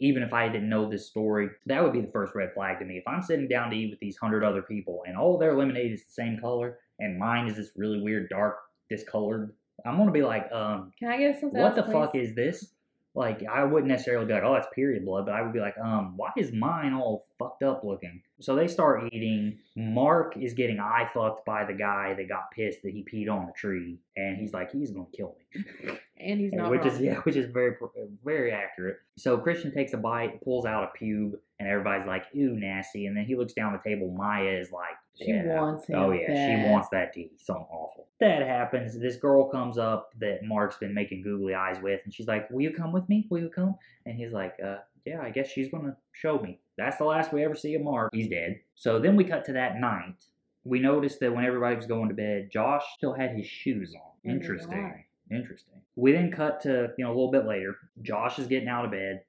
even 0.00 0.22
if 0.22 0.32
I 0.32 0.48
didn't 0.48 0.68
know 0.68 0.88
this 0.88 1.06
story, 1.06 1.48
that 1.66 1.82
would 1.82 1.92
be 1.92 2.00
the 2.00 2.12
first 2.12 2.34
red 2.34 2.52
flag 2.54 2.78
to 2.80 2.84
me. 2.84 2.98
If 2.98 3.06
I'm 3.06 3.22
sitting 3.22 3.48
down 3.48 3.70
to 3.70 3.76
eat 3.76 3.90
with 3.90 4.00
these 4.00 4.16
hundred 4.16 4.44
other 4.44 4.62
people 4.62 5.02
and 5.06 5.16
all 5.16 5.38
their 5.38 5.56
lemonade 5.56 5.92
is 5.92 6.04
the 6.04 6.12
same 6.12 6.38
color 6.40 6.78
and 6.98 7.18
mine 7.18 7.48
is 7.48 7.56
this 7.56 7.70
really 7.76 8.00
weird, 8.00 8.28
dark, 8.28 8.58
discolored, 8.90 9.52
I'm 9.86 9.96
gonna 9.96 10.10
be 10.10 10.22
like, 10.22 10.50
um, 10.52 10.92
Can 10.98 11.08
I 11.08 11.18
get 11.18 11.40
something 11.40 11.60
what 11.60 11.76
else, 11.76 11.86
the 11.86 11.92
fuck 11.92 12.14
is 12.14 12.34
this? 12.34 12.74
Like, 13.18 13.42
I 13.50 13.64
wouldn't 13.64 13.90
necessarily 13.90 14.26
be 14.26 14.32
like, 14.32 14.44
oh, 14.44 14.54
that's 14.54 14.68
period 14.72 15.04
blood, 15.04 15.26
but 15.26 15.34
I 15.34 15.42
would 15.42 15.52
be 15.52 15.58
like, 15.58 15.74
um, 15.76 16.16
why 16.16 16.30
is 16.36 16.52
mine 16.52 16.94
all 16.94 17.26
fucked 17.36 17.64
up 17.64 17.82
looking? 17.82 18.22
So 18.38 18.54
they 18.54 18.68
start 18.68 19.12
eating. 19.12 19.58
Mark 19.74 20.36
is 20.36 20.54
getting 20.54 20.78
eye 20.78 21.10
fucked 21.12 21.44
by 21.44 21.64
the 21.64 21.72
guy 21.72 22.14
that 22.14 22.28
got 22.28 22.52
pissed 22.52 22.82
that 22.84 22.92
he 22.92 23.02
peed 23.02 23.28
on 23.28 23.46
the 23.46 23.52
tree, 23.56 23.98
and 24.16 24.36
he's 24.38 24.52
like, 24.52 24.70
he's 24.70 24.92
gonna 24.92 25.06
kill 25.12 25.34
me. 25.52 25.64
And 26.20 26.38
he's 26.40 26.52
not 26.52 26.70
which 26.70 26.80
wrong. 26.82 26.90
is 26.90 27.00
yeah, 27.00 27.14
which 27.22 27.34
is 27.34 27.50
very 27.50 27.74
very 28.24 28.52
accurate. 28.52 28.98
So 29.16 29.36
Christian 29.38 29.72
takes 29.72 29.92
a 29.94 29.96
bite, 29.96 30.40
pulls 30.42 30.64
out 30.64 30.84
a 30.84 31.04
pube, 31.04 31.32
and 31.58 31.68
everybody's 31.68 32.06
like, 32.06 32.24
"Ooh, 32.36 32.54
nasty!" 32.56 33.06
And 33.06 33.16
then 33.16 33.24
he 33.24 33.34
looks 33.36 33.52
down 33.52 33.72
the 33.72 33.88
table. 33.88 34.10
Maja 34.16 34.60
is 34.60 34.70
like, 34.72 34.96
She 35.16 35.30
yeah. 35.32 35.60
wants 35.60 35.88
him 35.88 35.96
Oh 35.98 36.12
yeah, 36.12 36.26
bad. 36.28 36.64
she 36.64 36.70
wants 36.70 36.88
that 36.90 37.12
tea. 37.12 37.30
Something 37.38 37.66
awful. 37.70 38.07
That 38.20 38.42
happens. 38.42 38.98
This 38.98 39.16
girl 39.16 39.48
comes 39.48 39.78
up 39.78 40.10
that 40.18 40.42
Mark's 40.42 40.76
been 40.76 40.92
making 40.92 41.22
googly 41.22 41.54
eyes 41.54 41.80
with, 41.80 42.00
and 42.04 42.12
she's 42.12 42.26
like, 42.26 42.50
"Will 42.50 42.62
you 42.62 42.72
come 42.72 42.92
with 42.92 43.08
me? 43.08 43.26
Will 43.30 43.40
you 43.40 43.48
come?" 43.48 43.76
And 44.06 44.16
he's 44.16 44.32
like, 44.32 44.54
uh, 44.64 44.78
"Yeah, 45.04 45.20
I 45.22 45.30
guess 45.30 45.48
she's 45.48 45.70
gonna 45.70 45.96
show 46.12 46.38
me." 46.38 46.60
That's 46.76 46.96
the 46.96 47.04
last 47.04 47.32
we 47.32 47.44
ever 47.44 47.54
see 47.54 47.74
of 47.74 47.82
Mark. 47.82 48.10
He's 48.12 48.28
dead. 48.28 48.60
So 48.74 48.98
then 48.98 49.16
we 49.16 49.24
cut 49.24 49.44
to 49.46 49.52
that 49.52 49.80
night. 49.80 50.24
We 50.64 50.80
noticed 50.80 51.20
that 51.20 51.34
when 51.34 51.44
everybody 51.44 51.76
was 51.76 51.86
going 51.86 52.08
to 52.08 52.14
bed, 52.14 52.50
Josh 52.52 52.84
still 52.96 53.14
had 53.14 53.30
his 53.30 53.46
shoes 53.46 53.94
on. 53.94 54.30
Interesting. 54.30 55.04
Interesting. 55.30 55.80
We 55.96 56.12
then 56.12 56.30
cut 56.30 56.60
to, 56.62 56.92
you 56.96 57.04
know, 57.04 57.10
a 57.10 57.14
little 57.14 57.30
bit 57.30 57.46
later. 57.46 57.76
Josh 58.02 58.38
is 58.38 58.46
getting 58.46 58.68
out 58.68 58.84
of 58.84 58.90
bed. 58.90 59.22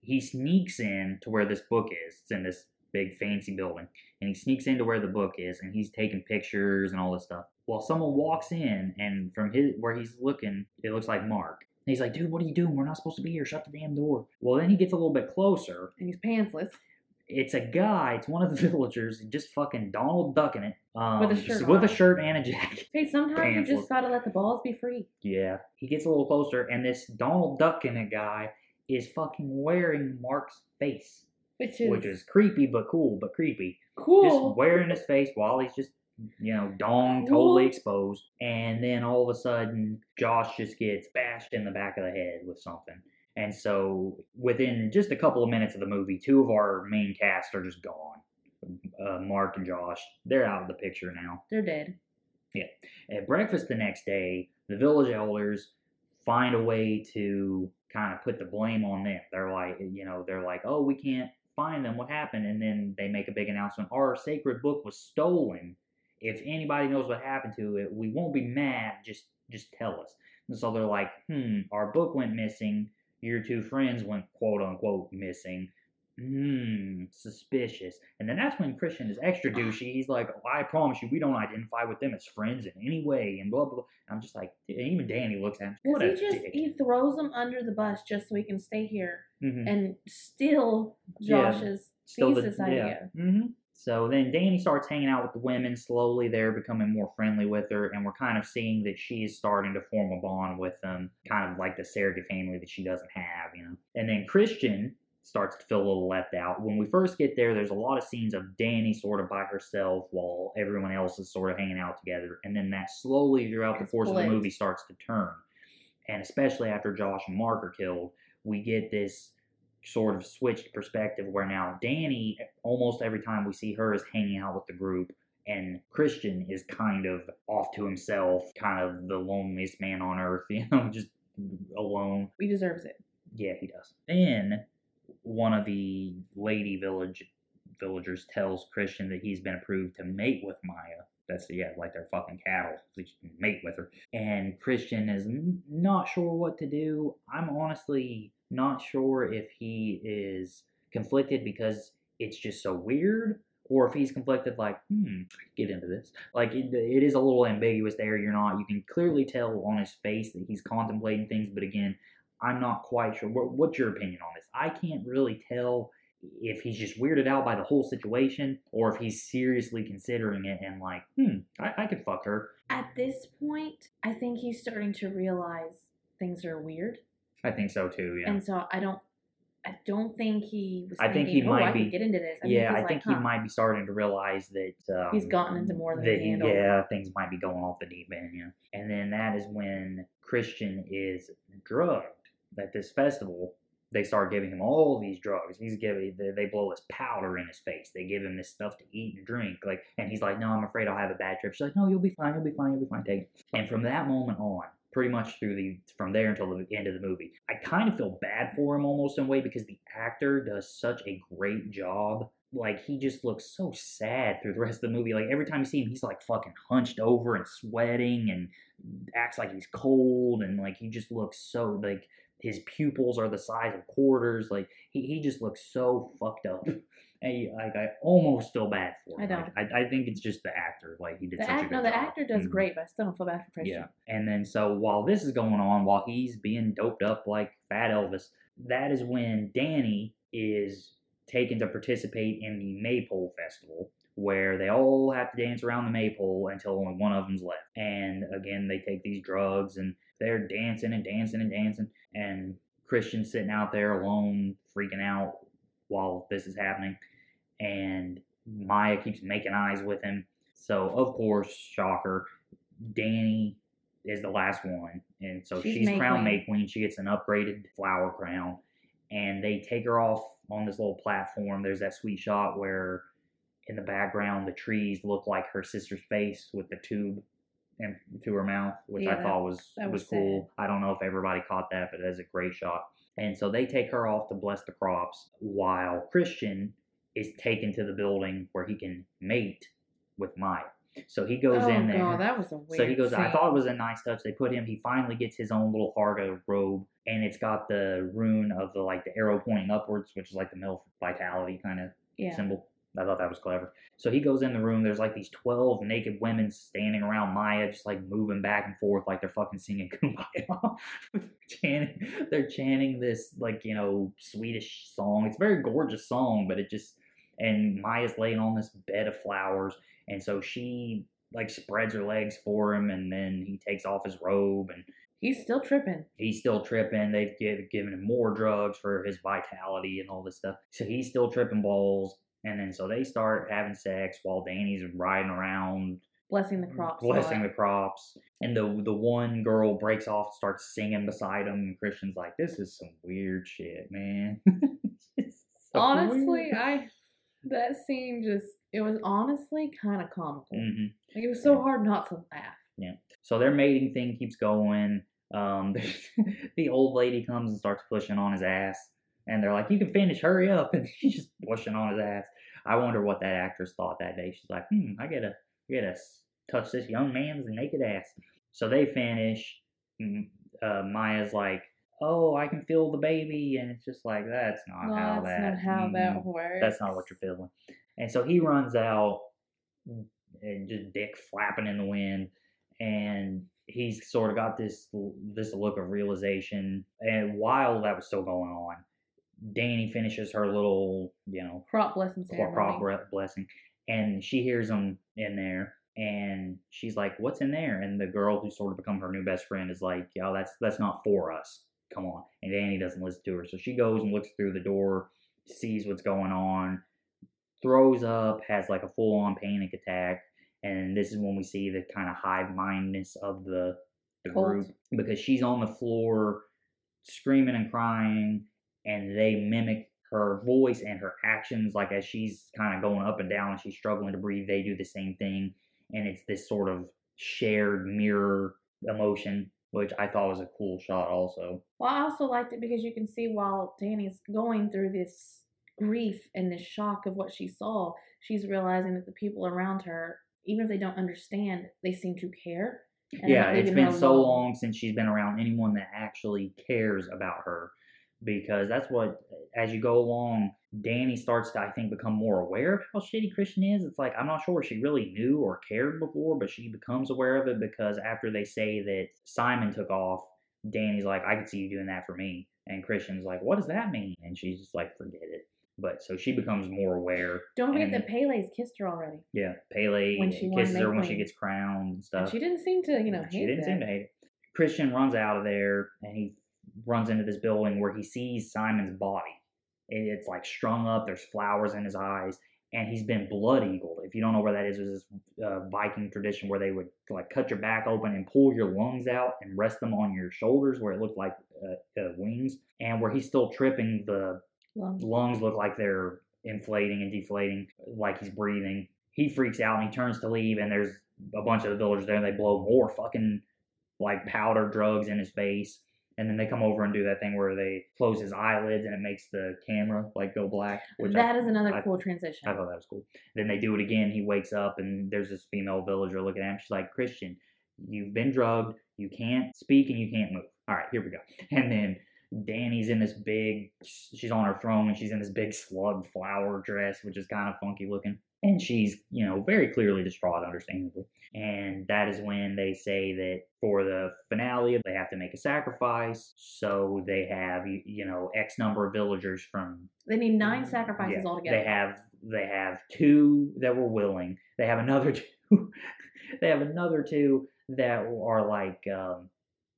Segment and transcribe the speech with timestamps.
[0.00, 2.20] He sneaks in to where this book is.
[2.22, 3.88] It's in this big fancy building.
[4.20, 7.24] And he sneaks into where the book is and he's taking pictures and all this
[7.24, 7.46] stuff.
[7.66, 11.64] Well, someone walks in, and from his where he's looking, it looks like Mark.
[11.86, 12.74] And he's like, "Dude, what are you doing?
[12.76, 13.44] We're not supposed to be here.
[13.44, 15.92] Shut the damn door." Well, then he gets a little bit closer.
[15.98, 16.70] And he's pantsless.
[17.26, 18.16] It's a guy.
[18.18, 21.78] It's one of the villagers, just fucking Donald ducking it, um, With a shirt with
[21.78, 21.84] on.
[21.84, 22.86] a shirt and a jacket.
[22.92, 25.06] Hey, sometimes you just gotta let the balls be free.
[25.22, 28.50] Yeah, he gets a little closer, and this Donald ducking it guy
[28.90, 31.24] is fucking wearing Mark's face,
[31.56, 33.78] Which is, which is creepy but cool, but creepy.
[33.96, 34.24] cool.
[34.50, 35.90] just wearing his face while he's just
[36.40, 41.52] you know dong totally exposed and then all of a sudden josh just gets bashed
[41.52, 43.00] in the back of the head with something
[43.36, 47.14] and so within just a couple of minutes of the movie two of our main
[47.18, 48.20] cast are just gone
[49.04, 51.98] uh, mark and josh they're out of the picture now They're dead.
[52.54, 52.66] Yeah.
[53.10, 55.72] At breakfast the next day, the village elders
[56.24, 59.20] find a way to kind of put the blame on them.
[59.32, 61.96] They're like, you know, they're like, oh, we can't find them.
[61.96, 62.46] What happened?
[62.46, 63.90] And then they make a big announcement.
[63.92, 65.76] Our sacred book was stolen.
[66.24, 68.94] If anybody knows what happened to it, we won't be mad.
[69.04, 70.14] Just, just tell us.
[70.48, 72.88] And so they're like, hmm, our book went missing.
[73.20, 75.68] Your two friends went quote unquote missing.
[76.20, 77.96] Hmm, suspicious.
[78.20, 79.92] And then that's when Christian is extra douchey.
[79.92, 83.02] He's like, oh, I promise you, we don't identify with them as friends in any
[83.04, 83.74] way, and blah blah.
[83.74, 83.84] blah.
[84.08, 85.78] I'm just like, and even Danny looks at him.
[85.84, 86.50] What a Because he just dick.
[86.52, 89.68] he throws them under the bus just so he can stay here Mhm.
[89.68, 91.50] and steal Yeah.
[91.52, 92.64] Josh's the- thesis yeah.
[92.64, 93.10] idea.
[93.76, 95.76] So then Danny starts hanging out with the women.
[95.76, 99.36] Slowly, they're becoming more friendly with her, and we're kind of seeing that she is
[99.36, 102.84] starting to form a bond with them, kind of like the surrogate family that she
[102.84, 103.76] doesn't have, you know.
[103.96, 106.62] And then Christian starts to feel a little left out.
[106.62, 109.42] When we first get there, there's a lot of scenes of Danny sort of by
[109.44, 113.80] herself while everyone else is sort of hanging out together, and then that slowly throughout
[113.80, 115.30] the course of the movie starts to turn.
[116.08, 118.12] And especially after Josh and Mark are killed,
[118.44, 119.32] we get this
[119.84, 124.38] sort of switched perspective where now Danny, almost every time we see her, is hanging
[124.38, 125.12] out with the group,
[125.46, 130.44] and Christian is kind of off to himself, kind of the loneliest man on earth,
[130.50, 131.08] you know, just
[131.76, 132.30] alone.
[132.40, 132.96] He deserves it.
[133.34, 133.94] Yeah, he does.
[134.08, 134.64] Then
[135.22, 137.24] one of the lady village
[137.80, 141.04] villagers tells Christian that he's been approved to mate with Maja.
[141.28, 142.76] That's yeah, like they're fucking cattle.
[142.96, 143.90] They can mate with her.
[144.12, 145.26] And Christian is
[145.68, 147.14] not sure what to do.
[147.32, 153.94] I'm honestly not sure if he is conflicted because it's just so weird, or if
[153.94, 155.22] he's conflicted like, hmm,
[155.56, 156.12] get into this.
[156.34, 158.16] Like it, it is a little ambiguous there.
[158.16, 158.58] You're not.
[158.58, 161.96] You can clearly tell on his face that he's contemplating things, but again,
[162.42, 163.28] I'm not quite sure.
[163.28, 164.44] What, what's your opinion on this?
[164.54, 165.90] I can't really tell
[166.40, 170.60] if he's just weirded out by the whole situation or if he's seriously considering it
[170.64, 172.50] and like, hmm, I, I could fuck her.
[172.70, 175.82] At this point, I think he's starting to realize
[176.18, 176.98] things are weird,
[177.44, 178.18] I think so too.
[178.22, 178.30] Yeah.
[178.30, 178.98] and so I don't.
[179.66, 180.98] I don't think he was.
[181.00, 182.38] I think he oh, might I be- get into this.
[182.44, 183.14] I yeah, I like, think huh.
[183.14, 186.24] he might be starting to realize that um, He's gotten into more than that he
[186.24, 186.52] he, handled.
[186.52, 188.32] yeah, things might be going off the deep end.
[188.34, 191.30] Yeah, and then that is when Christian is
[191.64, 192.04] drugged
[192.58, 193.54] at this festival.
[193.90, 195.56] They start giving him all these drugs.
[195.58, 197.90] He's giving they, they blow this powder in his face.
[197.94, 199.58] They give him this stuff to eat and drink.
[199.64, 201.88] Like, and he's like, "No, I'm afraid I'll have a bad trip." She's like, "No,
[201.88, 202.34] you'll be fine.
[202.34, 202.72] You'll be fine.
[202.72, 203.04] You'll be fine.
[203.04, 206.66] Take it." And from that moment on, pretty much through the from there until the
[206.74, 209.40] end of the movie, I kind of feel bad for him almost in a way
[209.40, 212.30] because the actor does such a great job.
[212.52, 215.12] Like he just looks so sad through the rest of the movie.
[215.12, 218.48] Like every time you see him, he's like fucking hunched over and sweating and
[219.16, 222.06] acts like he's cold and like he just looks so like
[222.40, 224.48] his pupils are the size of quarters.
[224.50, 226.64] Like he, he just looks so fucked up.
[227.22, 229.30] He- like I almost feel bad for him.
[229.32, 230.96] I Like, I, I think it's just the actor.
[231.00, 231.98] Like he did The such a act, good no, the job.
[232.08, 232.50] actor does Mhm.
[232.50, 233.74] great, but I still don't feel bad for Christian.
[233.80, 233.86] Yeah.
[234.14, 237.90] And then so while this is going on, while he's being doped up like Fat
[237.90, 238.28] Elvis,
[238.66, 240.92] that is when Danny is
[241.26, 245.90] taken to participate in the Maypole Festival, where they all have to dance around the
[245.90, 247.62] maypole until only one of them's left.
[247.76, 251.88] And again, they take these drugs and they're dancing and dancing and dancing.
[252.14, 255.38] And Christian's sitting out there alone, freaking out
[255.94, 256.96] while this is happening.
[257.60, 260.26] And Maja keeps making eyes with him.
[260.54, 262.26] So, of course, shocker,
[262.94, 263.56] Danny
[264.04, 265.00] is the last one.
[265.20, 266.24] And so She's she's, Queen.
[266.24, 266.66] May Queen.
[266.66, 268.58] She gets an upgraded flower crown.
[269.10, 271.62] And they take her off on this little platform.
[271.62, 273.02] There's that sweet shot where
[273.68, 277.22] in the background the trees look like her sister's face with the tube
[277.80, 280.50] and through her mouth, which Yeah, I thought was was, was cool.
[280.58, 282.84] I don't know if everybody caught that, but that's a great shot.
[283.16, 286.72] And so they take her off to bless the crops while Christian
[287.14, 289.68] is taken to the building where he can mate
[290.18, 290.64] with Maja.
[291.08, 291.98] So he goes oh in there.
[291.98, 292.76] god, that was a weird.
[292.76, 293.12] So he goes.
[293.12, 294.22] I thought it was a nice touch.
[294.22, 294.64] They put him.
[294.64, 298.80] He finally gets his own little Harga robe, and it's got the rune of the
[298.80, 302.34] like the arrow pointing upwards, which is like the milk vitality kind of yeah.
[302.36, 302.68] symbol.
[302.98, 303.72] I thought that was clever.
[303.96, 304.82] So he goes in the room.
[304.82, 309.04] There's like these 12 naked women standing around Maja, just like moving back and forth
[309.06, 310.76] like they're fucking singing Kumbaya.
[311.48, 315.26] chanting, they're chanting this, like, you know, Swedish song.
[315.26, 316.96] It's a very gorgeous song, but it just,
[317.38, 319.74] and Maja's laying on this bed of flowers.
[320.08, 324.18] And so she, like, spreads her legs for him, and then he takes off his
[324.22, 324.84] robe and
[325.24, 326.04] He's still tripping.
[326.18, 327.10] he's still tripping.
[327.10, 330.56] They've give, given him more drugs for his vitality and all this stuff.
[330.70, 332.16] So he's still tripping balls.
[332.44, 337.02] And then so they start having sex while Danny's riding around, Blessing the crops.
[337.02, 338.16] blessing the crops.
[338.40, 341.54] And the the one girl breaks off, starts singing beside him.
[341.54, 344.40] And Christian's like, "This is some weird shit, man."
[345.72, 346.54] So Honestly, weird.
[346.54, 346.88] I
[347.44, 350.46] that scene just it was honestly kind of comical.
[350.56, 350.92] Mhm.
[351.14, 352.54] Like it was so hard not to laugh.
[352.76, 352.92] Yeah.
[353.22, 355.02] So their mating thing keeps going.
[355.32, 355.74] Um,
[356.56, 358.78] the old lady comes and starts pushing on his ass,
[359.26, 362.24] and they're like, "You can finish, hurry up!" And she's just pushing on his ass.
[362.66, 364.32] I wonder what that actress thought that day.
[364.32, 365.34] She's like, "Hmm, I gotta,
[365.70, 365.96] I gotta
[366.50, 368.08] touch this young man's naked ass."
[368.52, 369.60] So they finish.
[370.00, 370.30] Mm,
[370.62, 371.62] Uh, Maja's like,
[372.00, 375.26] "Oh, I can feel the baby," and it's just like, "That's not No, how that's
[375.26, 375.50] that.
[375.50, 376.58] not how mm, that works.
[376.60, 377.50] That's not what you're feeling."
[377.98, 379.20] And so he runs out,
[380.42, 382.30] and just dick flapping in the wind,
[382.80, 384.88] and he's sort of got this
[385.34, 386.84] this look of realization.
[387.00, 388.76] And while that was still going on,
[389.52, 392.78] Danny finishes her little, you know, crop blessing ceremony.
[392.78, 393.46] crop blessing,
[393.88, 398.40] and she hears him in there, and she's like, "What's in there?" And the girl
[398.40, 401.32] who's sort of become her new best friend is like, "Yo, that's that's not for
[401.32, 401.64] us.
[401.92, 404.60] Come on." And Danny doesn't listen to her, so she goes and looks through the
[404.60, 405.10] door,
[405.46, 406.82] sees what's going on,
[407.60, 410.22] throws up, has like a full on panic attack,
[410.62, 413.76] and this is when we see the kind of hive mindedness of the
[414.24, 416.44] the group because she's on the floor
[417.02, 418.46] screaming and crying,
[418.86, 423.20] and they mimic her voice and her actions like as she's kind of going up
[423.20, 425.52] and down and she's struggling to breathe they do the same thing.
[425.92, 426.84] And it's this sort of
[427.16, 428.56] shared mirror
[428.86, 431.60] emotion which i thought was a cool shot also.
[431.80, 435.40] Well, I also liked it because you can see while Danny's going through this
[435.80, 440.18] grief and this shock of what she saw, she's realizing that the people around her,
[440.46, 442.82] even if they don't understand, they seem to care.
[443.20, 447.38] and yeah it's been so long since she's been around anyone that actually cares about
[447.44, 447.72] her
[448.24, 449.20] because that's what
[449.56, 450.50] as you go along
[450.82, 454.12] danny starts to i think become more aware of how shitty christian is it's like
[454.18, 457.60] i'm not sure she really knew or cared before but she becomes aware of it
[457.60, 460.20] because after they say that simon took off
[460.70, 463.68] danny's like i could see you doing that for me and christian's like what does
[463.68, 465.42] that mean and she's just like forget it
[465.76, 469.18] but so she becomes more aware Don't forget that Pelle's kissed her already.
[469.32, 472.60] yeah pelle When she kisses her when she gets crowned and stuff And she didn't
[472.64, 473.66] seem to, you know, hate she didn't that.
[473.66, 474.10] seem to hate it.
[474.54, 476.34] Christian runs out of there and he
[476.86, 479.40] runs into this building where he sees Simon's body.
[479.88, 481.06] It's like strung up.
[481.06, 482.38] There's flowers in his eyes,
[482.72, 484.00] and he's been blood eagled.
[484.02, 486.70] If you don't know where that is, it was this uh, Viking tradition where they
[486.70, 490.14] would like cut your back open and pull your lungs out and rest them on
[490.14, 494.04] your shoulders where it looked like uh, uh, wings, and where he's still tripping.
[494.06, 494.40] The
[494.76, 495.04] Lungs.
[495.04, 498.88] lungs look like they're inflating and deflating, like he's breathing.
[499.12, 500.96] He freaks out and he turns to leave, and there's
[501.36, 503.42] a bunch of the villagers there, and they blow more fucking
[504.00, 505.78] like powder drugs in his face.
[506.16, 508.94] And then they come over and do that thing where they close his eyelids and
[508.94, 510.82] it makes the camera like go black.
[510.98, 512.48] Which That I, is another I- cool transition.
[512.48, 513.04] I thought that was cool.
[513.34, 514.10] Then they do it again.
[514.12, 516.58] He wakes up and there's this female villager looking at him.
[516.60, 517.36] She's like, Christian,
[517.88, 518.78] you've been drugged.
[518.96, 520.44] You can't speak and you can't move.
[520.68, 521.18] All right, here we go.
[521.50, 521.96] And then
[522.46, 526.62] Danny's in this big, she's on her throne and she's in this big slug flower
[526.64, 528.18] dress, which is kind of funky looking.
[528.44, 531.04] And she's, you know, very clearly distraught, understandably.
[531.34, 535.36] And that is when they say that for the finale, they have to make a
[535.36, 536.34] sacrifice.
[536.36, 541.28] So they have, you, know, X number of villagers from They need nine sacrifices yeah,
[541.28, 541.56] altogether.
[541.56, 544.38] They have they have two that were willing.
[544.58, 545.12] They have another
[545.50, 545.70] two.
[546.40, 549.28] they have another two that are like um,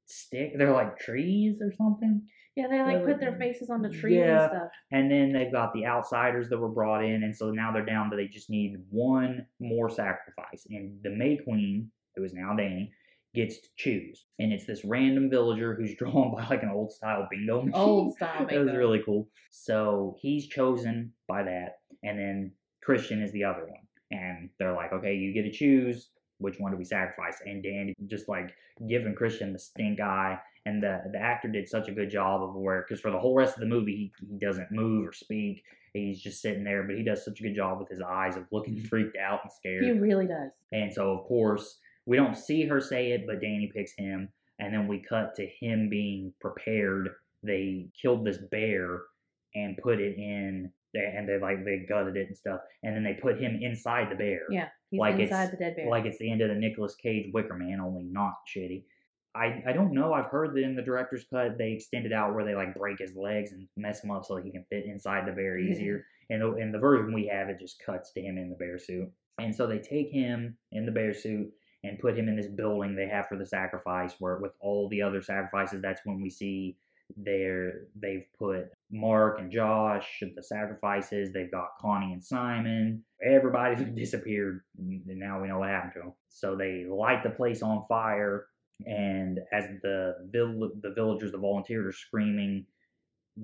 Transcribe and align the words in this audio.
stick. 0.06 0.52
They're 0.56 0.72
like 0.72 0.98
trees 0.98 1.60
or 1.60 1.72
something. 1.76 2.22
yeah, 2.56 2.66
they 2.68 2.80
like 2.80 3.04
put 3.04 3.20
their 3.20 3.36
faces 3.36 3.70
on 3.70 3.82
the 3.82 3.90
trees 3.90 4.18
yeah. 4.18 4.42
and 4.42 4.50
stuff. 4.50 4.68
And 4.92 5.10
then 5.10 5.32
they've 5.32 5.52
got 5.52 5.72
the 5.72 5.86
outsiders 5.86 6.48
that 6.48 6.58
were 6.58 6.68
brought 6.68 7.04
in, 7.04 7.22
and 7.22 7.36
so 7.36 7.50
now 7.50 7.72
they're 7.72 7.84
down 7.84 8.10
to 8.10 8.16
they 8.16 8.26
just 8.26 8.50
need 8.50 8.76
one 8.90 9.46
more 9.60 9.90
sacrifice. 9.90 10.66
And 10.70 10.98
the 11.02 11.10
May 11.10 11.38
Queen, 11.42 11.90
who 12.14 12.24
is 12.24 12.32
now 12.32 12.54
Danny, 12.54 12.92
gets 13.34 13.58
to 13.58 13.68
choose. 13.76 14.24
And 14.38 14.52
it's 14.52 14.64
this 14.64 14.84
random 14.84 15.28
villager 15.28 15.74
who's 15.74 15.94
drawn 15.98 16.34
by 16.34 16.46
like 16.48 16.62
an 16.62 16.70
old 16.70 16.92
style 16.92 17.28
bingo 17.30 17.62
machine. 17.62 17.74
Old 17.74 18.14
style 18.14 18.46
That 18.50 18.64
was 18.64 18.74
really 18.74 19.02
cool. 19.04 19.28
So 19.50 20.16
he's 20.20 20.48
chosen 20.48 21.12
by 21.28 21.42
that, 21.42 21.78
and 22.02 22.18
then 22.18 22.52
Christian 22.82 23.22
is 23.22 23.32
the 23.32 23.44
other 23.44 23.64
one. 23.66 23.80
And 24.12 24.50
they're 24.58 24.74
like, 24.74 24.92
okay, 24.92 25.16
you 25.16 25.34
get 25.34 25.42
to 25.42 25.50
choose 25.50 26.10
which 26.38 26.58
one 26.58 26.72
do 26.72 26.78
we 26.78 26.84
sacrifice. 26.84 27.38
And 27.44 27.62
Danny 27.62 27.94
just 28.06 28.28
like 28.28 28.54
giving 28.88 29.14
Christian 29.14 29.52
the 29.52 29.58
stink 29.58 30.00
eye. 30.00 30.38
And 30.64 30.82
the 30.82 31.02
the 31.12 31.18
actor 31.18 31.48
did 31.48 31.68
such 31.68 31.88
a 31.88 31.92
good 31.92 32.10
job 32.10 32.42
of 32.42 32.54
where, 32.54 32.84
because 32.86 33.00
for 33.00 33.10
the 33.10 33.18
whole 33.18 33.34
rest 33.34 33.54
of 33.54 33.60
the 33.60 33.66
movie, 33.66 34.12
he, 34.20 34.26
he 34.32 34.38
doesn't 34.38 34.70
move 34.72 35.08
or 35.08 35.12
speak. 35.12 35.62
He's 35.92 36.20
just 36.20 36.42
sitting 36.42 36.64
there, 36.64 36.82
but 36.82 36.96
he 36.96 37.04
does 37.04 37.24
such 37.24 37.40
a 37.40 37.42
good 37.42 37.54
job 37.54 37.78
with 37.78 37.88
his 37.88 38.02
eyes 38.02 38.36
of 38.36 38.44
looking 38.52 38.74
mm-hmm. 38.74 38.86
freaked 38.86 39.16
out 39.16 39.40
and 39.44 39.52
scared. 39.52 39.84
He 39.84 39.90
really 39.92 40.26
does. 40.26 40.50
And 40.72 40.92
so, 40.92 41.12
of 41.12 41.24
course, 41.26 41.78
we 42.04 42.16
don't 42.16 42.36
see 42.36 42.66
her 42.66 42.80
say 42.80 43.12
it, 43.12 43.26
but 43.26 43.40
Danny 43.40 43.70
picks 43.74 43.92
him. 43.96 44.28
And 44.58 44.74
then 44.74 44.88
we 44.88 45.02
cut 45.08 45.34
to 45.36 45.46
him 45.46 45.88
being 45.88 46.32
prepared. 46.40 47.10
They 47.42 47.88
killed 48.00 48.26
this 48.26 48.38
bear 48.50 49.02
and 49.54 49.76
put 49.78 50.00
it 50.00 50.16
in 50.18 50.72
And 50.94 51.28
they 51.28 51.38
like 51.38 51.64
they 51.64 51.84
gutted 51.88 52.16
it 52.16 52.28
and 52.28 52.36
stuff, 52.36 52.60
and 52.82 52.96
then 52.96 53.04
they 53.04 53.14
put 53.14 53.38
him 53.38 53.58
inside 53.60 54.10
the 54.10 54.16
bear. 54.16 54.42
Yeah, 54.50 54.68
he's 54.90 54.98
Like 55.00 55.14
it's- 55.14 55.28
inside 55.28 55.50
the 55.52 55.56
dead 55.56 55.76
bear. 55.76 55.88
like 55.88 56.04
it's 56.04 56.18
the 56.18 56.30
end 56.30 56.40
of 56.42 56.48
the 56.48 56.54
Nicolas 56.54 56.94
Cage 56.94 57.32
Wicker 57.32 57.54
Man, 57.54 57.80
only 57.80 58.04
not 58.04 58.34
shitty. 58.46 58.84
I, 59.34 59.62
I 59.66 59.72
don't 59.72 59.92
know. 59.92 60.14
I've 60.14 60.26
heard 60.30 60.54
that 60.54 60.62
in 60.62 60.74
the 60.76 60.82
director's 60.82 61.24
cut 61.28 61.58
they 61.58 61.72
extended 61.72 62.12
out 62.12 62.34
where 62.34 62.44
they 62.44 62.54
like 62.54 62.74
break 62.74 62.98
his 62.98 63.14
legs 63.14 63.52
and 63.52 63.68
mess 63.76 64.02
him 64.02 64.10
up 64.10 64.24
so 64.24 64.36
he 64.36 64.50
can 64.50 64.64
fit 64.70 64.86
inside 64.86 65.26
the 65.26 65.32
bear 65.32 65.58
easier. 65.58 66.06
and 66.30 66.40
the, 66.40 66.52
and 66.54 66.72
the 66.72 66.78
version 66.78 67.12
we 67.12 67.26
have 67.26 67.48
it 67.50 67.60
just 67.60 67.78
cuts 67.84 68.12
to 68.12 68.20
him 68.22 68.38
in 68.38 68.48
the 68.48 68.56
bear 68.56 68.78
suit. 68.78 69.10
And 69.38 69.54
so 69.54 69.66
they 69.66 69.78
take 69.78 70.10
him 70.10 70.56
in 70.72 70.86
the 70.86 70.92
bear 70.92 71.12
suit 71.12 71.52
and 71.84 71.98
put 71.98 72.16
him 72.18 72.28
in 72.28 72.36
this 72.36 72.46
building 72.46 72.96
they 72.96 73.06
have 73.08 73.28
for 73.28 73.36
the 73.36 73.44
sacrifice 73.44 74.14
where 74.18 74.38
with 74.38 74.52
all 74.60 74.88
the 74.88 75.02
other 75.02 75.20
sacrifices 75.20 75.82
that's 75.82 76.00
when 76.04 76.20
we 76.22 76.30
see 76.30 76.76
there 77.16 77.82
they've 78.00 78.24
put 78.38 78.70
Mark 78.90 79.40
and 79.40 79.50
Josh 79.50 80.22
the 80.34 80.42
sacrifices 80.42 81.32
they've 81.32 81.50
got 81.50 81.76
Connie 81.80 82.12
and 82.12 82.22
Simon. 82.22 83.02
Everybody's 83.24 83.84
disappeared 83.94 84.62
and 84.78 85.02
now 85.06 85.40
we 85.40 85.48
know 85.48 85.58
what 85.58 85.68
happened 85.68 85.92
to 85.94 86.00
them 86.00 86.12
so 86.28 86.56
they 86.56 86.84
light 86.88 87.22
the 87.22 87.30
place 87.30 87.62
on 87.62 87.84
fire 87.88 88.46
and 88.86 89.40
as 89.52 89.64
the 89.82 90.28
vill- 90.30 90.70
the 90.82 90.92
villagers 90.94 91.32
the 91.32 91.38
volunteers 91.38 91.86
are 91.86 91.96
screaming 91.96 92.66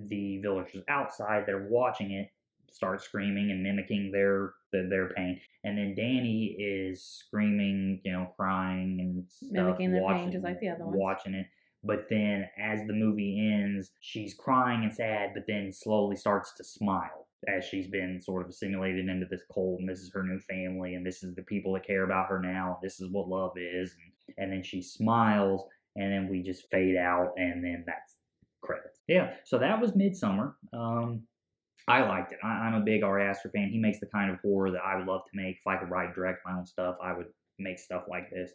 the 0.08 0.38
villagers 0.38 0.82
outside 0.88 1.44
they're 1.46 1.68
watching 1.68 2.12
it 2.12 2.30
start 2.72 3.02
screaming 3.02 3.50
and 3.50 3.62
mimicking 3.62 4.10
their 4.10 4.54
their, 4.72 4.88
their 4.88 5.08
pain. 5.10 5.40
And 5.64 5.76
then 5.76 5.94
Danny 5.94 6.56
is 6.58 7.02
screaming 7.02 8.00
you 8.04 8.12
know 8.12 8.32
crying 8.36 8.98
and 9.00 9.24
stuff, 9.28 9.50
Mimicking 9.52 9.92
their 9.92 10.08
pain, 10.08 10.32
just 10.32 10.44
like 10.44 10.60
the 10.60 10.70
other 10.70 10.84
ones. 10.84 10.96
watching 10.98 11.34
it 11.34 11.46
but 11.84 12.06
then 12.08 12.48
as 12.58 12.80
the 12.86 12.92
movie 12.92 13.50
ends 13.52 13.92
she's 14.00 14.34
crying 14.34 14.82
and 14.82 14.92
sad 14.92 15.30
but 15.34 15.44
then 15.46 15.72
slowly 15.72 16.16
starts 16.16 16.52
to 16.56 16.64
smile 16.64 17.26
as 17.48 17.64
she's 17.64 17.88
been 17.88 18.20
sort 18.20 18.42
of 18.42 18.48
assimilated 18.48 19.08
into 19.08 19.26
this 19.30 19.42
cult 19.52 19.80
and 19.80 19.88
this 19.88 20.00
is 20.00 20.10
her 20.12 20.22
new 20.22 20.38
family 20.38 20.94
and 20.94 21.04
this 21.04 21.22
is 21.22 21.34
the 21.34 21.42
people 21.42 21.72
that 21.72 21.86
care 21.86 22.04
about 22.04 22.28
her 22.28 22.40
now 22.40 22.78
this 22.82 23.00
is 23.00 23.10
what 23.10 23.28
love 23.28 23.52
is 23.56 23.94
and, 24.28 24.36
and 24.38 24.52
then 24.52 24.62
she 24.62 24.80
smiles 24.80 25.64
and 25.96 26.12
then 26.12 26.28
we 26.28 26.42
just 26.42 26.70
fade 26.70 26.96
out 26.96 27.32
and 27.36 27.64
then 27.64 27.82
that's 27.86 28.16
credits 28.62 29.00
yeah 29.08 29.32
so 29.44 29.58
that 29.58 29.80
was 29.80 29.92
Midsommar 29.92 30.54
um 30.72 31.22
I 31.88 32.02
liked 32.02 32.32
it. 32.32 32.38
I, 32.44 32.48
I'm 32.48 32.74
a 32.74 32.80
big 32.80 33.02
Ari 33.02 33.24
Aster 33.24 33.50
fan. 33.50 33.68
He 33.68 33.78
makes 33.78 33.98
the 33.98 34.06
kind 34.06 34.30
of 34.30 34.38
horror 34.40 34.70
that 34.70 34.82
I 34.84 34.96
would 34.96 35.06
love 35.06 35.22
to 35.24 35.30
make. 35.34 35.56
If 35.56 35.66
I 35.66 35.76
could 35.76 35.90
write, 35.90 36.14
direct 36.14 36.40
my 36.44 36.56
own 36.56 36.66
stuff, 36.66 36.96
I 37.02 37.12
would 37.12 37.26
make 37.58 37.78
stuff 37.78 38.04
like 38.08 38.30
this. 38.30 38.52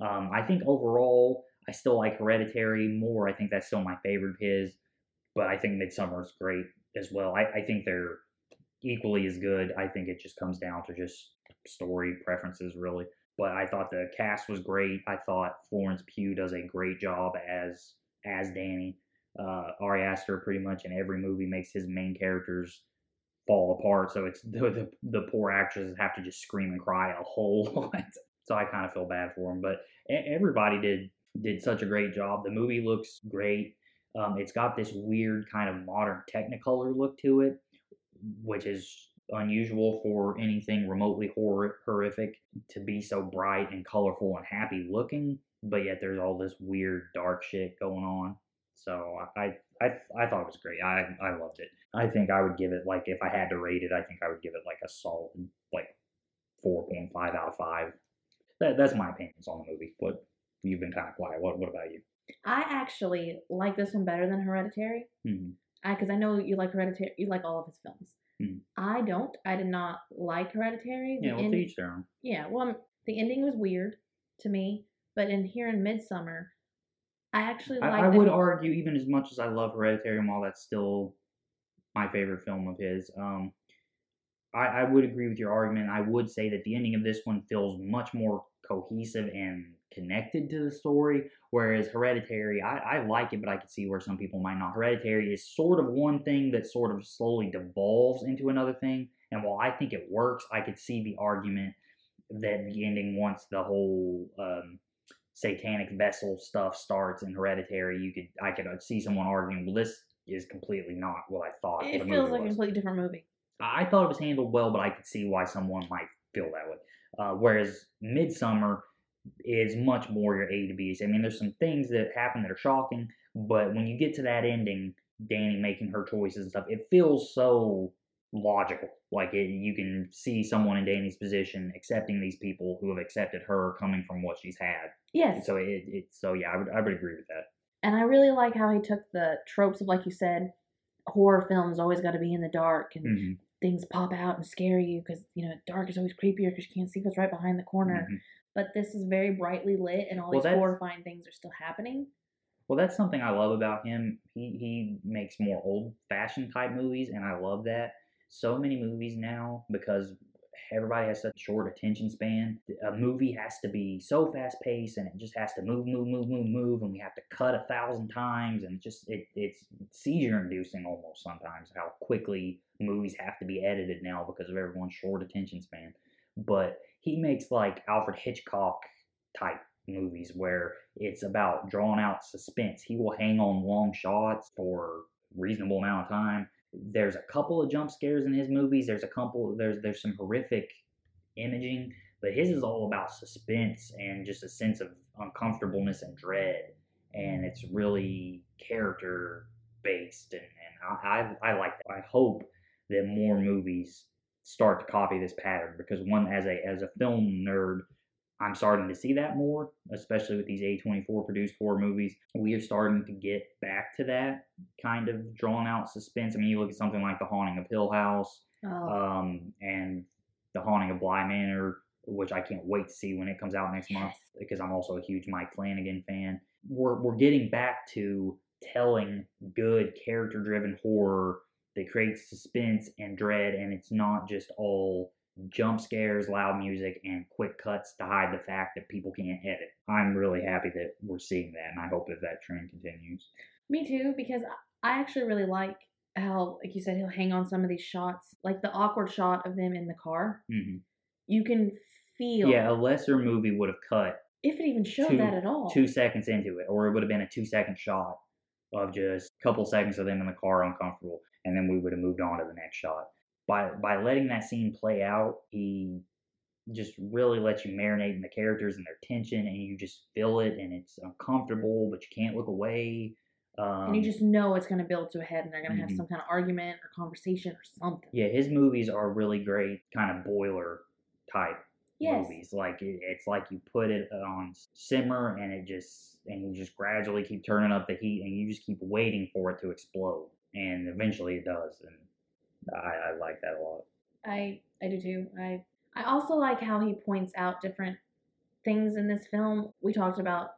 Um, 0.00 0.30
I 0.34 0.42
think 0.42 0.62
overall, 0.66 1.44
I 1.68 1.72
still 1.72 1.96
like 1.96 2.18
Hereditary 2.18 2.88
more. 2.88 3.28
I 3.28 3.32
think 3.32 3.50
that's 3.50 3.66
still 3.66 3.82
my 3.82 3.96
favorite 4.04 4.30
of 4.30 4.36
his. 4.40 4.76
But 5.34 5.48
I 5.48 5.56
think 5.56 5.74
Midsommar 5.74 6.22
is 6.22 6.34
great 6.40 6.66
as 6.96 7.08
well. 7.10 7.34
I, 7.34 7.58
I 7.58 7.62
think 7.66 7.84
they're 7.84 8.18
equally 8.82 9.26
as 9.26 9.38
good. 9.38 9.72
I 9.76 9.88
think 9.88 10.08
it 10.08 10.20
just 10.20 10.38
comes 10.38 10.58
down 10.58 10.84
to 10.86 10.94
just 10.94 11.32
story 11.66 12.16
preferences, 12.24 12.74
really. 12.76 13.06
But 13.36 13.52
I 13.52 13.66
thought 13.66 13.90
the 13.90 14.10
cast 14.16 14.48
was 14.48 14.60
great. 14.60 15.00
I 15.08 15.16
thought 15.16 15.56
Florence 15.68 16.02
Pugh 16.06 16.34
does 16.34 16.52
a 16.52 16.62
great 16.62 17.00
job 17.00 17.32
as 17.48 17.94
as 18.24 18.50
Danny 18.52 18.96
uh, 19.38 19.72
Ari 19.80 20.02
Aster 20.02 20.38
pretty 20.38 20.60
much 20.60 20.84
in 20.84 20.92
every 20.92 21.18
movie 21.18 21.46
makes 21.46 21.72
his 21.72 21.86
main 21.88 22.14
characters 22.14 22.82
fall 23.46 23.78
apart. 23.78 24.12
So 24.12 24.26
it's 24.26 24.40
the, 24.42 24.60
the, 24.60 24.90
the 25.02 25.26
poor 25.30 25.50
actresses 25.50 25.96
have 25.98 26.14
to 26.16 26.22
just 26.22 26.40
scream 26.40 26.72
and 26.72 26.80
cry 26.80 27.12
a 27.12 27.22
whole 27.22 27.70
lot. 27.92 28.04
So 28.44 28.54
I 28.54 28.64
kind 28.64 28.84
of 28.84 28.92
feel 28.92 29.06
bad 29.06 29.32
for 29.34 29.52
them. 29.52 29.62
But 29.62 29.80
everybody 30.10 30.80
did 30.80 31.10
did 31.40 31.62
such 31.62 31.82
a 31.82 31.86
great 31.86 32.14
job. 32.14 32.44
The 32.44 32.50
movie 32.50 32.80
looks 32.80 33.20
great. 33.28 33.76
Um, 34.16 34.38
it's 34.38 34.52
got 34.52 34.76
this 34.76 34.92
weird 34.94 35.50
kind 35.50 35.68
of 35.68 35.84
modern 35.84 36.22
Technicolor 36.32 36.96
look 36.96 37.18
to 37.18 37.40
it, 37.40 37.60
which 38.42 38.66
is 38.66 39.10
unusual 39.30 40.00
for 40.02 40.38
anything 40.38 40.88
remotely 40.88 41.32
horror 41.34 41.78
horrific 41.84 42.36
to 42.68 42.80
be 42.80 43.00
so 43.00 43.22
bright 43.22 43.72
and 43.72 43.84
colorful 43.84 44.36
and 44.36 44.46
happy 44.46 44.86
looking. 44.90 45.38
But 45.62 45.84
yet 45.84 45.98
there's 46.00 46.20
all 46.20 46.36
this 46.36 46.54
weird 46.60 47.04
dark 47.14 47.42
shit 47.42 47.78
going 47.80 48.04
on. 48.04 48.36
So 48.76 49.18
I 49.36 49.54
I 49.80 49.86
I 50.16 50.26
thought 50.26 50.42
it 50.42 50.46
was 50.46 50.58
great. 50.62 50.78
I 50.84 51.06
I 51.22 51.36
loved 51.36 51.58
it. 51.58 51.68
I 51.94 52.06
think 52.06 52.30
I 52.30 52.42
would 52.42 52.56
give 52.56 52.72
it 52.72 52.86
like 52.86 53.04
if 53.06 53.18
I 53.22 53.28
had 53.28 53.48
to 53.50 53.58
rate 53.58 53.82
it, 53.82 53.92
I 53.92 54.02
think 54.02 54.20
I 54.22 54.28
would 54.28 54.42
give 54.42 54.54
it 54.54 54.62
like 54.66 54.78
a 54.84 54.88
solid 54.88 55.30
like 55.72 55.88
four 56.62 56.86
point 56.86 57.10
five 57.12 57.34
out 57.34 57.48
of 57.48 57.56
five. 57.56 57.92
That 58.60 58.76
that's 58.76 58.94
my 58.94 59.10
opinions 59.10 59.48
on 59.48 59.64
the 59.64 59.72
movie. 59.72 59.94
What 59.98 60.24
you've 60.64 60.80
been 60.80 60.92
kind 60.92 61.08
of 61.08 61.14
quiet. 61.16 61.40
What 61.40 61.58
what 61.58 61.68
about 61.68 61.90
you? 61.92 62.00
I 62.44 62.64
actually 62.68 63.38
like 63.50 63.76
this 63.76 63.92
one 63.92 64.04
better 64.04 64.28
than 64.28 64.40
Hereditary. 64.40 65.06
because 65.24 66.10
I 66.10 66.16
know 66.16 66.38
you 66.38 66.56
like 66.56 66.72
Hereditary. 66.72 67.12
You 67.18 67.28
like 67.28 67.44
all 67.44 67.60
of 67.60 67.66
his 67.66 67.78
films. 67.82 68.08
Mhm. 68.42 68.60
I 68.76 69.02
don't. 69.02 69.36
I 69.46 69.56
did 69.56 69.66
not 69.66 70.00
like 70.10 70.52
Hereditary. 70.52 71.18
The 71.20 71.28
Yeah, 71.28 71.34
well, 71.36 71.44
end- 71.44 71.52
to 71.52 71.58
each 71.58 71.76
their 71.76 71.92
own. 71.92 72.04
yeah. 72.22 72.46
Well, 72.48 72.68
um, 72.70 72.76
the 73.06 73.20
ending 73.20 73.44
was 73.44 73.54
weird 73.56 73.96
to 74.40 74.48
me, 74.48 74.86
but 75.14 75.28
in 75.30 75.44
here 75.44 75.68
in 75.68 75.82
Midsommar, 75.82 76.46
I 77.32 77.42
actually 77.42 77.80
I, 77.80 77.90
like. 77.90 78.04
I 78.04 78.10
that 78.10 78.18
would 78.18 78.28
argue, 78.28 78.72
even 78.72 78.96
as 78.96 79.06
much 79.06 79.30
as 79.30 79.38
I 79.38 79.48
love 79.48 79.74
Hereditary 79.74 80.18
and 80.18 80.28
while 80.28 80.40
that's 80.40 80.62
still 80.62 81.14
my 81.94 82.08
favorite 82.10 82.44
film 82.44 82.66
of 82.66 82.78
his, 82.78 83.10
um, 83.16 83.52
I, 84.54 84.66
I 84.66 84.84
would 84.84 85.04
agree 85.04 85.28
with 85.28 85.38
your 85.38 85.52
argument. 85.52 85.90
I 85.90 86.00
would 86.00 86.30
say 86.30 86.48
that 86.48 86.64
the 86.64 86.74
ending 86.74 86.94
of 86.94 87.02
this 87.04 87.20
one 87.24 87.42
feels 87.42 87.80
much 87.82 88.14
more 88.14 88.44
cohesive 88.66 89.28
and 89.34 89.66
connected 89.92 90.50
to 90.50 90.64
the 90.64 90.72
story, 90.72 91.30
whereas 91.50 91.88
Hereditary, 91.88 92.60
I, 92.62 92.78
I 92.78 93.06
like 93.06 93.32
it, 93.32 93.40
but 93.40 93.48
I 93.48 93.56
could 93.56 93.70
see 93.70 93.86
where 93.86 94.00
some 94.00 94.18
people 94.18 94.40
might 94.40 94.58
not. 94.58 94.74
Hereditary 94.74 95.32
is 95.32 95.54
sort 95.54 95.78
of 95.80 95.86
one 95.86 96.22
thing 96.24 96.50
that 96.52 96.66
sort 96.66 96.94
of 96.94 97.06
slowly 97.06 97.50
devolves 97.50 98.24
into 98.24 98.48
another 98.48 98.74
thing, 98.74 99.08
and 99.30 99.42
while 99.42 99.58
I 99.60 99.70
think 99.70 99.92
it 99.92 100.06
works, 100.10 100.44
I 100.52 100.60
could 100.60 100.78
see 100.78 101.02
the 101.02 101.16
argument 101.18 101.74
that 102.30 102.64
the 102.72 102.84
ending, 102.84 103.16
once 103.16 103.46
the 103.50 103.62
whole 103.62 104.28
um, 104.38 104.78
satanic 105.34 105.90
vessel 105.92 106.38
stuff 106.38 106.76
starts 106.76 107.22
in 107.22 107.32
Hereditary, 107.32 107.98
you 107.98 108.12
could 108.12 108.28
I 108.42 108.52
could 108.52 108.66
see 108.82 109.00
someone 109.00 109.26
arguing, 109.26 109.66
well, 109.66 109.74
this 109.74 110.02
is 110.26 110.46
completely 110.46 110.94
not 110.94 111.24
what 111.28 111.46
I 111.46 111.52
thought. 111.60 111.84
It 111.84 112.04
feels 112.04 112.30
like 112.30 112.42
a 112.42 112.46
completely 112.46 112.74
different 112.74 112.96
movie. 112.96 113.26
I 113.60 113.84
thought 113.84 114.04
it 114.04 114.08
was 114.08 114.18
handled 114.18 114.52
well, 114.52 114.70
but 114.70 114.80
I 114.80 114.90
could 114.90 115.06
see 115.06 115.26
why 115.26 115.44
someone 115.44 115.86
might 115.90 116.08
feel 116.34 116.46
that 116.46 116.68
way. 116.68 116.76
Uh, 117.18 117.32
whereas 117.32 117.86
Midsommar 118.02 118.80
is 119.44 119.76
much 119.76 120.08
more 120.10 120.36
your 120.36 120.50
A 120.50 120.66
to 120.68 120.74
B's. 120.74 121.00
I 121.02 121.06
mean, 121.06 121.22
there's 121.22 121.38
some 121.38 121.54
things 121.60 121.88
that 121.90 122.10
happen 122.14 122.42
that 122.42 122.50
are 122.50 122.56
shocking, 122.56 123.08
but 123.34 123.74
when 123.74 123.86
you 123.86 123.98
get 123.98 124.14
to 124.14 124.22
that 124.22 124.44
ending, 124.44 124.94
Danny 125.28 125.56
making 125.56 125.90
her 125.92 126.04
choices 126.04 126.42
and 126.42 126.50
stuff, 126.50 126.64
it 126.68 126.86
feels 126.90 127.34
so 127.34 127.92
logical. 128.32 128.88
Like 129.12 129.32
it, 129.32 129.48
you 129.48 129.74
can 129.74 130.08
see 130.10 130.42
someone 130.42 130.76
in 130.76 130.84
Danny's 130.84 131.16
position 131.16 131.72
accepting 131.76 132.20
these 132.20 132.36
people 132.36 132.78
who 132.80 132.88
have 132.90 132.98
accepted 132.98 133.42
her 133.46 133.76
coming 133.78 134.04
from 134.08 134.22
what 134.22 134.38
she's 134.42 134.56
had. 134.60 134.90
Yes, 135.12 135.46
So 135.46 135.56
it, 135.56 135.84
it 135.86 136.06
so 136.10 136.32
yeah, 136.32 136.48
I 136.52 136.56
would 136.56 136.68
I 136.68 136.80
would 136.80 136.92
agree 136.92 137.14
with 137.16 137.28
that. 137.28 137.44
and 137.84 137.94
I 137.94 138.00
really 138.02 138.32
like 138.32 138.54
how 138.56 138.70
he 138.72 138.80
took 138.80 139.00
the 139.12 139.36
tropes 139.46 139.80
of, 139.80 139.86
like 139.86 140.04
you 140.04 140.10
said, 140.12 140.52
horror 141.06 141.46
films 141.48 141.78
always 141.78 142.00
got 142.00 142.10
to 142.12 142.18
be 142.18 142.34
in 142.34 142.40
the 142.40 142.48
dark 142.48 142.92
and 142.96 143.18
hmm 143.18 143.32
things 143.64 143.86
pop 143.90 144.12
out 144.12 144.36
and 144.36 144.46
scare 144.46 144.78
you 144.78 145.00
because 145.00 145.24
you 145.34 145.48
know 145.48 145.54
dark 145.66 145.88
is 145.88 145.96
always 145.96 146.12
creepier 146.12 146.50
because 146.50 146.66
you 146.68 146.74
can't 146.74 146.90
see 146.90 147.00
what's 147.00 147.16
right 147.16 147.30
behind 147.30 147.58
the 147.58 147.62
corner. 147.62 148.06
Mhm. 148.10 148.20
But 148.54 148.66
this 148.74 148.94
is 148.94 149.06
very 149.08 149.30
brightly 149.30 149.76
lit, 149.76 150.08
and 150.10 150.20
all 150.20 150.30
Well, 150.30 150.42
these 150.42 150.52
horrifying 150.52 151.02
things 151.02 151.26
are 151.26 151.32
still 151.32 151.50
happening. 151.58 152.06
Well, 152.68 152.76
that's 152.76 152.94
something 152.96 153.22
I 153.22 153.30
love 153.30 153.52
about 153.52 153.86
him. 153.86 154.20
He 154.34 154.58
he 154.58 154.98
makes 155.02 155.40
more 155.40 155.62
old 155.64 155.94
fashioned 156.10 156.52
type 156.52 156.72
movies, 156.72 157.08
and 157.08 157.24
I 157.24 157.38
love 157.38 157.64
that. 157.64 157.92
So 158.28 158.58
many 158.58 158.76
movies 158.76 159.16
now 159.16 159.64
because 159.70 160.14
everybody 160.74 161.08
has 161.08 161.22
such 161.22 161.36
a 161.36 161.38
short 161.38 161.66
attention 161.68 162.10
span. 162.10 162.58
A 162.86 162.92
movie 162.92 163.32
has 163.32 163.58
to 163.60 163.68
be 163.68 164.00
so 164.00 164.32
fast 164.32 164.56
paced, 164.62 164.98
and 164.98 165.06
it 165.06 165.16
just 165.16 165.36
has 165.36 165.52
to 165.54 165.62
move, 165.62 165.86
move, 165.86 166.06
move, 166.06 166.28
move, 166.28 166.46
move, 166.46 166.82
and 166.82 166.92
we 166.92 166.98
have 166.98 167.14
to 167.14 167.22
cut 167.30 167.54
a 167.54 167.64
thousand 167.68 168.08
times, 168.08 168.64
and 168.64 168.74
it's 168.74 168.84
just 168.84 169.08
it 169.08 169.28
it's 169.34 169.64
seizure 169.90 170.40
inducing 170.40 170.84
almost 170.84 171.22
sometimes 171.22 171.68
how 171.74 171.92
quickly 172.00 172.60
movies 172.80 173.14
have 173.18 173.38
to 173.38 173.44
be 173.44 173.64
edited 173.64 174.02
now 174.02 174.24
because 174.26 174.50
of 174.50 174.56
everyone's 174.56 174.94
short 174.94 175.22
attention 175.22 175.62
span. 175.62 175.94
But 176.36 176.78
he 177.00 177.16
makes 177.16 177.50
like 177.50 177.82
Alfred 177.88 178.18
Hitchcock 178.18 178.80
type 179.38 179.60
movies 179.86 180.32
where 180.34 180.74
it's 180.96 181.22
about 181.22 181.70
drawn 181.70 181.98
out 181.98 182.24
suspense. 182.24 182.82
He 182.82 182.96
will 182.96 183.14
hang 183.18 183.40
on 183.40 183.64
long 183.64 183.92
shots 183.92 184.50
for 184.56 185.02
reasonable 185.36 185.78
amount 185.78 186.06
of 186.06 186.08
time. 186.08 186.48
There's 186.74 187.16
a 187.16 187.22
couple 187.30 187.62
of 187.62 187.70
jump 187.70 187.90
scares 187.90 188.24
in 188.24 188.32
his 188.32 188.48
movies. 188.48 188.86
There's 188.86 189.04
a 189.04 189.08
couple 189.08 189.54
there's 189.56 189.80
there's 189.82 190.02
some 190.02 190.14
horrific 190.18 190.70
imaging, 191.36 191.92
but 192.20 192.32
his 192.32 192.50
is 192.50 192.62
all 192.62 192.86
about 192.86 193.12
suspense 193.12 193.92
and 193.98 194.26
just 194.26 194.42
a 194.42 194.48
sense 194.48 194.80
of 194.80 194.88
uncomfortableness 195.18 196.02
and 196.02 196.16
dread. 196.16 196.72
And 197.14 197.44
it's 197.44 197.64
really 197.72 198.42
character 198.58 199.46
based 199.82 200.32
and, 200.32 200.42
and 200.42 200.98
I, 201.04 201.36
I 201.42 201.50
I 201.50 201.58
like 201.58 201.72
that. 201.78 201.94
I 201.94 202.00
hope 202.00 202.42
that 202.90 203.06
more 203.06 203.38
movies 203.38 204.06
start 204.42 204.80
to 204.80 204.92
copy 204.92 205.18
this 205.18 205.34
pattern 205.38 205.74
because 205.78 206.00
one 206.06 206.26
as 206.32 206.46
a 206.46 206.60
as 206.66 206.82
a 206.82 206.90
film 206.98 207.44
nerd 207.46 207.80
I'm 208.40 208.54
starting 208.54 208.88
to 208.88 208.94
see 208.94 209.12
that 209.14 209.36
more, 209.36 209.70
especially 209.92 210.36
with 210.36 210.46
these 210.46 210.60
A24 210.60 211.24
produced 211.24 211.54
horror 211.58 211.78
movies. 211.78 212.16
We 212.34 212.54
are 212.54 212.60
starting 212.60 213.04
to 213.06 213.12
get 213.12 213.46
back 213.62 213.96
to 213.96 214.04
that 214.04 214.46
kind 214.82 215.08
of 215.08 215.34
drawn 215.34 215.66
out 215.66 215.90
suspense. 215.90 216.34
I 216.34 216.40
mean, 216.40 216.48
you 216.48 216.60
look 216.60 216.70
at 216.70 216.76
something 216.76 217.00
like 217.00 217.18
The 217.18 217.26
Haunting 217.26 217.58
of 217.58 217.66
Hill 217.70 217.90
House 217.90 218.40
Oh, 218.66 218.88
um, 218.88 219.52
and 219.60 220.04
The 220.54 220.60
Haunting 220.60 220.90
of 220.90 221.00
Bly 221.00 221.26
Manor, 221.26 221.78
which 222.06 222.32
I 222.32 222.40
can't 222.40 222.64
wait 222.64 222.88
to 222.88 222.92
see 222.92 223.14
when 223.14 223.28
it 223.28 223.38
comes 223.38 223.54
out 223.54 223.72
next 223.72 223.90
month 223.90 224.14
because 224.38 224.60
I'm 224.60 224.72
also 224.72 224.96
a 224.96 225.02
huge 225.02 225.26
Mike 225.28 225.54
Flanagan 225.54 226.02
fan. 226.06 226.40
We're, 226.68 227.00
we're 227.00 227.16
getting 227.16 227.50
back 227.50 227.86
to 227.92 228.38
telling 228.62 229.26
good 229.54 229.92
character 230.02 230.40
driven 230.40 230.78
horror 230.82 231.40
that 231.76 231.90
creates 231.90 232.30
suspense 232.30 232.88
and 232.98 233.18
dread, 233.18 233.54
and 233.54 233.72
it's 233.72 233.90
not 233.90 234.28
just 234.28 234.50
all 234.56 235.12
jump 235.48 235.80
scares, 235.80 236.28
loud 236.28 236.58
music, 236.58 237.00
and 237.04 237.24
quick 237.30 237.58
cuts 237.58 237.94
to 237.98 238.04
hide 238.04 238.32
the 238.32 238.42
fact 238.44 238.72
that 238.76 238.88
people 238.88 239.12
can't 239.12 239.40
edit. 239.44 239.70
I'm 239.88 240.14
really 240.14 240.42
happy 240.42 240.70
that 240.74 240.94
we're 241.02 241.18
seeing 241.18 241.52
that, 241.52 241.70
and 241.72 241.80
I 241.80 241.88
hope 241.88 242.06
that 242.08 242.20
that 242.22 242.42
trend 242.42 242.70
continues. 242.70 243.28
Me 243.68 243.86
too, 243.86 244.14
because 244.16 244.42
I 244.82 245.00
actually 245.00 245.24
really 245.26 245.46
like 245.46 245.76
how, 246.16 246.58
like 246.62 246.74
you 246.74 246.80
said, 246.80 246.96
he'll 246.96 247.08
hang 247.08 247.32
on 247.32 247.48
some 247.48 247.64
of 247.64 247.68
these 247.68 247.82
shots, 247.82 248.34
like 248.44 248.62
the 248.62 248.70
awkward 248.72 249.10
shot 249.10 249.46
of 249.46 249.56
them 249.56 249.74
in 249.74 249.86
the 249.86 249.94
car. 249.94 250.42
hmm 250.48 250.76
You 251.26 251.42
can 251.44 251.72
feel, 252.16 252.48
Yeah, 252.48 252.70
a 252.70 252.72
lesser 252.72 253.18
movie 253.18 253.56
would 253.56 253.68
have 253.68 253.78
cut 253.88 254.20
if 254.44 254.60
it 254.60 254.64
even 254.64 254.84
showed 254.84 255.08
two- 255.08 255.16
that 255.16 255.34
at 255.34 255.46
all. 255.46 255.70
two 255.70 255.88
seconds 255.88 256.28
into 256.28 256.58
it, 256.60 256.66
or 256.68 256.86
it 256.86 256.92
would 256.94 257.02
have 257.02 257.08
been 257.10 257.22
a 257.22 257.28
two 257.28 257.44
second 257.44 257.76
shot 257.78 258.16
of 258.72 258.92
just 258.94 259.30
a 259.40 259.42
couple 259.42 259.64
seconds 259.64 259.98
of 259.98 260.06
them 260.06 260.20
in 260.20 260.26
the 260.26 260.32
car 260.34 260.62
uncomfortable, 260.64 261.20
and 261.44 261.56
then 261.56 261.66
we 261.68 261.78
would 261.80 261.92
have 261.92 262.00
moved 262.00 262.20
on 262.20 262.38
to 262.38 262.44
the 262.44 262.54
next 262.54 262.76
shot. 262.76 263.08
By 263.46 263.70
by 263.74 264.02
letting 264.02 264.28
that 264.28 264.44
scene 264.44 264.72
play 264.74 265.02
out, 265.02 265.42
he 265.50 266.02
just 266.72 266.94
really 266.98 267.40
lets 267.40 267.64
you 267.64 267.72
marinate 267.74 268.14
in 268.16 268.22
the 268.22 268.28
characters 268.28 268.76
and 268.76 268.86
their 268.86 268.98
tension, 269.02 269.46
and 269.46 269.56
you 269.56 269.76
just 269.76 270.06
feel 270.14 270.40
it, 270.40 270.58
and 270.58 270.72
it's 270.72 270.98
uncomfortable, 270.98 271.90
but 271.90 272.02
you 272.02 272.08
can't 272.14 272.36
look 272.36 272.48
away. 272.48 273.16
Um, 273.58 273.68
and 273.86 273.94
you 273.96 274.02
just 274.02 274.20
know 274.22 274.54
it's 274.54 274.66
going 274.66 274.78
to 274.78 274.84
build 274.84 275.10
to 275.12 275.20
a 275.20 275.24
head 275.24 275.44
and 275.44 275.52
they're 275.52 275.62
going 275.62 275.74
to 275.74 275.80
have 275.80 275.90
Mhm. 275.90 275.96
some 275.96 276.06
kind 276.06 276.20
of 276.20 276.26
argument 276.28 276.80
or 276.82 276.90
conversation 276.94 277.52
or 277.52 277.60
something. 277.64 278.10
yeah, 278.12 278.28
his 278.28 278.48
movies 278.48 278.88
are 278.88 279.10
really 279.10 279.42
great, 279.42 279.82
kind 279.92 280.16
of 280.16 280.24
boiler 280.24 280.82
type 281.32 281.64
Yes. 281.98 282.26
movies. 282.28 282.52
Like 282.52 282.80
it, 282.82 283.00
it's 283.02 283.26
like 283.26 283.46
you 283.50 283.60
put 283.72 283.90
it 283.90 284.10
on 284.12 284.52
simmer 284.72 285.36
and 285.36 285.52
it 285.52 285.64
just 285.66 286.18
and 286.26 286.42
you 286.42 286.54
just 286.54 286.76
gradually 286.76 287.24
keep 287.24 287.44
turning 287.44 287.72
up 287.72 287.86
the 287.88 287.96
heat 287.96 288.22
and 288.22 288.32
you 288.36 288.48
just 288.48 288.64
keep 288.64 288.78
waiting 288.80 289.28
for 289.32 289.50
it 289.50 289.60
to 289.60 289.70
explode 289.70 290.30
and 290.54 290.88
eventually 290.88 291.36
it 291.36 291.44
does 291.44 291.80
and 291.82 291.98
I, 292.72 293.10
I 293.10 293.16
like 293.16 293.40
that 293.42 293.54
a 293.58 293.62
lot. 293.62 293.84
I 294.24 294.60
I 294.82 294.88
do 294.88 295.00
too. 295.00 295.26
I 295.38 295.64
I 295.96 296.04
also 296.04 296.34
like 296.34 296.60
how 296.60 296.80
he 296.80 296.94
points 296.94 297.32
out 297.36 297.60
different 297.62 297.98
things 298.64 298.96
in 298.96 299.08
this 299.08 299.26
film. 299.28 299.72
We 299.80 299.92
talked 299.92 300.18
about 300.20 300.52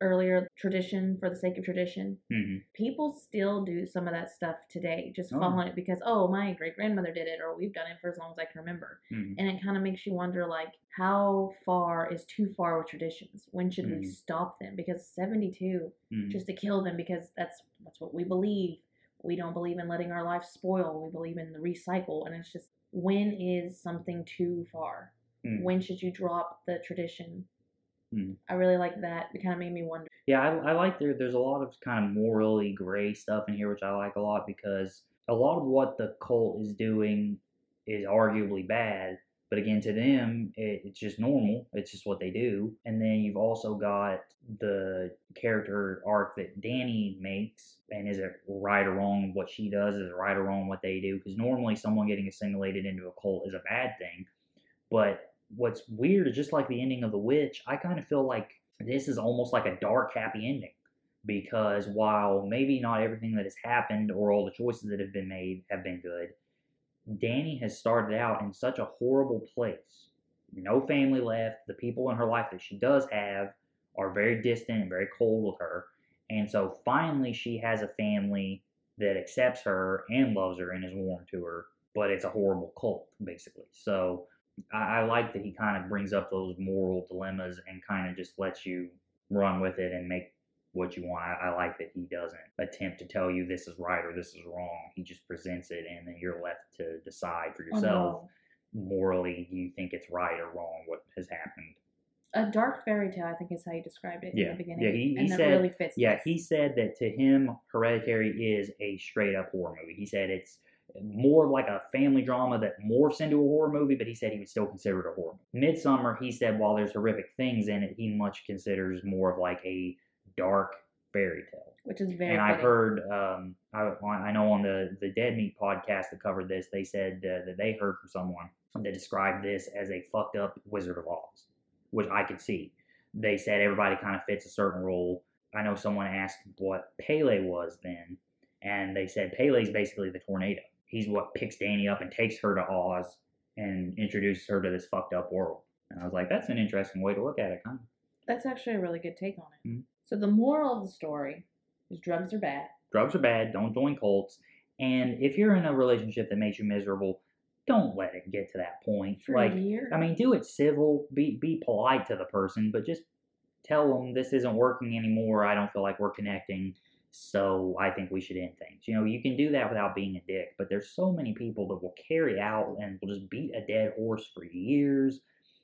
earlier 0.00 0.48
tradition 0.56 1.18
for 1.18 1.28
the 1.30 1.36
sake 1.36 1.58
of 1.58 1.64
tradition. 1.64 2.18
hmm 2.30 2.56
People 2.72 3.12
still 3.12 3.64
do 3.64 3.84
some 3.84 4.06
of 4.06 4.14
that 4.14 4.30
stuff 4.30 4.56
today, 4.70 5.12
just 5.14 5.32
Oh. 5.34 5.40
following 5.40 5.68
it 5.68 5.74
because 5.74 6.00
oh 6.04 6.28
my 6.28 6.54
great 6.54 6.76
grandmother 6.76 7.12
did 7.12 7.28
it 7.28 7.40
or 7.40 7.56
we've 7.56 7.74
done 7.74 7.90
it 7.90 7.98
for 8.00 8.08
as 8.08 8.16
long 8.18 8.32
as 8.32 8.38
I 8.38 8.44
can 8.46 8.60
remember. 8.60 9.00
hmm 9.10 9.34
And 9.38 9.48
it 9.48 9.62
kind 9.62 9.76
of 9.76 9.82
makes 9.82 10.06
you 10.06 10.14
wonder 10.14 10.46
like 10.46 10.72
how 10.96 11.52
far 11.64 12.10
is 12.12 12.24
too 12.24 12.52
far 12.56 12.78
with 12.78 12.88
traditions? 12.88 13.48
When 13.52 13.70
should 13.70 13.86
we 13.90 13.98
Mhm. 13.98 14.06
stop 14.06 14.58
them? 14.60 14.76
Because 14.76 15.06
72 15.06 15.92
hmm 16.10 16.30
just 16.30 16.46
to 16.46 16.52
kill 16.54 16.82
them 16.82 16.96
because 16.96 17.32
that's 17.36 17.62
that's 17.84 18.00
what 18.00 18.14
we 18.14 18.24
believe. 18.24 18.78
We 19.22 19.36
don't 19.36 19.52
believe 19.52 19.78
in 19.78 19.88
letting 19.88 20.12
our 20.12 20.24
life 20.24 20.44
spoil. 20.44 21.06
We 21.06 21.12
believe 21.12 21.38
in 21.38 21.52
the 21.52 21.58
recycle, 21.58 22.26
and 22.26 22.34
it's 22.34 22.52
just 22.52 22.70
when 22.92 23.32
is 23.32 23.80
something 23.80 24.24
too 24.24 24.66
far? 24.72 25.12
Mm. 25.46 25.62
When 25.62 25.80
should 25.80 26.02
you 26.02 26.10
drop 26.10 26.60
the 26.66 26.78
tradition? 26.84 27.44
Mm. 28.14 28.34
I 28.48 28.54
really 28.54 28.76
like 28.76 29.00
that. 29.00 29.26
It 29.34 29.42
kind 29.42 29.54
of 29.54 29.58
made 29.58 29.72
me 29.72 29.84
wonder. 29.84 30.08
Yeah, 30.26 30.40
I, 30.40 30.70
I 30.70 30.72
like 30.72 30.98
there. 30.98 31.14
There's 31.14 31.34
a 31.34 31.38
lot 31.38 31.62
of 31.62 31.74
kind 31.84 32.04
of 32.04 32.10
morally 32.12 32.72
gray 32.72 33.14
stuff 33.14 33.44
in 33.48 33.54
here, 33.54 33.70
which 33.70 33.82
I 33.82 33.90
like 33.92 34.16
a 34.16 34.20
lot 34.20 34.46
because 34.46 35.02
a 35.28 35.34
lot 35.34 35.58
of 35.58 35.64
what 35.64 35.96
the 35.96 36.16
cult 36.20 36.62
is 36.62 36.72
doing 36.72 37.38
is 37.86 38.04
arguably 38.04 38.66
bad. 38.66 39.18
But 39.50 39.58
again, 39.58 39.80
to 39.80 39.92
them, 39.92 40.52
it, 40.56 40.82
it's 40.84 41.00
just 41.00 41.18
normal. 41.18 41.66
It's 41.72 41.90
just 41.90 42.06
what 42.06 42.20
they 42.20 42.30
do. 42.30 42.72
And 42.86 43.02
then 43.02 43.20
you've 43.20 43.36
also 43.36 43.74
got 43.74 44.20
the 44.60 45.12
character 45.34 46.02
arc 46.06 46.36
that 46.36 46.60
Danny 46.60 47.18
makes, 47.20 47.78
and 47.90 48.08
is 48.08 48.18
it 48.18 48.40
right 48.46 48.86
or 48.86 48.92
wrong 48.92 49.32
what 49.34 49.50
she 49.50 49.68
does? 49.68 49.96
Is 49.96 50.08
it 50.08 50.14
right 50.14 50.36
or 50.36 50.44
wrong 50.44 50.68
what 50.68 50.82
they 50.82 51.00
do? 51.00 51.16
Because 51.16 51.36
normally, 51.36 51.74
someone 51.74 52.06
getting 52.06 52.28
assimilated 52.28 52.86
into 52.86 53.08
a 53.08 53.20
cult 53.20 53.46
is 53.46 53.54
a 53.54 53.62
bad 53.68 53.94
thing. 53.98 54.24
But 54.88 55.32
what's 55.56 55.82
weird 55.88 56.28
is 56.28 56.36
just 56.36 56.52
like 56.52 56.68
the 56.68 56.80
ending 56.80 57.02
of 57.02 57.10
The 57.10 57.18
Witch, 57.18 57.62
I 57.66 57.76
kind 57.76 57.98
of 57.98 58.06
feel 58.06 58.24
like 58.24 58.50
this 58.78 59.08
is 59.08 59.18
almost 59.18 59.52
like 59.52 59.66
a 59.66 59.78
dark, 59.80 60.14
happy 60.14 60.48
ending. 60.48 60.72
Because 61.26 61.86
while 61.88 62.46
maybe 62.46 62.80
not 62.80 63.02
everything 63.02 63.34
that 63.34 63.44
has 63.44 63.56
happened 63.62 64.10
or 64.10 64.32
all 64.32 64.44
the 64.44 64.52
choices 64.52 64.88
that 64.90 65.00
have 65.00 65.12
been 65.12 65.28
made 65.28 65.64
have 65.70 65.84
been 65.84 66.00
good, 66.00 66.30
Danny 67.18 67.58
has 67.58 67.78
started 67.78 68.16
out 68.16 68.42
in 68.42 68.52
such 68.52 68.78
a 68.78 68.88
horrible 68.98 69.46
place. 69.54 70.08
No 70.52 70.80
family 70.86 71.20
left. 71.20 71.66
The 71.66 71.74
people 71.74 72.10
in 72.10 72.16
her 72.16 72.26
life 72.26 72.46
that 72.52 72.60
she 72.60 72.76
does 72.76 73.06
have 73.10 73.52
are 73.96 74.12
very 74.12 74.42
distant 74.42 74.82
and 74.82 74.88
very 74.88 75.08
cold 75.18 75.44
with 75.44 75.60
her. 75.60 75.86
And 76.30 76.50
so 76.50 76.78
finally, 76.84 77.32
she 77.32 77.58
has 77.58 77.82
a 77.82 77.88
family 77.88 78.62
that 78.98 79.16
accepts 79.16 79.62
her 79.62 80.04
and 80.10 80.34
loves 80.34 80.58
her 80.58 80.70
and 80.70 80.84
is 80.84 80.92
warm 80.94 81.24
to 81.30 81.44
her, 81.44 81.66
but 81.94 82.10
it's 82.10 82.24
a 82.24 82.30
horrible 82.30 82.72
cult, 82.78 83.08
basically. 83.24 83.64
So 83.72 84.26
I, 84.72 84.98
I 84.98 85.04
like 85.04 85.32
that 85.32 85.42
he 85.42 85.52
kind 85.52 85.82
of 85.82 85.88
brings 85.88 86.12
up 86.12 86.30
those 86.30 86.54
moral 86.58 87.06
dilemmas 87.08 87.60
and 87.66 87.84
kind 87.84 88.08
of 88.08 88.16
just 88.16 88.38
lets 88.38 88.64
you 88.64 88.88
run 89.30 89.60
with 89.60 89.78
it 89.78 89.92
and 89.92 90.08
make 90.08 90.32
what 90.72 90.96
you 90.96 91.04
want. 91.06 91.24
I, 91.24 91.48
I 91.48 91.54
like 91.54 91.78
that 91.78 91.90
he 91.94 92.02
doesn't 92.02 92.38
attempt 92.58 92.98
to 93.00 93.06
tell 93.06 93.30
you 93.30 93.46
this 93.46 93.66
is 93.66 93.74
right 93.78 94.04
or 94.04 94.14
this 94.14 94.28
is 94.28 94.40
wrong. 94.46 94.90
He 94.94 95.02
just 95.02 95.26
presents 95.26 95.70
it 95.70 95.84
and 95.90 96.06
then 96.06 96.16
you're 96.20 96.42
left 96.42 96.74
to 96.76 96.98
decide 97.00 97.56
for 97.56 97.64
your 97.64 97.74
yourself 97.74 98.24
morally 98.72 99.48
do 99.50 99.56
you 99.56 99.70
think 99.74 99.92
it's 99.92 100.06
right 100.10 100.38
or 100.38 100.46
wrong 100.54 100.82
what 100.86 101.00
has 101.16 101.28
happened. 101.28 101.74
A 102.34 102.46
dark 102.48 102.84
fairy 102.84 103.10
tale, 103.10 103.24
I 103.24 103.34
think, 103.34 103.50
is 103.50 103.64
how 103.66 103.72
you 103.72 103.82
described 103.82 104.22
it 104.22 104.32
Yeah. 104.36 104.52
in 104.52 104.52
the 104.52 104.58
beginning. 104.58 104.84
Yeah, 104.84 104.92
he- 104.92 105.16
he 105.16 105.28
said- 105.28 105.48
really 105.50 105.70
fits. 105.70 105.98
Yeah, 105.98 106.14
this. 106.14 106.24
he 106.24 106.38
said 106.38 106.76
that 106.76 106.94
to 106.96 107.10
him, 107.10 107.56
Hereditary 107.72 108.28
is 108.54 108.70
a 108.78 108.96
straight 108.98 109.34
up 109.34 109.50
horror 109.50 109.74
movie. 109.80 109.94
He 109.94 110.06
said 110.06 110.30
it's 110.30 110.60
more 111.02 111.48
like 111.48 111.66
a 111.66 111.82
family 111.90 112.22
drama 112.22 112.58
that 112.60 112.78
morphs 112.80 113.20
into 113.20 113.36
a 113.36 113.42
horror 113.48 113.72
movie, 113.72 113.96
but 113.96 114.06
he 114.06 114.14
said 114.14 114.32
he 114.32 114.38
would 114.38 114.48
still 114.48 114.66
consider 114.66 115.00
it 115.00 115.10
a 115.10 115.14
horror. 115.14 115.34
Midsommar, 115.52 116.16
he 116.20 116.30
said 116.30 116.56
while 116.56 116.76
there's 116.76 116.92
horrific 116.92 117.32
things 117.36 117.66
in 117.66 117.82
it, 117.82 117.94
he 117.96 118.08
much 118.14 118.44
considers 118.46 119.02
more 119.02 119.32
of 119.32 119.38
like 119.38 119.60
a 119.64 119.96
dark 120.40 120.74
fairy 121.12 121.44
tale. 121.50 121.72
which 121.84 122.00
is 122.00 122.12
very. 122.12 122.32
and 122.32 122.40
I've 122.40 122.60
heard, 122.60 123.00
um, 123.10 123.54
I, 123.72 123.80
I 124.28 124.32
know 124.32 124.52
on 124.52 124.62
the 124.62 124.96
the 125.00 125.10
Dead 125.10 125.36
Meat 125.36 125.54
podcast 125.60 126.10
that 126.10 126.22
covered 126.22 126.48
this, 126.48 126.66
they 126.72 126.84
said 126.84 127.18
uh, 127.24 127.44
that 127.46 127.56
they 127.58 127.72
heard 127.80 127.96
from 128.00 128.08
someone 128.08 128.48
that 128.84 128.92
described 128.94 129.44
this 129.44 129.68
as 129.80 129.90
a 129.90 130.04
fucked 130.12 130.36
up 130.36 130.58
Wizard 130.66 130.98
of 130.98 131.06
Oz, 131.08 131.46
which 131.90 132.08
I 132.10 132.22
could 132.22 132.40
see. 132.40 132.72
They 133.14 133.36
said 133.36 133.60
everybody 133.60 133.96
kind 134.00 134.14
of 134.14 134.22
fits 134.24 134.46
a 134.46 134.50
certain 134.50 134.82
role. 134.82 135.24
I 135.54 135.62
know 135.62 135.74
someone 135.74 136.06
asked 136.06 136.38
what 136.58 136.92
Pelle 137.00 137.42
was 137.42 137.78
then, 137.82 138.16
and 138.62 138.94
they 138.96 139.08
said 139.08 139.32
Pelle's 139.36 139.70
basically 139.70 140.10
the 140.10 140.20
tornado. 140.20 140.60
He's 140.86 141.08
what 141.08 141.34
picks 141.34 141.56
Danny 141.56 141.88
up 141.88 142.00
and 142.02 142.10
takes 142.12 142.38
her 142.40 142.54
to 142.54 142.62
Oz 142.68 143.16
and 143.56 143.98
introduces 143.98 144.46
her 144.48 144.62
to 144.62 144.70
this 144.70 144.86
fucked 144.86 145.12
up 145.12 145.32
world. 145.32 145.62
And 145.90 146.00
I 146.00 146.04
was 146.04 146.12
like, 146.12 146.28
that's 146.28 146.48
an 146.50 146.58
interesting 146.58 147.02
way 147.02 147.14
to 147.14 147.22
look 147.24 147.38
at 147.40 147.50
it, 147.50 147.62
kind 147.64 147.78
of. 147.80 147.86
That's 148.28 148.46
actually 148.46 148.76
a 148.76 148.80
really 148.80 149.00
good 149.00 149.16
take 149.16 149.38
on 149.38 149.46
it. 149.64 149.68
Mhm. 149.68 149.82
So 150.10 150.16
the 150.16 150.26
moral 150.26 150.76
of 150.76 150.86
the 150.86 150.92
story 150.92 151.46
is 151.88 152.00
drugs 152.00 152.34
are 152.34 152.40
bad. 152.40 152.66
drugs 152.90 153.14
are 153.14 153.20
bad. 153.20 153.52
Don't 153.52 153.72
join 153.72 153.96
cults. 153.96 154.38
And 154.80 155.22
if 155.22 155.38
you're 155.38 155.54
in 155.54 155.66
a 155.66 155.74
relationship 155.74 156.28
that 156.30 156.38
makes 156.38 156.58
you 156.58 156.64
miserable, 156.64 157.20
don't 157.68 157.96
let 157.96 158.14
it 158.14 158.30
get 158.32 158.50
to 158.52 158.58
that 158.58 158.82
point. 158.84 159.22
For 159.22 159.36
like. 159.36 159.52
I 159.52 159.98
mean, 159.98 160.14
do 160.16 160.32
it 160.32 160.44
civil. 160.44 161.06
Be 161.14 161.38
be 161.40 161.62
polite 161.64 162.06
to 162.08 162.16
the 162.16 162.24
person, 162.24 162.70
but 162.72 162.84
just 162.84 163.02
tell 163.64 163.86
them 163.88 164.12
this 164.12 164.32
isn't 164.32 164.54
working 164.54 164.98
anymore. 164.98 165.44
I 165.44 165.54
don't 165.54 165.70
feel 165.70 165.82
like 165.82 166.00
we're 166.00 166.10
connecting. 166.10 166.74
So 167.12 167.76
I 167.80 167.90
think 167.90 168.10
we 168.10 168.20
should 168.20 168.36
end 168.36 168.56
things. 168.58 168.82
You 168.86 168.94
know, 168.94 169.04
you 169.04 169.20
can 169.20 169.36
do 169.36 169.50
that 169.52 169.68
without 169.68 169.94
being 169.94 170.16
a 170.16 170.32
dick. 170.32 170.54
But 170.58 170.68
there's 170.68 170.90
so 170.90 171.12
many 171.12 171.34
people 171.34 171.68
that 171.68 171.82
will 171.82 171.94
carry 172.08 172.40
out 172.40 172.76
and 172.80 172.98
will 173.00 173.14
just 173.14 173.30
beat 173.30 173.52
a 173.54 173.64
dead 173.66 173.92
horse 173.96 174.28
for 174.34 174.44
years, 174.44 175.20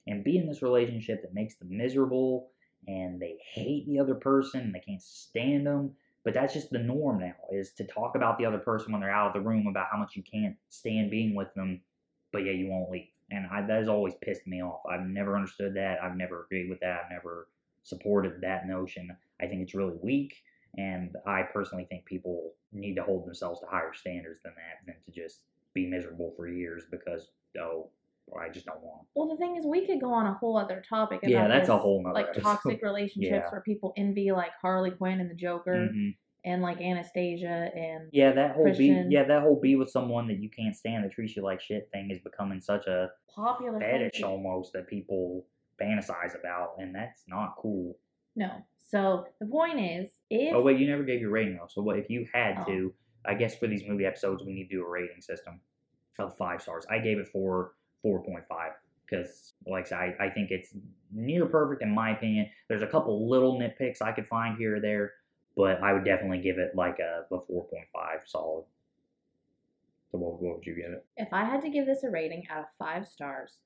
and 0.07 0.22
be 0.22 0.38
in 0.38 0.47
this 0.47 0.62
relationship 0.62 1.22
that 1.22 1.34
makes 1.34 1.57
them 1.57 1.68
miserable, 1.76 2.51
and 2.87 3.20
they 3.20 3.37
hate 3.53 3.87
the 3.87 3.99
other 3.99 4.14
person, 4.14 4.61
and 4.61 4.74
they 4.74 4.80
can't 4.80 5.03
stand 5.03 5.66
them. 5.66 5.93
But 6.24 6.34
that's 6.34 6.55
just 6.55 6.70
the 6.70 6.78
norm 6.78 7.20
now 7.20 7.34
is 7.53 7.72
to 7.74 7.84
talk 7.84 8.16
about 8.16 8.37
the 8.37 8.47
other 8.47 8.59
person 8.59 8.91
when 8.93 9.01
they're 9.01 9.11
out 9.11 9.28
of 9.28 9.34
the 9.34 9.49
room 9.49 9.68
about 9.68 9.87
how 9.93 9.99
much 9.99 10.16
you 10.16 10.24
can't 10.24 10.57
stand 10.70 11.11
being 11.11 11.37
with 11.37 11.55
them 11.55 11.80
but 12.32 12.45
yeah 12.45 12.51
you 12.51 12.68
won't 12.68 12.91
leave. 12.91 13.07
And 13.30 13.47
I, 13.47 13.62
that 13.62 13.78
has 13.78 13.89
always 13.89 14.14
pissed 14.22 14.45
me 14.47 14.61
off. 14.61 14.80
I've 14.91 15.07
never 15.07 15.37
understood 15.37 15.74
that. 15.74 16.03
I've 16.03 16.16
never 16.16 16.45
agreed 16.45 16.68
with 16.68 16.80
that. 16.80 17.03
I've 17.05 17.11
never 17.12 17.47
supported 17.84 18.41
that 18.41 18.66
notion. 18.66 19.16
I 19.41 19.47
think 19.47 19.62
it's 19.62 19.74
really 19.74 19.97
weak 20.03 20.34
and 20.76 21.16
i 21.26 21.43
personally 21.43 21.87
think 21.89 22.05
people 22.05 22.53
need 22.72 22.95
to 22.95 23.03
hold 23.03 23.26
themselves 23.26 23.61
to 23.61 23.66
higher 23.66 23.93
standards 23.95 24.41
than 24.43 24.53
that 24.57 24.84
than 24.87 24.97
to 25.05 25.20
just 25.20 25.43
be 25.74 25.87
miserable 25.87 26.32
for 26.37 26.49
years 26.49 26.84
because 26.91 27.30
oh 27.61 27.89
I 28.35 28.49
just 28.51 28.66
don't 28.66 28.81
want. 28.83 29.07
Well, 29.14 29.29
the 29.29 29.37
thing 29.37 29.57
is, 29.57 29.64
we 29.64 29.87
could 29.87 30.01
go 30.01 30.12
on 30.12 30.27
a 30.27 30.35
whole 30.35 30.57
other 30.59 30.83
topic. 30.89 31.20
About 31.22 31.31
Yeah, 31.31 31.49
that's 31.49 31.68
a 31.68 31.79
whole 31.79 32.03
nother 32.03 32.14
like 32.14 32.27
episode. 32.29 32.43
toxic 32.64 32.83
relationships 32.83 33.31
Yeah. 33.31 33.51
where 33.51 33.61
people 33.61 33.93
envy 33.97 34.33
like 34.33 34.51
Harley 34.61 34.91
Quinn 34.91 35.20
and 35.20 35.31
the 35.31 35.35
Joker 35.35 35.91
Mhm. 35.93 36.16
and 36.45 36.61
like 36.62 36.81
Anastasia 36.81 37.70
and 37.74 38.09
Yeah, 38.12 38.33
that 38.33 38.55
whole 38.57 38.64
Christian. 38.64 39.09
be 39.09 39.14
yeah 39.14 39.24
that 39.24 39.43
whole 39.43 39.61
be 39.61 39.77
with 39.77 39.91
someone 39.91 40.27
that 40.29 40.39
you 40.39 40.51
can't 40.51 40.74
stand 40.77 41.05
that 41.05 41.12
treats 41.12 41.37
you 41.37 41.43
like 41.43 41.61
shit 41.61 41.89
thing 41.93 42.11
is 42.11 42.18
becoming 42.20 42.61
such 42.61 42.87
a 42.87 43.11
popular 43.35 43.79
fetish 43.81 44.01
fantasy. 44.20 44.22
almost 44.24 44.72
that 44.72 44.87
people 44.89 45.47
fantasize 45.81 46.39
about, 46.39 46.74
and 46.79 46.95
that's 46.95 47.24
not 47.29 47.55
cool. 47.59 47.97
No. 48.35 48.51
So 48.79 49.27
the 49.41 49.47
point 49.47 49.79
is, 49.81 50.12
if 50.31 50.55
Oh 50.55 50.62
wait, 50.62 50.79
you 50.79 50.89
never 50.89 51.05
gave 51.05 51.20
your 51.20 51.31
rating 51.31 51.57
though. 51.57 51.66
So 51.68 51.81
what 51.83 51.99
if 51.99 52.11
you 52.11 52.27
had 52.33 52.59
Oh. 52.61 52.64
to? 52.66 52.95
I 53.24 53.35
guess 53.35 53.57
for 53.57 53.66
these 53.66 53.87
movie 53.87 54.05
episodes, 54.05 54.45
we 54.45 54.53
need 54.53 54.68
to 54.68 54.77
do 54.77 54.85
a 54.85 54.89
rating 54.89 55.20
system 55.20 55.61
of 56.18 56.37
five 56.37 56.62
stars. 56.62 56.87
I 56.89 56.99
gave 56.99 57.18
it 57.18 57.29
four 57.29 57.72
four 58.07 58.22
point 58.22 58.44
five 58.48 58.72
because, 59.04 59.54
like 59.66 59.86
I 59.86 59.88
said, 59.88 59.98
I, 59.98 60.26
I 60.26 60.30
think 60.30 60.50
it's 60.52 60.74
near 61.12 61.46
perfect 61.46 61.82
in 61.82 61.92
my 61.92 62.11
opinion. 62.16 62.48
There's 62.68 62.82
a 62.82 62.86
couple 62.86 63.28
little 63.28 63.59
nitpicks 63.59 64.00
I 64.00 64.12
could 64.12 64.28
find 64.28 64.57
here 64.57 64.76
or 64.76 64.80
there, 64.80 65.14
but 65.57 65.82
I 65.82 65.92
would 65.92 66.04
definitely 66.04 66.38
give 66.40 66.59
it 66.59 66.76
like 66.76 66.98
a, 67.00 67.24
a 67.34 67.40
four 67.40 67.64
point 67.66 67.86
five 67.92 68.20
solid. 68.26 68.64
So 70.12 70.18
what, 70.18 70.40
what 70.40 70.57
would 70.59 70.66
you 70.66 70.74
give 70.76 70.92
it? 70.92 71.04
if 71.16 71.32
I 71.32 71.44
had 71.44 71.61
to 71.62 71.68
give 71.70 71.86
this 71.86 72.04
a 72.04 72.11
rating 72.11 72.44
out 72.48 72.61
of 72.61 72.66
five 72.78 73.09
stars, 73.09 73.59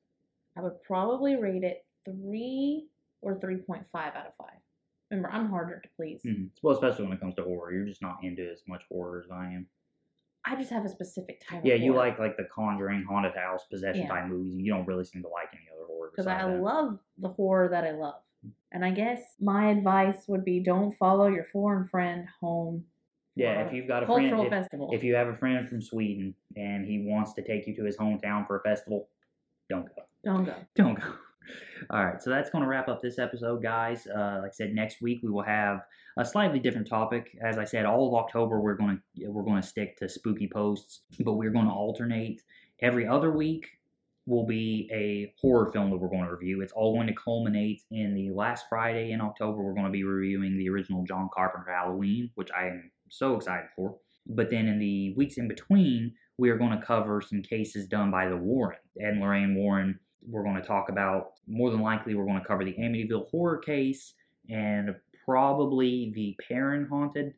I 0.57 0.63
would 0.63 0.83
probably 0.83 1.37
rate 1.37 1.65
it 1.65 1.85
three 2.07 2.87
or 3.21 3.39
three 3.41 3.57
point 3.59 3.85
five 3.93 4.15
out 4.15 4.27
of 4.27 4.33
five. 4.39 4.57
Remember, 5.11 5.31
I'm 5.31 5.51
harder 5.51 5.81
to 5.81 5.89
please. 5.97 6.23
Mhm. 6.25 6.49
Well, 6.63 6.75
especially 6.75 7.05
when 7.05 7.15
it 7.15 7.21
comes 7.21 7.35
to 7.35 7.43
horror, 7.43 7.73
you're 7.73 7.85
just 7.85 8.01
not 8.01 8.23
into 8.23 8.49
as 8.51 8.63
much 8.67 8.83
horror 8.91 9.23
as 9.25 9.31
I 9.31 9.47
am. 9.53 9.67
I 10.51 10.57
just 10.57 10.71
have 10.71 10.85
a 10.85 10.89
specific 10.89 11.41
type 11.47 11.61
Yeah, 11.65 11.75
of 11.75 11.81
you 11.81 11.93
horror. 11.93 12.09
like 12.09 12.19
like 12.19 12.37
the 12.37 12.45
Conjuring, 12.53 13.05
haunted 13.09 13.35
house, 13.37 13.65
possession 13.71 14.03
Yeah. 14.03 14.09
type 14.09 14.27
movies, 14.29 14.55
and 14.55 14.65
you 14.67 14.73
don't 14.73 14.85
really 14.87 15.05
seem 15.05 15.23
to 15.23 15.29
like 15.29 15.49
any 15.53 15.69
other 15.73 15.87
horror. 15.87 16.11
because 16.11 16.25
besides 16.27 16.45
I 16.45 16.51
that. 16.51 16.61
love 16.63 16.99
the 17.19 17.29
horror 17.29 17.69
that 17.69 17.85
I 17.85 17.93
love. 17.93 18.21
And 18.73 18.85
I 18.85 18.91
guess 18.91 19.37
my 19.41 19.71
advice 19.71 20.27
would 20.27 20.45
be 20.45 20.61
don't 20.61 20.97
follow 20.97 21.29
your 21.29 21.45
foreign 21.53 21.87
friend 21.87 22.27
home. 22.41 22.85
Yeah, 23.37 23.61
if 23.65 23.73
you've 23.73 23.87
got 23.87 24.03
a 24.03 24.07
cultural 24.07 24.29
friend, 24.29 24.47
if, 24.47 24.51
festival. 24.51 24.91
if 24.93 25.05
you 25.05 25.15
have 25.15 25.29
a 25.29 25.37
friend 25.37 25.69
from 25.69 25.81
Sweden 25.81 26.35
and 26.57 26.85
he 26.85 27.05
wants 27.07 27.33
to 27.35 27.43
take 27.43 27.67
you 27.69 27.75
to 27.77 27.85
his 27.85 27.97
hometown 27.97 28.47
for 28.47 28.59
a 28.59 28.63
festival, 28.63 29.09
don't 29.69 29.87
go. 29.87 30.03
don't 30.25 30.45
go. 30.45 30.55
Don't 30.75 30.95
go. 31.01 31.13
All 31.91 32.05
right, 32.05 32.23
so 32.23 32.31
that's 32.31 32.51
going 32.51 32.63
to 32.63 32.69
wrap 32.69 32.89
up 32.89 33.01
this 33.01 33.19
episode, 33.19 33.63
guys. 33.63 34.07
Uh, 34.07 34.41
like 34.43 34.51
I 34.51 34.55
said, 34.55 34.75
next 34.75 35.01
week 35.01 35.21
we 35.23 35.31
will 35.31 35.43
have 35.43 35.81
a 36.19 36.25
slightly 36.25 36.59
different 36.59 36.89
topic. 36.89 37.37
As 37.43 37.59
I 37.59 37.65
said, 37.65 37.87
all 37.87 38.09
of 38.09 38.15
October 38.15 38.61
we're 38.61 38.75
going 38.75 39.01
to 39.17 39.29
we're 39.29 39.43
going 39.43 39.61
to 39.61 39.67
stick 39.67 39.97
to 39.99 40.09
spooky 40.09 40.49
posts, 40.49 41.01
but 41.21 41.35
we're 41.35 41.51
going 41.51 41.67
to 41.67 41.73
alternate. 41.73 42.43
Every 42.83 43.07
other 43.07 43.31
week 43.31 43.67
will 44.27 44.47
be 44.47 44.89
a 44.93 45.35
horror 45.41 45.73
film 45.73 45.91
that 45.91 45.97
we're 45.97 46.09
going 46.09 46.25
to 46.25 46.31
review. 46.31 46.61
It's 46.63 46.73
all 46.73 46.95
going 46.95 47.09
to 47.09 47.15
culminate 47.15 47.83
in 47.91 48.15
the 48.15 48.31
last 48.31 48.67
Friday 48.69 49.13
in 49.13 49.21
October. 49.21 49.63
We're 49.63 49.75
going 49.75 49.87
to 49.87 49.91
be 49.91 50.05
reviewing 50.05 50.57
the 50.57 50.69
original 50.69 51.05
John 51.05 51.29
Carpenter 51.35 51.73
Halloween, 51.73 52.31
which 52.35 52.51
I 52.57 52.69
am 52.69 52.91
so 53.09 53.37
excited 53.37 53.67
for. 53.75 53.97
But 54.27 54.51
then 54.51 54.69
in 54.69 54.79
the 54.79 55.15
weeks 55.15 55.39
in 55.39 55.49
between, 55.49 56.15
we 56.39 56.51
are 56.51 56.57
going 56.57 56.79
to 56.79 56.87
cover 56.87 57.21
some 57.21 57.43
cases 57.43 57.87
done 57.87 58.11
by 58.11 58.29
the 58.29 58.37
Warren, 58.37 58.79
Ed 59.01 59.09
and 59.09 59.21
Lorraine 59.21 59.57
Warren. 59.57 59.99
We're 60.29 60.43
going 60.43 60.57
to 60.57 60.63
talk 60.63 60.89
about, 60.89 61.33
more 61.47 61.71
than 61.71 61.81
likely, 61.81 62.15
we're 62.15 62.27
going 62.27 62.41
to 62.41 62.47
cover 62.47 62.65
the 62.65 62.75
Amityville 62.75 63.31
horror 63.31 63.59
case 63.59 64.15
and 64.49 64.95
probably 65.25 66.13
the 66.15 66.37
Perron 66.47 66.87
haunted 66.87 67.35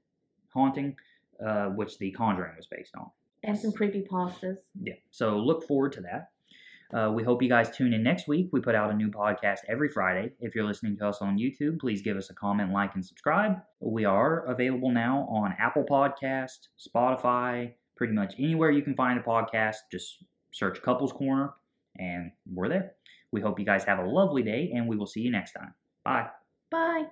haunting, 0.53 0.97
uh, 1.45 1.67
which 1.67 1.99
the 1.99 2.11
Conjuring 2.13 2.57
was 2.57 2.67
based 2.67 2.95
on. 2.97 3.11
And 3.45 3.59
some 3.59 3.73
creepy 3.73 4.07
pastas. 4.11 4.59
Yeah. 4.81 4.95
So 5.11 5.39
look 5.39 5.67
forward 5.67 5.93
to 5.93 6.01
that. 6.03 6.31
Uh, 6.97 7.11
we 7.11 7.23
hope 7.23 7.43
you 7.43 7.49
guys 7.49 7.75
tune 7.75 7.95
in 7.95 8.03
next 8.03 8.29
week. 8.29 8.51
We 8.53 8.61
put 8.61 8.75
out 8.75 8.91
a 8.91 8.95
new 8.95 9.11
podcast 9.11 9.61
every 9.67 9.89
Friday. 9.89 10.33
If 10.41 10.55
you're 10.55 10.67
listening 10.67 10.99
to 10.99 11.09
us 11.09 11.23
on 11.23 11.39
YouTube, 11.39 11.81
please 11.81 12.03
give 12.03 12.19
us 12.19 12.29
a 12.29 12.35
comment, 12.35 12.71
like, 12.71 12.95
and 12.95 13.05
subscribe. 13.05 13.57
We 13.81 14.05
are 14.05 14.45
available 14.45 14.91
now 14.91 15.27
on 15.31 15.55
Apple 15.59 15.85
Podcast, 15.89 16.69
Spotify, 16.79 17.73
pretty 17.97 18.13
much 18.13 18.35
anywhere 18.39 18.71
you 18.71 18.83
can 18.83 18.95
find 18.95 19.19
a 19.19 19.23
podcast. 19.23 19.77
Just 19.91 20.23
search 20.53 20.83
Couples 20.83 21.13
Corner, 21.13 21.55
and 21.99 22.33
we're 22.47 22.69
there. 22.69 22.93
We 23.33 23.41
hope 23.41 23.59
you 23.59 23.65
guys 23.65 23.85
have 23.85 23.99
a 23.99 24.05
lovely 24.07 24.43
day, 24.43 24.73
and 24.75 24.89
we 24.89 24.97
will 24.97 25.07
see 25.07 25.21
you 25.21 25.31
next 25.31 25.53
time. 25.53 25.75
Bye. 26.05 26.29
Bye. 26.71 27.07